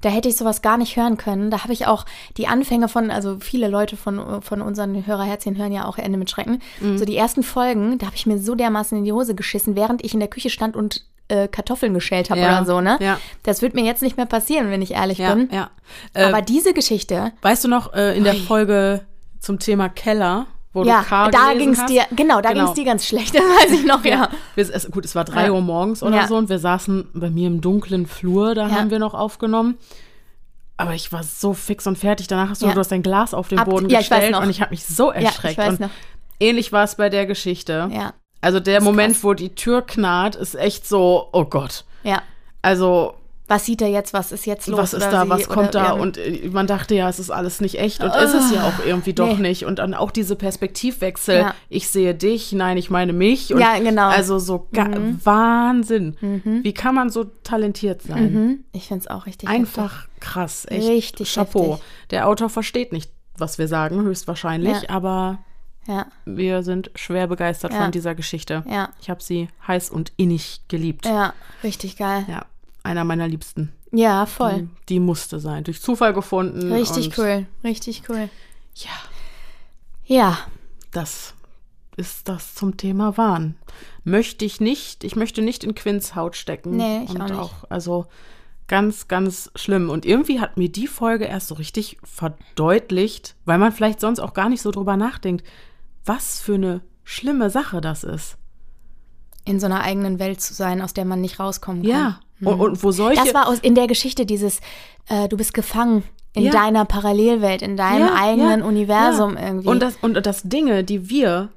da 0.00 0.08
hätte 0.08 0.28
ich 0.28 0.34
sowas 0.36 0.62
gar 0.62 0.78
nicht 0.78 0.96
hören 0.96 1.16
können. 1.16 1.52
Da 1.52 1.62
habe 1.62 1.72
ich 1.72 1.86
auch 1.86 2.04
die 2.36 2.48
Anfänge 2.48 2.88
von, 2.88 3.12
also 3.12 3.36
viele 3.38 3.68
Leute 3.68 3.96
von, 3.96 4.42
von 4.42 4.60
unseren 4.60 5.06
Hörerherzchen 5.06 5.56
hören 5.56 5.70
ja 5.70 5.84
auch 5.86 5.96
Ende 5.96 6.18
mit 6.18 6.28
Schrecken. 6.28 6.60
Mhm. 6.80 6.98
So 6.98 7.04
die 7.04 7.16
ersten 7.16 7.44
Folgen, 7.44 7.98
da 7.98 8.06
habe 8.06 8.16
ich 8.16 8.26
mir 8.26 8.38
so 8.40 8.56
dermaßen 8.56 8.98
in 8.98 9.04
die 9.04 9.12
Hose 9.12 9.36
geschissen, 9.36 9.76
während 9.76 10.04
ich 10.04 10.12
in 10.12 10.18
der 10.18 10.28
Küche 10.28 10.50
stand 10.50 10.74
und 10.74 11.04
äh, 11.28 11.48
Kartoffeln 11.48 11.94
geschält 11.94 12.30
habe 12.30 12.40
Ja, 12.40 12.58
oder 12.58 12.66
so, 12.66 12.80
ne? 12.80 12.98
ja. 13.00 13.18
Das 13.42 13.62
wird 13.62 13.74
mir 13.74 13.84
jetzt 13.84 14.02
nicht 14.02 14.16
mehr 14.16 14.26
passieren, 14.26 14.70
wenn 14.70 14.82
ich 14.82 14.92
ehrlich 14.92 15.18
Ja, 15.18 15.34
bin. 15.34 15.48
ja. 15.52 15.70
Äh, 16.14 16.24
Aber 16.24 16.42
diese 16.42 16.72
Geschichte, 16.74 17.32
weißt 17.42 17.64
du 17.64 17.68
noch, 17.68 17.94
äh, 17.94 18.16
in 18.16 18.24
der. 18.24 18.34
Folge 18.34 19.00
zum 19.40 19.58
Thema 19.58 19.88
Keller, 19.88 20.46
wo 20.72 20.84
ja, 20.84 21.00
du 21.02 21.06
K 21.08 21.30
da 21.30 21.52
ging's 21.54 21.80
hast? 21.80 21.88
dir, 21.90 22.04
genau, 22.16 22.40
da 22.40 22.50
Genau. 22.52 22.64
ging's 22.66 22.74
dir 22.76 22.84
ganz 22.84 23.06
schlecht, 23.06 23.34
das 23.34 23.42
weiß 23.42 23.72
ich 23.72 23.84
noch, 23.84 24.04
ja. 24.04 24.28
Wir, 24.54 24.68
es, 24.74 24.90
gut, 24.90 25.04
es 25.04 25.14
war 25.14 25.24
drei 25.24 25.46
Ja. 25.46 25.52
Uhr 25.52 25.60
morgens 25.60 26.02
oder 26.02 26.16
Ja. 26.16 26.26
so 26.28 26.36
und 26.36 26.48
wir 26.48 26.58
saßen 26.58 27.08
bei 27.14 27.30
mir 27.30 27.46
im 27.48 27.60
dunklen 27.60 28.06
Flur, 28.06 28.54
da 28.54 28.68
Ja. 28.68 28.74
haben 28.76 28.90
wir 28.90 28.98
noch 28.98 29.14
aufgenommen. 29.14 29.78
Aber 30.76 30.94
ich 30.94 31.12
war 31.12 31.22
so 31.22 31.52
fix 31.54 31.86
und 31.86 31.96
fertig. 31.98 32.26
Danach 32.26 32.48
hast 32.50 32.62
du, 32.62 32.66
Ja. 32.66 32.72
du 32.72 32.80
hast 32.80 32.90
dein 32.90 33.02
Glas 33.02 33.34
auf 33.34 33.48
den 33.48 33.58
Ab- 33.58 33.68
Boden 33.68 33.88
ja, 33.88 34.00
ich 34.00 34.10
weiß 34.10 34.18
gestellt 34.18 34.32
noch. 34.32 34.42
und 34.42 34.50
ich 34.50 34.60
habe 34.60 34.70
mich 34.70 34.84
so 34.84 35.12
ich 35.12 35.24
erschreckt. 35.24 35.58
weiß 35.58 35.68
und 35.74 35.80
noch. 35.80 35.90
ähnlich 36.40 36.72
war 36.72 36.82
es 36.84 36.96
bei 36.96 37.08
der 37.08 37.26
Geschichte. 37.26 37.88
Ja, 37.92 38.14
Also 38.42 38.60
der 38.60 38.82
Moment, 38.82 39.14
krass. 39.14 39.24
wo 39.24 39.32
die 39.32 39.54
Tür 39.54 39.80
knarrt, 39.82 40.34
ist 40.36 40.54
echt 40.56 40.86
so, 40.86 41.28
oh 41.32 41.44
Gott. 41.46 41.84
ja. 42.02 42.20
Also 42.64 43.14
Was 43.48 43.66
sieht 43.66 43.82
er 43.82 43.88
jetzt? 43.88 44.12
Was 44.14 44.30
ist 44.32 44.46
jetzt 44.46 44.66
los? 44.68 44.78
was 44.78 44.94
ist 44.94 45.04
da, 45.10 45.24
sie- 45.24 45.28
was 45.28 45.48
kommt 45.48 45.70
oder, 45.70 45.80
da? 45.80 45.84
ja. 45.86 45.92
Und 45.92 46.16
äh, 46.16 46.48
man 46.52 46.66
dachte 46.68 46.94
ja, 46.94 47.08
es 47.08 47.18
ist 47.18 47.30
alles 47.30 47.60
nicht 47.60 47.78
echt 47.78 48.02
und 48.02 48.14
ist 48.14 48.34
es 48.34 48.52
ja 48.52 48.66
auch 48.68 48.86
irgendwie 48.86 49.12
doch 49.14 49.36
nee. 49.36 49.48
nicht. 49.48 49.64
Und 49.66 49.78
dann 49.80 49.94
auch 49.94 50.10
diese 50.12 50.36
Perspektivwechsel, 50.36 51.38
Ja. 51.40 51.54
ich 51.68 51.88
sehe 51.88 52.14
dich, 52.14 52.52
nein, 52.52 52.76
ich 52.78 52.88
meine 52.88 53.12
mich. 53.12 53.52
Und 53.52 53.60
Ja, 53.60 53.78
genau. 53.78 54.08
Also 54.08 54.38
so 54.38 54.68
ga- 54.72 54.88
Wahnsinn. 55.24 56.16
Wie 56.62 56.72
kann 56.72 56.94
man 56.94 57.10
so 57.10 57.24
talentiert 57.24 58.02
sein? 58.02 58.32
Mhm. 58.32 58.64
Ich 58.72 58.88
finde 58.88 59.00
es 59.02 59.06
auch 59.08 59.26
richtig 59.26 59.48
Einfach 59.48 60.06
krass, 60.20 60.64
echt. 60.68 60.88
Richtig 60.88 61.34
Chapeau. 61.34 61.72
heftig. 61.72 61.84
Der 62.10 62.28
Autor 62.28 62.48
versteht 62.48 62.92
nicht, 62.92 63.10
was 63.36 63.58
wir 63.58 63.66
sagen, 63.68 64.02
höchstwahrscheinlich, 64.02 64.82
Ja. 64.82 64.88
aber 64.90 65.30
heftig. 65.30 65.46
Ja, 65.86 66.06
wir 66.24 66.62
sind 66.62 66.90
schwer 66.94 67.26
begeistert 67.26 67.72
Ja. 67.72 67.82
von 67.82 67.90
dieser 67.92 68.14
Geschichte. 68.14 68.62
ja, 68.68 68.90
Ich 69.00 69.10
habe 69.10 69.22
sie 69.22 69.48
heiß 69.66 69.90
und 69.90 70.12
innig 70.16 70.60
geliebt. 70.68 71.06
ja, 71.06 71.34
richtig 71.64 71.96
geil. 71.96 72.24
Ja, 72.28 72.46
einer 72.84 73.04
meiner 73.04 73.26
Liebsten. 73.28 73.72
Ja, 73.90 74.24
voll. 74.26 74.68
Die, 74.88 74.94
die 74.94 75.00
musste 75.00 75.38
sein. 75.40 75.64
Durch 75.64 75.82
Zufall 75.82 76.14
gefunden. 76.14 76.72
Richtig 76.72 77.18
cool, 77.18 77.46
richtig 77.64 78.02
cool. 78.08 78.28
Ja, 78.76 78.90
Ja, 80.04 80.38
das 80.92 81.34
ist 81.96 82.26
das 82.28 82.54
zum 82.54 82.76
Thema 82.78 83.16
Wahn. 83.18 83.54
Möchte 84.04 84.44
ich 84.46 84.60
nicht, 84.60 85.04
ich 85.04 85.14
möchte 85.16 85.42
nicht 85.42 85.62
in 85.62 85.74
Quinns 85.74 86.14
Haut 86.14 86.36
stecken. 86.36 86.76
Nee, 86.76 87.02
ich 87.04 87.10
und 87.10 87.20
auch 87.22 87.52
nicht. 87.52 87.70
also 87.70 88.06
ganz, 88.66 89.08
ganz 89.08 89.50
schlimm. 89.56 89.90
Und 89.90 90.06
irgendwie 90.06 90.40
hat 90.40 90.56
mir 90.56 90.70
die 90.70 90.86
Folge 90.86 91.26
erst 91.26 91.48
so 91.48 91.54
richtig 91.56 91.98
verdeutlicht, 92.02 93.34
weil 93.44 93.58
man 93.58 93.72
vielleicht 93.72 94.00
sonst 94.00 94.20
auch 94.20 94.32
gar 94.34 94.48
nicht 94.48 94.62
so 94.62 94.70
drüber 94.70 94.96
nachdenkt, 94.96 95.44
was 96.04 96.40
für 96.40 96.54
eine 96.54 96.80
schlimme 97.04 97.50
Sache 97.50 97.80
das 97.80 98.04
ist. 98.04 98.36
in 99.44 99.58
so 99.58 99.66
einer 99.66 99.82
eigenen 99.82 100.20
Welt 100.20 100.40
zu 100.40 100.54
sein, 100.54 100.80
aus 100.80 100.94
der 100.94 101.04
man 101.04 101.20
nicht 101.20 101.40
rauskommen 101.40 101.82
kann. 101.82 101.90
Ja. 101.90 102.20
Und, 102.40 102.60
und 102.60 102.82
wo 102.84 102.92
solche. 102.92 103.24
Das 103.24 103.34
war 103.34 103.48
aus, 103.48 103.58
in 103.58 103.74
der 103.74 103.88
Geschichte 103.88 104.24
dieses, 104.24 104.60
äh, 105.08 105.28
du 105.28 105.36
bist 105.36 105.52
gefangen 105.52 106.04
in 106.32 106.44
Ja. 106.44 106.52
deiner 106.52 106.84
Parallelwelt, 106.84 107.60
in 107.60 107.76
deinem 107.76 108.06
Ja, 108.06 108.14
eigenen 108.14 108.60
ja, 108.60 108.64
Universum 108.64 109.36
irgendwie. 109.36 109.66
Und 109.68 109.80
das, 109.80 109.96
und 110.00 110.14
das 110.24 110.42
Dinge, 110.44 110.84
die 110.84 111.10
wir 111.10 111.48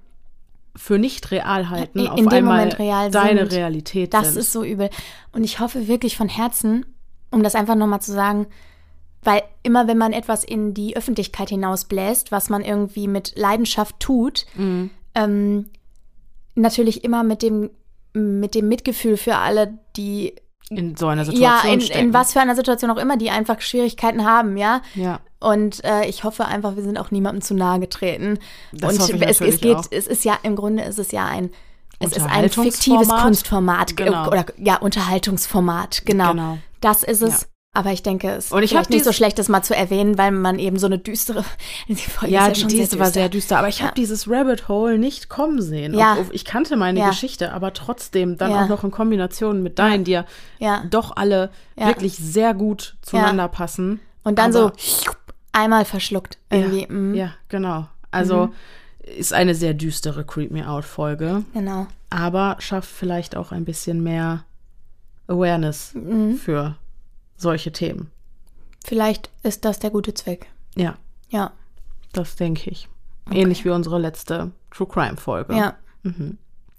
für 0.75 0.97
nicht 0.97 1.29
real 1.31 1.69
halten, 1.69 1.99
In- 1.99 2.07
auf 2.07 2.17
in 2.17 2.25
dem 2.25 2.33
einmal 2.33 2.57
Moment 2.57 2.79
real 2.79 3.11
deine 3.11 3.41
sind. 3.41 3.53
Realität 3.53 4.13
Das 4.15 4.29
sind. 4.29 4.39
ist 4.39 4.51
so 4.51 4.63
übel. 4.63 4.89
Und 5.31 5.43
ich 5.43 5.59
hoffe 5.59 5.87
wirklich 5.87 6.17
von 6.17 6.27
Herzen, 6.27 6.85
um 7.31 7.43
das 7.43 7.53
einfach 7.55 7.75
nochmal 7.75 8.01
zu 8.01 8.11
sagen, 8.13 8.47
weil 9.26 9.43
immer 9.63 9.88
wenn 9.88 9.97
man 9.97 10.13
etwas 10.13 10.43
in 10.45 10.73
die 10.73 10.95
Öffentlichkeit 10.95 11.49
hinausbläst, 11.49 12.32
was 12.32 12.49
man 12.49 12.63
irgendwie 12.63 13.07
mit 13.09 13.34
Leidenschaft 13.36 13.99
tut, 13.99 14.45
Mhm. 14.55 14.89
ähm, 15.15 15.65
natürlich 16.55 17.03
immer 17.03 17.23
mit 17.23 17.41
dem, 17.41 17.69
mit 18.13 18.55
dem 18.55 18.67
Mitgefühl 18.69 19.17
für 19.17 19.36
alle, 19.38 19.78
die 19.97 20.36
in 20.69 20.95
so 20.95 21.07
einer 21.07 21.23
ja, 21.23 21.32
Situation 21.32 21.73
in, 21.73 21.82
stecken. 21.82 21.99
in 22.07 22.13
was 22.13 22.34
für 22.34 22.39
einer 22.39 22.55
Situation 22.55 22.89
auch 22.89 22.97
immer, 22.97 23.17
die 23.17 23.30
einfach 23.30 23.61
Schwierigkeiten 23.61 24.26
haben, 24.26 24.57
ja. 24.57 24.82
Ja. 24.95 25.19
Und 25.39 25.84
äh, 25.84 26.05
ich 26.07 26.23
hoffe 26.23 26.45
einfach, 26.45 26.76
wir 26.76 26.82
sind 26.82 26.97
auch 26.97 27.11
niemandem 27.11 27.41
zu 27.41 27.53
nahe 27.53 27.80
getreten. 27.80 28.39
Das 28.71 28.93
und 28.93 28.99
hoffe 29.01 29.15
ich 29.17 29.21
es, 29.21 29.41
es 29.41 29.61
geht, 29.61 29.76
auch. 29.76 29.86
es 29.91 30.07
ist 30.07 30.26
ja 30.26 30.38
im 30.41 30.55
Grunde 30.55 30.84
ist 30.84 30.97
es 30.97 31.11
ja 31.11 31.26
ein 31.26 31.51
es 31.99 32.11
ist 32.17 32.26
ein 32.26 32.49
fiktives 32.49 33.07
Kunstformat 33.07 33.95
ge- 33.95 34.07
Genau. 34.07 34.28
oder 34.28 34.45
ja 34.57 34.78
Unterhaltungsformat, 34.78 36.01
genau. 36.05 36.32
Genau. 36.32 36.57
Das 36.82 37.03
ist 37.03 37.21
es. 37.21 37.41
Ja. 37.41 37.47
Aber 37.76 37.91
ich 37.91 38.01
denke, 38.03 38.32
es 38.32 38.51
Und 38.53 38.63
ich 38.63 38.69
vielleicht 38.71 38.89
nicht 38.89 39.03
so 39.03 39.11
schlecht, 39.11 39.38
das 39.38 39.49
mal 39.49 39.61
zu 39.61 39.76
erwähnen, 39.76 40.17
weil 40.17 40.32
man 40.32 40.57
eben 40.59 40.80
so 40.80 40.86
eine 40.88 40.97
düstere. 40.97 41.43
Die 41.89 41.95
Folge 41.95 42.34
Ja, 42.34 42.47
ist 42.47 42.55
die 42.55 42.61
schon 42.61 42.69
diese 42.69 42.97
war 42.99 43.11
sehr 43.11 43.28
düster. 43.30 43.59
Aber 43.59 43.67
ich 43.67 43.80
Ja. 43.80 43.86
habe 43.88 43.95
dieses 43.95 44.30
Rabbit 44.30 44.69
Hole 44.69 44.97
nicht 44.97 45.28
kommen 45.30 45.61
sehen. 45.61 45.93
Ja. 45.93 46.17
Ich 46.32 46.45
kannte 46.45 46.78
meine 46.78 46.99
Ja. 46.99 47.09
Geschichte, 47.09 47.51
aber 47.51 47.73
trotzdem 47.73 48.38
dann 48.38 48.51
Ja. 48.51 48.63
auch 48.63 48.69
noch 48.69 48.84
in 48.86 48.91
Kombination 48.91 49.61
mit 49.61 49.78
deinen, 49.78 50.05
die 50.05 50.11
ja, 50.13 50.26
Ja. 50.59 50.84
doch 50.89 51.15
alle 51.17 51.51
Ja. 51.76 51.88
wirklich 51.88 52.15
sehr 52.17 52.53
gut 52.53 52.95
zueinander 53.01 53.49
passen. 53.49 53.99
Und 54.23 54.39
dann 54.39 54.55
Aber- 54.55 54.71
so 54.78 55.11
einmal 55.51 55.84
verschluckt 55.86 56.38
irgendwie. 56.49 56.82
Ja, 56.84 56.88
mm, 56.93 57.13
ja, 57.13 57.32
genau. 57.49 57.88
Also 58.09 58.49
ist 59.17 59.34
eine 59.34 59.53
sehr 59.53 59.73
düstere 59.73 60.23
Creep 60.23 60.49
Me 60.49 60.67
Out 60.67 60.86
Folge, 60.86 61.43
Genau. 61.53 61.88
aber 62.09 62.55
schafft 62.59 62.89
vielleicht 62.89 63.36
auch 63.36 63.51
ein 63.51 63.65
bisschen 63.65 64.01
mehr 64.01 64.45
Awareness 65.28 65.93
Mhm. 65.93 66.38
für 66.38 66.76
solche 67.38 67.71
Themen. 67.71 68.09
Vielleicht 68.83 69.29
ist 69.43 69.65
das 69.65 69.79
der 69.79 69.89
gute 69.89 70.13
Zweck. 70.13 70.47
Ja, 70.75 70.95
Ja. 71.29 71.51
das 72.13 72.36
denke 72.36 72.69
ich. 72.69 72.88
Ähnlich 73.31 73.65
wie 73.65 73.69
unsere 73.71 73.97
letzte 73.99 74.51
True 74.71 74.88
Crime 74.88 75.17
Folge. 75.17 75.55
Ja. 75.55 75.75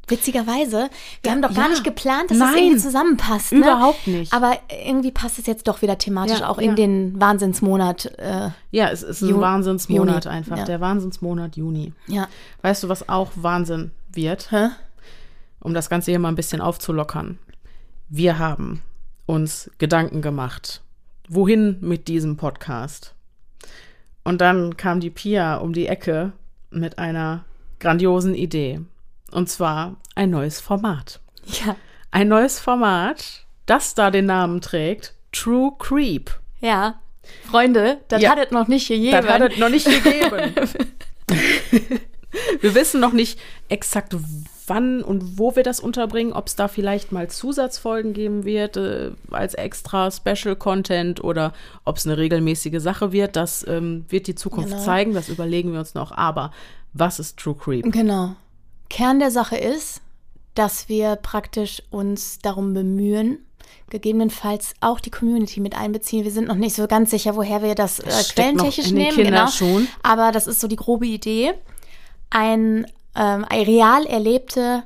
Witzigerweise, 0.09 0.89
wir 1.25 1.33
haben 1.33 1.43
doch 1.43 1.53
gar 1.53 1.65
ja. 1.65 1.71
nicht 1.71 1.83
geplant, 1.83 2.31
dass 2.31 2.39
das 2.39 2.53
Nein. 2.53 2.59
irgendwie 2.63 2.79
zusammenpasst. 2.81 3.51
Ne? 3.53 3.59
Überhaupt 3.59 4.07
nicht. 4.07 4.33
Aber 4.33 4.53
irgendwie 4.85 5.11
passt 5.11 5.41
es 5.41 5.47
jetzt 5.47 5.67
doch 5.67 5.83
wieder 5.83 5.99
thematisch 5.99 6.39
Ja, 6.39 6.49
auch 6.49 6.59
in 6.59 6.71
ja. 6.71 6.75
den 6.77 7.21
Wahnsinnsmonat. 7.21 8.07
Äh, 8.19 8.51
Ja, 8.71 8.89
es 8.91 9.03
ist 9.03 9.23
ein 9.23 9.31
Ju- 9.31 9.41
Wahnsinnsmonat 9.41 10.25
Juni, 10.27 10.37
einfach. 10.37 10.59
ja. 10.59 10.65
Der 10.65 10.81
Wahnsinnsmonat 10.81 11.57
Juni. 11.57 11.93
ja. 12.07 12.29
Weißt 12.63 12.85
du, 12.85 12.89
was 12.89 13.09
auch 13.09 13.33
Wahnsinn 13.35 13.91
wird? 14.13 14.53
Hä? 14.53 14.69
Um 15.59 15.75
das 15.75 15.91
Ganze 15.91 16.13
hier 16.13 16.21
mal 16.21 16.29
ein 16.29 16.37
bisschen 16.37 16.61
aufzulockern. 16.61 17.41
Wir 18.09 18.39
haben 18.39 18.83
uns 19.27 19.71
Gedanken 19.79 20.23
gemacht. 20.23 20.83
Wohin 21.29 21.79
mit 21.81 22.09
diesem 22.09 22.37
Podcast? 22.37 23.15
Und 24.25 24.41
dann 24.41 24.77
kam 24.77 25.01
die 25.01 25.11
Pia 25.11 25.57
um 25.57 25.73
die 25.73 25.87
Ecke 25.87 26.33
mit 26.71 26.99
einer 26.99 27.45
grandiosen 27.81 28.35
Idee. 28.35 28.81
Und 29.33 29.49
zwar 29.49 29.97
ein 30.15 30.31
neues 30.31 30.61
Format. 30.61 31.21
Ja. 31.65 31.77
Ein 32.11 32.29
neues 32.29 32.59
Format, 32.61 33.45
das 33.67 33.95
da 33.95 34.11
den 34.11 34.27
Namen 34.27 34.61
trägt, 34.61 35.15
True 35.33 35.73
Creep. 35.79 36.31
Ja. 36.61 37.01
Freunde, 37.51 37.99
das 38.09 38.23
Ja. 38.23 38.31
hat 38.31 38.39
es 38.39 38.51
noch 38.53 38.69
nicht 38.69 38.89
gegeben. 38.89 39.13
Das 39.13 39.27
hat 39.27 39.43
es 39.53 39.59
noch 39.59 39.69
nicht 39.69 39.87
gegeben. 39.87 40.55
wir 42.61 42.75
wissen 42.75 43.01
noch 43.01 43.13
nicht 43.13 43.39
exakt 43.69 44.17
wann 44.67 45.03
und 45.03 45.39
wo 45.39 45.55
wir 45.57 45.63
das 45.63 45.81
unterbringen, 45.81 46.33
ob 46.33 46.47
es 46.49 46.57
da 46.57 46.69
vielleicht 46.69 47.13
mal 47.13 47.29
Zusatzfolgen 47.29 48.13
geben 48.13 48.45
wird 48.45 48.77
äh, 48.77 49.11
als 49.31 49.55
extra 49.55 50.11
Special 50.11 50.57
Content 50.57 51.23
oder 51.23 51.53
ob 51.85 51.97
es 51.97 52.07
eine 52.07 52.17
regelmäßige 52.19 52.81
Sache 52.81 53.13
wird. 53.13 53.37
Das 53.37 53.67
ähm, 53.69 54.05
wird 54.09 54.27
die 54.27 54.35
Zukunft 54.35 54.71
Genau. 54.71 54.83
zeigen, 54.83 55.15
das 55.15 55.29
überlegen 55.29 55.73
wir 55.73 55.79
uns 55.81 55.95
noch. 55.95 56.13
Aber 56.13 56.51
was 56.93 57.19
ist 57.19 57.39
True 57.39 57.55
Creep? 57.55 57.93
Genau. 57.93 58.35
Kern 58.89 59.19
der 59.19 59.31
Sache 59.31 59.57
ist, 59.57 60.01
dass 60.55 60.89
wir 60.89 61.17
praktisch 61.17 61.83
uns 61.91 62.39
darum 62.39 62.73
bemühen, 62.73 63.39
gegebenenfalls 63.91 64.75
auch 64.81 65.01
die 65.01 65.11
Community 65.11 65.61
mit 65.61 65.77
einbeziehen. 65.77 66.25
Wir 66.25 66.31
sind 66.31 66.49
noch 66.49 66.55
nicht 66.57 66.75
so 66.75 66.87
ganz 66.87 67.11
sicher, 67.11 67.37
woher 67.37 67.63
wir 67.63 67.75
das, 67.75 67.99
äh, 68.01 68.05
Das 68.07 68.35
quellentechnisch 68.35 68.91
nehmen. 68.91 69.17
Genau. 69.17 69.49
schon. 69.49 69.87
Aber 70.03 70.33
das 70.33 70.47
ist 70.47 70.61
so 70.61 70.69
die 70.69 70.77
grobe 70.77 71.07
Idee. 71.07 71.53
Ein, 72.31 72.87
ähm, 73.17 73.45
real 73.45 74.07
erlebte 74.07 74.83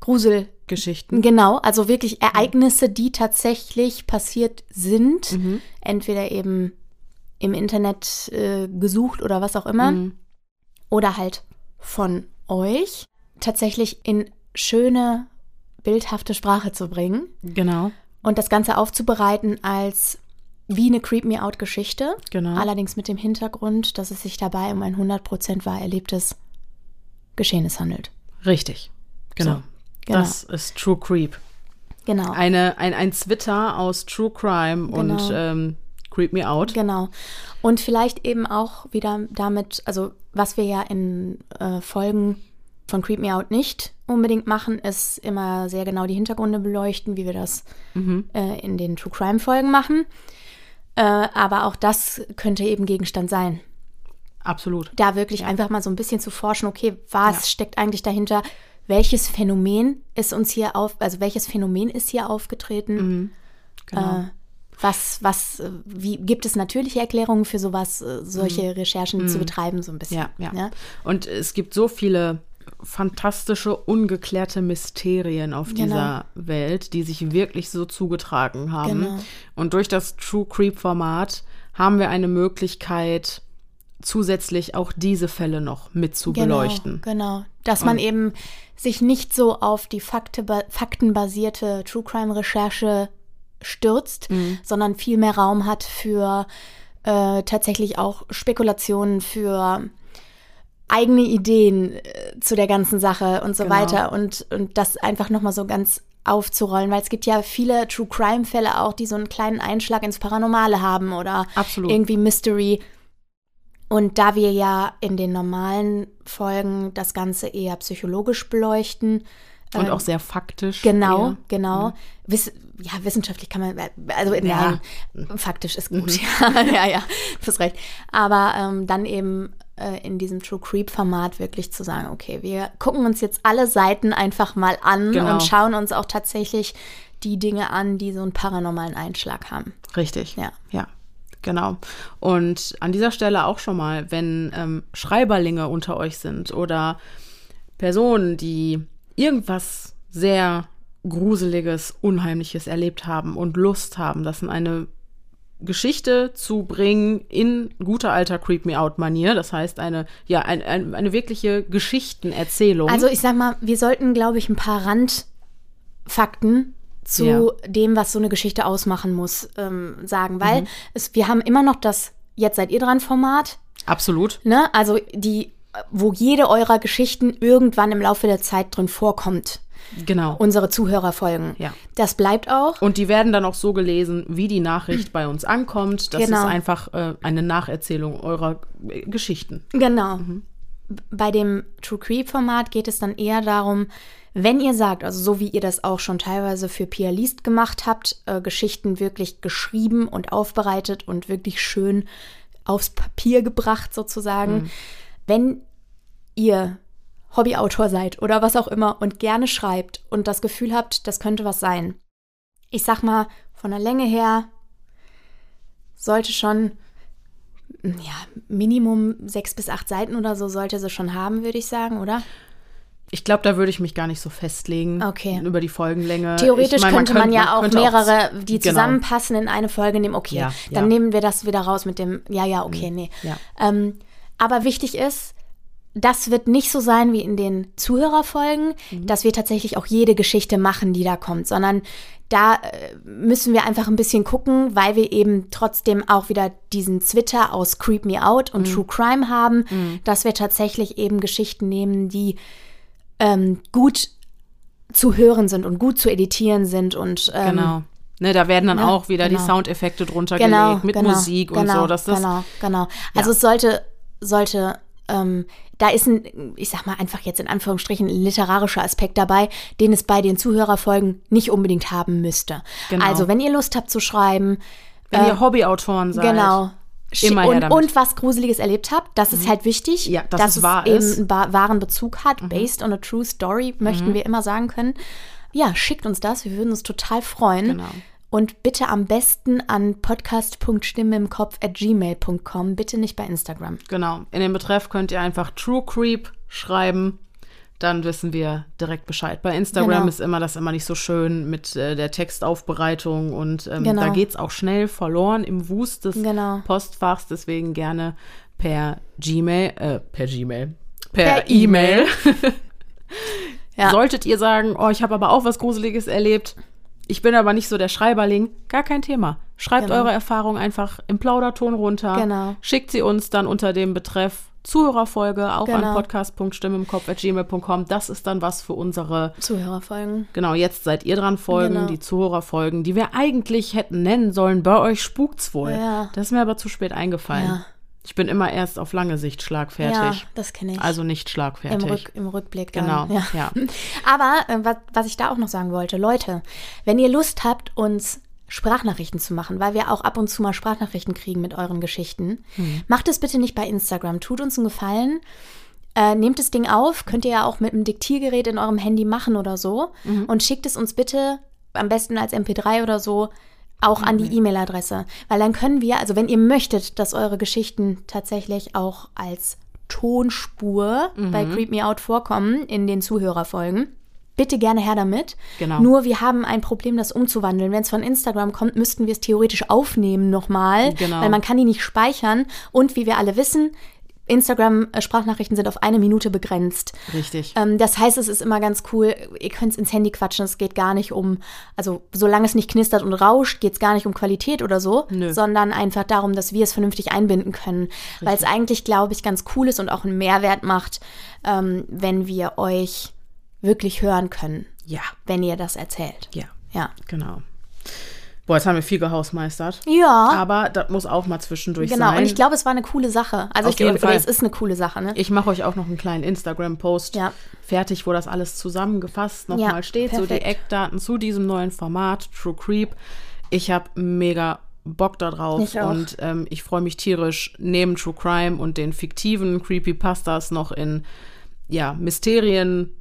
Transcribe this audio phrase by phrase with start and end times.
[0.00, 0.48] Grusel.
[0.66, 1.20] Geschichten.
[1.20, 5.32] Genau, also wirklich Ereignisse, die tatsächlich passiert sind.
[5.32, 5.60] Mhm.
[5.82, 6.72] Entweder eben
[7.38, 10.12] im Internet äh, gesucht oder was auch immer Mhm.
[10.88, 11.42] oder halt
[11.78, 13.04] von euch
[13.40, 15.26] tatsächlich in schöne,
[15.82, 17.90] bildhafte Sprache zu bringen Genau,
[18.22, 20.16] und das Ganze aufzubereiten als
[20.66, 22.16] wie eine Creep Me Out Geschichte.
[22.30, 22.56] genau.
[22.58, 26.36] Allerdings mit dem Hintergrund, dass es sich dabei um ein 100% wahr erlebtes
[27.36, 28.10] Geschehnis handelt.
[28.46, 28.90] Richtig.
[29.34, 29.54] Genau.
[29.56, 29.62] So,
[30.06, 30.18] genau.
[30.20, 31.38] Das ist True Creep.
[32.04, 32.32] Genau.
[32.32, 35.30] Eine, ein, ein Twitter aus True Crime und Genau.
[35.32, 35.76] ähm,
[36.10, 36.74] Creep Me Out.
[36.74, 37.08] Genau.
[37.62, 42.40] Und vielleicht eben auch wieder damit, also was wir ja in äh, Folgen
[42.86, 47.24] von Creep Me Out nicht unbedingt machen, ist immer sehr genau die Hintergründe beleuchten, wie
[47.24, 47.64] wir das
[47.94, 48.28] Mhm.
[48.34, 50.04] äh, in den True Crime Folgen machen.
[50.96, 53.60] Äh, aber auch das könnte eben Gegenstand sein.
[54.44, 54.90] Absolut.
[54.96, 57.42] Da wirklich einfach mal so ein bisschen zu forschen, okay, was Ja.
[57.46, 58.42] steckt eigentlich dahinter?
[58.86, 63.32] Welches Phänomen ist uns hier auf, also welches Phänomen ist hier aufgetreten?
[63.86, 64.20] Genau.
[64.20, 64.24] Äh,
[64.80, 69.82] was, was, äh, wie gibt es natürliche Erklärungen für sowas, äh, solche Recherchen zu betreiben,
[69.82, 70.26] so ein bisschen?
[70.36, 70.44] Mhm.
[70.44, 70.70] ja, ja, ne?
[71.04, 72.40] Und es gibt so viele
[72.82, 75.84] fantastische, ungeklärte Mysterien auf Genau.
[75.86, 79.00] dieser Welt, die sich wirklich so zugetragen haben.
[79.00, 79.18] Genau.
[79.54, 83.42] Und durch das True Creep Format haben wir eine Möglichkeit,
[84.04, 87.00] zusätzlich auch diese Fälle noch mit zu beleuchten.
[87.02, 87.44] Genau, genau.
[87.64, 88.32] Dass man eben
[88.76, 93.08] sich nicht so auf die Fakte, faktenbasierte True Crime Recherche
[93.62, 94.58] stürzt, Mhm.
[94.62, 96.46] sondern viel mehr Raum hat für
[97.04, 99.82] äh, tatsächlich auch Spekulationen, für
[100.88, 103.74] eigene Ideen äh, zu der ganzen Sache und so Genau.
[103.76, 108.06] weiter und, und das einfach nochmal so ganz aufzurollen, weil es gibt ja viele True
[108.06, 111.90] Crime Fälle auch, die so einen kleinen Einschlag ins Paranormale haben oder Absolut.
[111.90, 112.80] irgendwie Mystery.
[113.88, 119.24] Und da wir ja in den normalen Folgen das Ganze eher psychologisch beleuchten,
[119.74, 120.82] Und ähm, auch sehr faktisch.
[120.82, 121.36] Genau, eher.
[121.48, 121.92] genau.
[122.26, 123.78] Wiss, ja, wissenschaftlich kann man,
[124.16, 124.78] also Ja.
[125.14, 126.18] nein, faktisch ist gut.
[126.40, 127.02] Ja, ja, ja,
[127.40, 127.76] du hast recht.
[128.10, 133.04] Aber ähm, dann eben äh, in diesem True Creep-Format wirklich zu sagen, okay, wir gucken
[133.06, 135.34] uns jetzt alle Seiten einfach mal an Genau.
[135.34, 136.74] und schauen uns auch tatsächlich
[137.22, 139.72] die Dinge an, die so einen paranormalen Einschlag haben.
[139.96, 140.36] Richtig.
[140.36, 140.52] Ja.
[140.70, 140.86] Ja.
[141.44, 141.76] Genau.
[142.20, 146.98] Und an dieser Stelle auch schon mal, wenn ähm, Schreiberlinge unter euch sind oder
[147.78, 148.80] Personen, die
[149.14, 150.66] irgendwas sehr
[151.06, 154.86] Gruseliges, Unheimliches erlebt haben und Lust haben, das in eine
[155.60, 159.34] Geschichte zu bringen in guter alter Creep Me Out Manier.
[159.34, 162.88] Das heißt, eine, ja, ein, ein, eine wirkliche Geschichtenerzählung.
[162.88, 166.74] Also ich sag mal, wir sollten, glaube ich, ein paar Randfakten
[167.04, 167.40] zu Ja.
[167.66, 170.66] dem, was so eine Geschichte ausmachen muss, ähm, sagen, weil Mhm.
[170.94, 174.40] es, wir haben immer noch das Jetzt seid ihr dran Format, Absolut.
[174.42, 174.68] ne?
[174.74, 175.52] Also die,
[175.92, 179.60] wo jede eurer Geschichten irgendwann im Laufe der Zeit drin vorkommt.
[180.04, 180.34] Genau.
[180.38, 181.54] Unsere Zuhörerfolgen.
[181.58, 181.72] Ja.
[181.94, 182.82] Das bleibt auch.
[182.82, 186.12] Und die werden dann auch so gelesen, wie die Nachricht bei uns ankommt.
[186.12, 186.38] Das Genau.
[186.38, 189.62] ist einfach äh, eine Nacherzählung eurer äh, Geschichten.
[189.70, 190.16] Genau.
[190.16, 190.42] Mhm.
[191.12, 193.86] Bei dem True Creep Format geht es dann eher darum,
[194.34, 197.86] wenn ihr sagt, also so wie ihr das auch schon teilweise für Pia Liest gemacht
[197.86, 202.08] habt, äh, Geschichten wirklich geschrieben und aufbereitet und wirklich schön
[202.64, 204.54] aufs Papier gebracht sozusagen.
[204.54, 204.70] Mhm.
[205.26, 205.60] Wenn
[206.34, 206.78] ihr
[207.36, 211.44] Hobbyautor seid oder was auch immer und gerne schreibt und das Gefühl habt, das könnte
[211.44, 211.94] was sein.
[212.70, 214.48] Ich sag mal, von der Länge her
[215.94, 216.72] sollte schon
[217.82, 218.14] ja,
[218.48, 222.22] Minimum sechs bis acht Seiten oder so sollte sie schon haben, würde ich sagen, oder?
[223.14, 225.00] Ich glaube, da würde ich mich gar nicht so festlegen.
[225.02, 225.40] Okay.
[225.44, 226.34] Über die Folgenlänge.
[226.34, 228.72] Theoretisch ich mein, könnte man, ja auch könnte mehrere, die genau.
[228.72, 230.16] zusammenpassen, in eine Folge nehmen.
[230.16, 230.88] Okay, Ja, dann ja.
[230.88, 233.10] nehmen wir das wieder raus mit dem, ja, ja, okay, nee.
[233.22, 233.36] Ja.
[233.60, 234.00] Ähm,
[234.36, 235.34] aber wichtig ist,
[235.94, 239.06] das wird nicht so sein wie in den Zuhörerfolgen, Mhm.
[239.06, 241.82] dass wir tatsächlich auch jede Geschichte machen, die da kommt, sondern
[242.30, 246.98] da äh, müssen wir einfach ein bisschen gucken, weil wir eben trotzdem auch wieder diesen
[246.98, 248.72] Twitter aus Creep Me Out und Mhm.
[248.74, 252.34] True Crime haben, dass wir tatsächlich eben Geschichten nehmen, die
[253.18, 254.08] ähm, gut
[254.92, 257.82] zu hören sind und gut zu editieren sind und ähm, Genau.
[258.20, 259.46] Ne, da werden dann Ja, auch wieder die genau.
[259.46, 261.86] Soundeffekte drunter genau, gelegt mit genau, Musik und genau, so.
[261.88, 262.88] Dass das, genau, genau.
[263.14, 263.82] Also es sollte,
[264.20, 265.46] sollte, ähm,
[265.78, 269.48] da ist ein, ich sag mal einfach jetzt in Anführungsstrichen, ein literarischer Aspekt dabei,
[269.80, 272.62] den es bei den Zuhörerfolgen nicht unbedingt haben müsste.
[272.88, 273.04] Genau.
[273.04, 274.58] Also wenn ihr Lust habt zu schreiben,
[275.10, 276.24] wenn äh, ihr Hobbyautoren seid.
[276.24, 276.70] genau.
[277.22, 277.64] Immer und.
[277.64, 277.72] Mhm.
[277.72, 281.18] und was Gruseliges erlebt habt, das ist halt wichtig, Ja, dass es wahr eben ist.
[281.18, 281.30] Mhm.
[281.30, 284.94] einen wahren Bezug hat, based on a true story, möchten wir immer sagen können.
[285.52, 287.66] Ja, schickt uns das, wir würden uns total freuen.
[287.66, 287.88] Genau.
[288.30, 293.78] Und bitte am besten an podcast.stimme im Kopf at gmail.com, bitte nicht bei Instagram.
[293.88, 294.22] Genau.
[294.32, 297.20] In den Betreff könnt ihr einfach True Creep schreiben.
[297.80, 299.42] Dann wissen wir direkt Bescheid.
[299.42, 300.06] Bei Instagram Genau.
[300.08, 304.02] ist immer das immer nicht so schön mit äh, der Textaufbereitung und ähm, Genau.
[304.02, 306.62] da geht es auch schnell verloren im Wust des Genau.
[306.64, 307.26] Postfachs.
[307.26, 308.14] Deswegen gerne
[308.58, 310.74] per Gmail, äh, per Gmail,
[311.12, 312.06] per, Per E-Mail.
[313.76, 313.90] Ja.
[313.90, 316.54] Solltet ihr sagen, oh, ich habe aber auch was Gruseliges erlebt,
[317.08, 319.38] ich bin aber nicht so der Schreiberling, gar kein Thema.
[319.56, 319.98] Schreibt Genau.
[319.98, 322.16] eure Erfahrung einfach im Plauderton runter.
[322.20, 322.56] Genau.
[322.60, 325.94] Schickt sie uns dann unter dem Betreff Zuhörerfolge auch an Genau.
[325.94, 327.86] podcast.stimmimkopf.gmail.com.
[327.86, 330.28] Das ist dann was für unsere, Zuhörerfolgen.
[330.32, 331.86] genau, jetzt seid ihr dran Folgen, Genau.
[331.86, 334.62] die Zuhörerfolgen, die wir eigentlich hätten nennen sollen.
[334.62, 335.70] Bei euch spukt's wohl.
[335.72, 336.08] Ja.
[336.14, 337.46] Das ist mir aber zu spät eingefallen.
[337.46, 337.66] Ja.
[338.06, 339.96] Ich bin immer erst auf lange Sicht schlagfertig.
[339.96, 340.80] Ja, das kenne ich.
[340.80, 341.90] Also nicht Im, schlagfertig.
[341.90, 342.84] Rück, Im Rückblick dann.
[342.84, 343.22] Genau, Ja.
[343.32, 343.50] ja.
[344.12, 346.42] Aber äh, was, was ich da auch noch sagen wollte, Leute,
[346.84, 350.52] wenn ihr Lust habt, uns Sprachnachrichten zu machen, weil wir auch ab und zu mal
[350.52, 352.82] Sprachnachrichten kriegen mit euren Geschichten, Hm.
[352.88, 354.20] macht es bitte nicht bei Instagram.
[354.20, 355.20] Tut uns einen Gefallen.
[355.96, 359.04] Äh, nehmt das Ding auf, könnt ihr ja auch mit einem Diktiergerät in eurem Handy
[359.04, 360.24] machen oder so Mhm.
[360.24, 361.38] und schickt es uns bitte
[361.72, 363.28] am besten als MP3 oder so
[363.80, 364.18] auch an Mhm.
[364.30, 369.08] die E-Mail-Adresse, weil dann können wir, also wenn ihr möchtet, dass eure Geschichten tatsächlich auch
[369.14, 369.56] als
[369.88, 371.30] Tonspur Mhm.
[371.30, 373.88] bei Creep Me Out vorkommen in den Zuhörerfolgen,
[374.36, 375.36] bitte gerne her damit.
[375.58, 375.80] Genau.
[375.80, 377.72] Nur wir haben ein Problem, das umzuwandeln.
[377.72, 381.20] Wenn es von Instagram kommt, müssten wir es theoretisch aufnehmen nochmal, Genau.
[381.20, 382.46] weil man kann die nicht speichern.
[382.72, 383.72] Und wie wir alle wissen,
[384.26, 386.92] Instagram-Sprachnachrichten sind auf eine Minute begrenzt.
[387.12, 387.52] Richtig.
[387.56, 390.56] Ähm, das heißt, es ist immer ganz cool, ihr könnt es ins Handy quatschen, es
[390.58, 391.38] geht gar nicht um,
[391.76, 395.04] also solange es nicht knistert und rauscht, geht es gar nicht um Qualität oder so,
[395.10, 395.32] Nö.
[395.32, 397.88] sondern einfach darum, dass wir es vernünftig einbinden können.
[398.20, 401.00] Weil es eigentlich, glaube ich, ganz cool ist und auch einen Mehrwert macht,
[401.46, 403.12] ähm, wenn wir euch
[403.64, 406.28] wirklich hören können, ja, wenn ihr das erzählt.
[406.34, 406.90] ja, Ja.
[407.08, 407.42] genau.
[408.46, 409.80] Boah, jetzt haben wir viel gehausmeistert.
[409.86, 412.08] Ja, Aber das muss auch mal zwischendurch genau.
[412.10, 412.18] sein.
[412.18, 413.48] Und ich glaube, es war eine coole Sache.
[413.54, 414.14] Also Auf ich glaube, jeden Fall.
[414.16, 415.12] es ist eine coole Sache, ne?
[415.16, 417.32] Ich mache euch auch noch einen kleinen Instagram-Post Ja.
[417.62, 420.10] fertig, wo das alles zusammengefasst nochmal Ja, steht.
[420.10, 420.46] So die perfekt.
[420.46, 422.94] Eckdaten zu diesem neuen Format, True Creep.
[423.48, 425.88] Ich habe mega Bock da drauf Ich auch.
[425.88, 431.04] und ähm, ich freue mich tierisch, neben True Crime und den fiktiven Creepypastas noch in
[431.68, 432.94] ja, Mysterien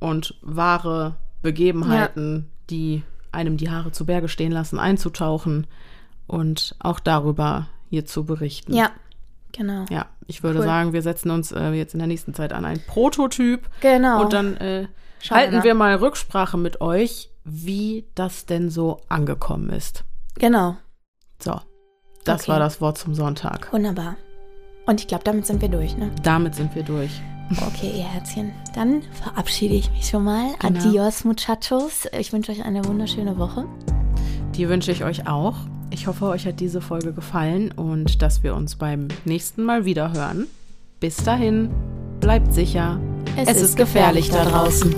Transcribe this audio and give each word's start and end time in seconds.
und 0.00 0.34
wahre 0.42 1.16
Begebenheiten, 1.42 2.50
die 2.68 3.02
einem 3.32 3.56
die 3.56 3.70
Haare 3.70 3.92
zu 3.92 4.04
Berge 4.06 4.28
stehen 4.28 4.50
lassen, 4.52 4.78
einzutauchen 4.78 5.66
und 6.26 6.74
auch 6.80 6.98
darüber 7.00 7.68
hier 7.88 8.04
zu 8.04 8.24
berichten. 8.24 8.74
Ja, 8.74 8.90
genau. 9.52 9.84
Ja, 9.90 10.06
ich 10.26 10.42
würde 10.42 10.58
Cool. 10.58 10.64
sagen, 10.64 10.92
wir 10.92 11.02
setzen 11.02 11.30
uns 11.30 11.52
äh, 11.52 11.70
jetzt 11.70 11.92
in 11.94 11.98
der 11.98 12.08
nächsten 12.08 12.34
Zeit 12.34 12.52
an 12.52 12.64
ein 12.64 12.80
Prototyp. 12.86 13.68
Genau. 13.80 14.22
Und 14.22 14.32
dann 14.32 14.56
äh, 14.56 14.88
wir 15.22 15.36
halten 15.36 15.56
mal. 15.56 15.64
wir 15.64 15.74
mal 15.74 15.94
Rücksprache 15.96 16.56
mit 16.58 16.80
euch, 16.80 17.30
wie 17.44 18.06
das 18.14 18.46
denn 18.46 18.68
so 18.70 19.00
angekommen 19.08 19.70
ist. 19.70 20.04
Genau. 20.38 20.76
So, 21.42 21.60
das 22.24 22.42
Okay. 22.42 22.52
war 22.52 22.58
das 22.58 22.80
Wort 22.80 22.98
zum 22.98 23.14
Sonntag. 23.14 23.72
Wunderbar. 23.72 24.16
Und 24.86 25.00
ich 25.00 25.08
glaube, 25.08 25.24
damit 25.24 25.46
sind 25.46 25.60
wir 25.62 25.68
durch, 25.68 25.96
ne? 25.96 26.10
Damit 26.22 26.54
sind 26.54 26.74
wir 26.74 26.82
durch. 26.82 27.20
Okay, 27.50 27.92
ihr 27.96 28.04
Herzchen. 28.04 28.52
Dann 28.74 29.02
verabschiede 29.12 29.74
ich 29.74 29.90
mich 29.90 30.08
schon 30.08 30.24
mal. 30.24 30.54
Genau. 30.60 30.78
Adios, 30.78 31.24
Muchachos. 31.24 32.06
Ich 32.18 32.32
wünsche 32.32 32.52
euch 32.52 32.64
eine 32.64 32.84
wunderschöne 32.84 33.38
Woche. 33.38 33.66
Die 34.54 34.68
wünsche 34.68 34.92
ich 34.92 35.04
euch 35.04 35.26
auch. 35.26 35.56
Ich 35.90 36.06
hoffe, 36.06 36.26
euch 36.26 36.46
hat 36.46 36.60
diese 36.60 36.80
Folge 36.80 37.12
gefallen 37.12 37.72
und 37.72 38.22
dass 38.22 38.44
wir 38.44 38.54
uns 38.54 38.76
beim 38.76 39.08
nächsten 39.24 39.64
Mal 39.64 39.84
wieder 39.84 40.12
hören. 40.12 40.46
Bis 41.00 41.16
dahin, 41.16 41.70
bleibt 42.20 42.54
sicher. 42.54 43.00
Es 43.36 43.60
ist 43.60 43.76
gefährlich 43.76 44.30
da 44.30 44.44
draußen. 44.44 44.94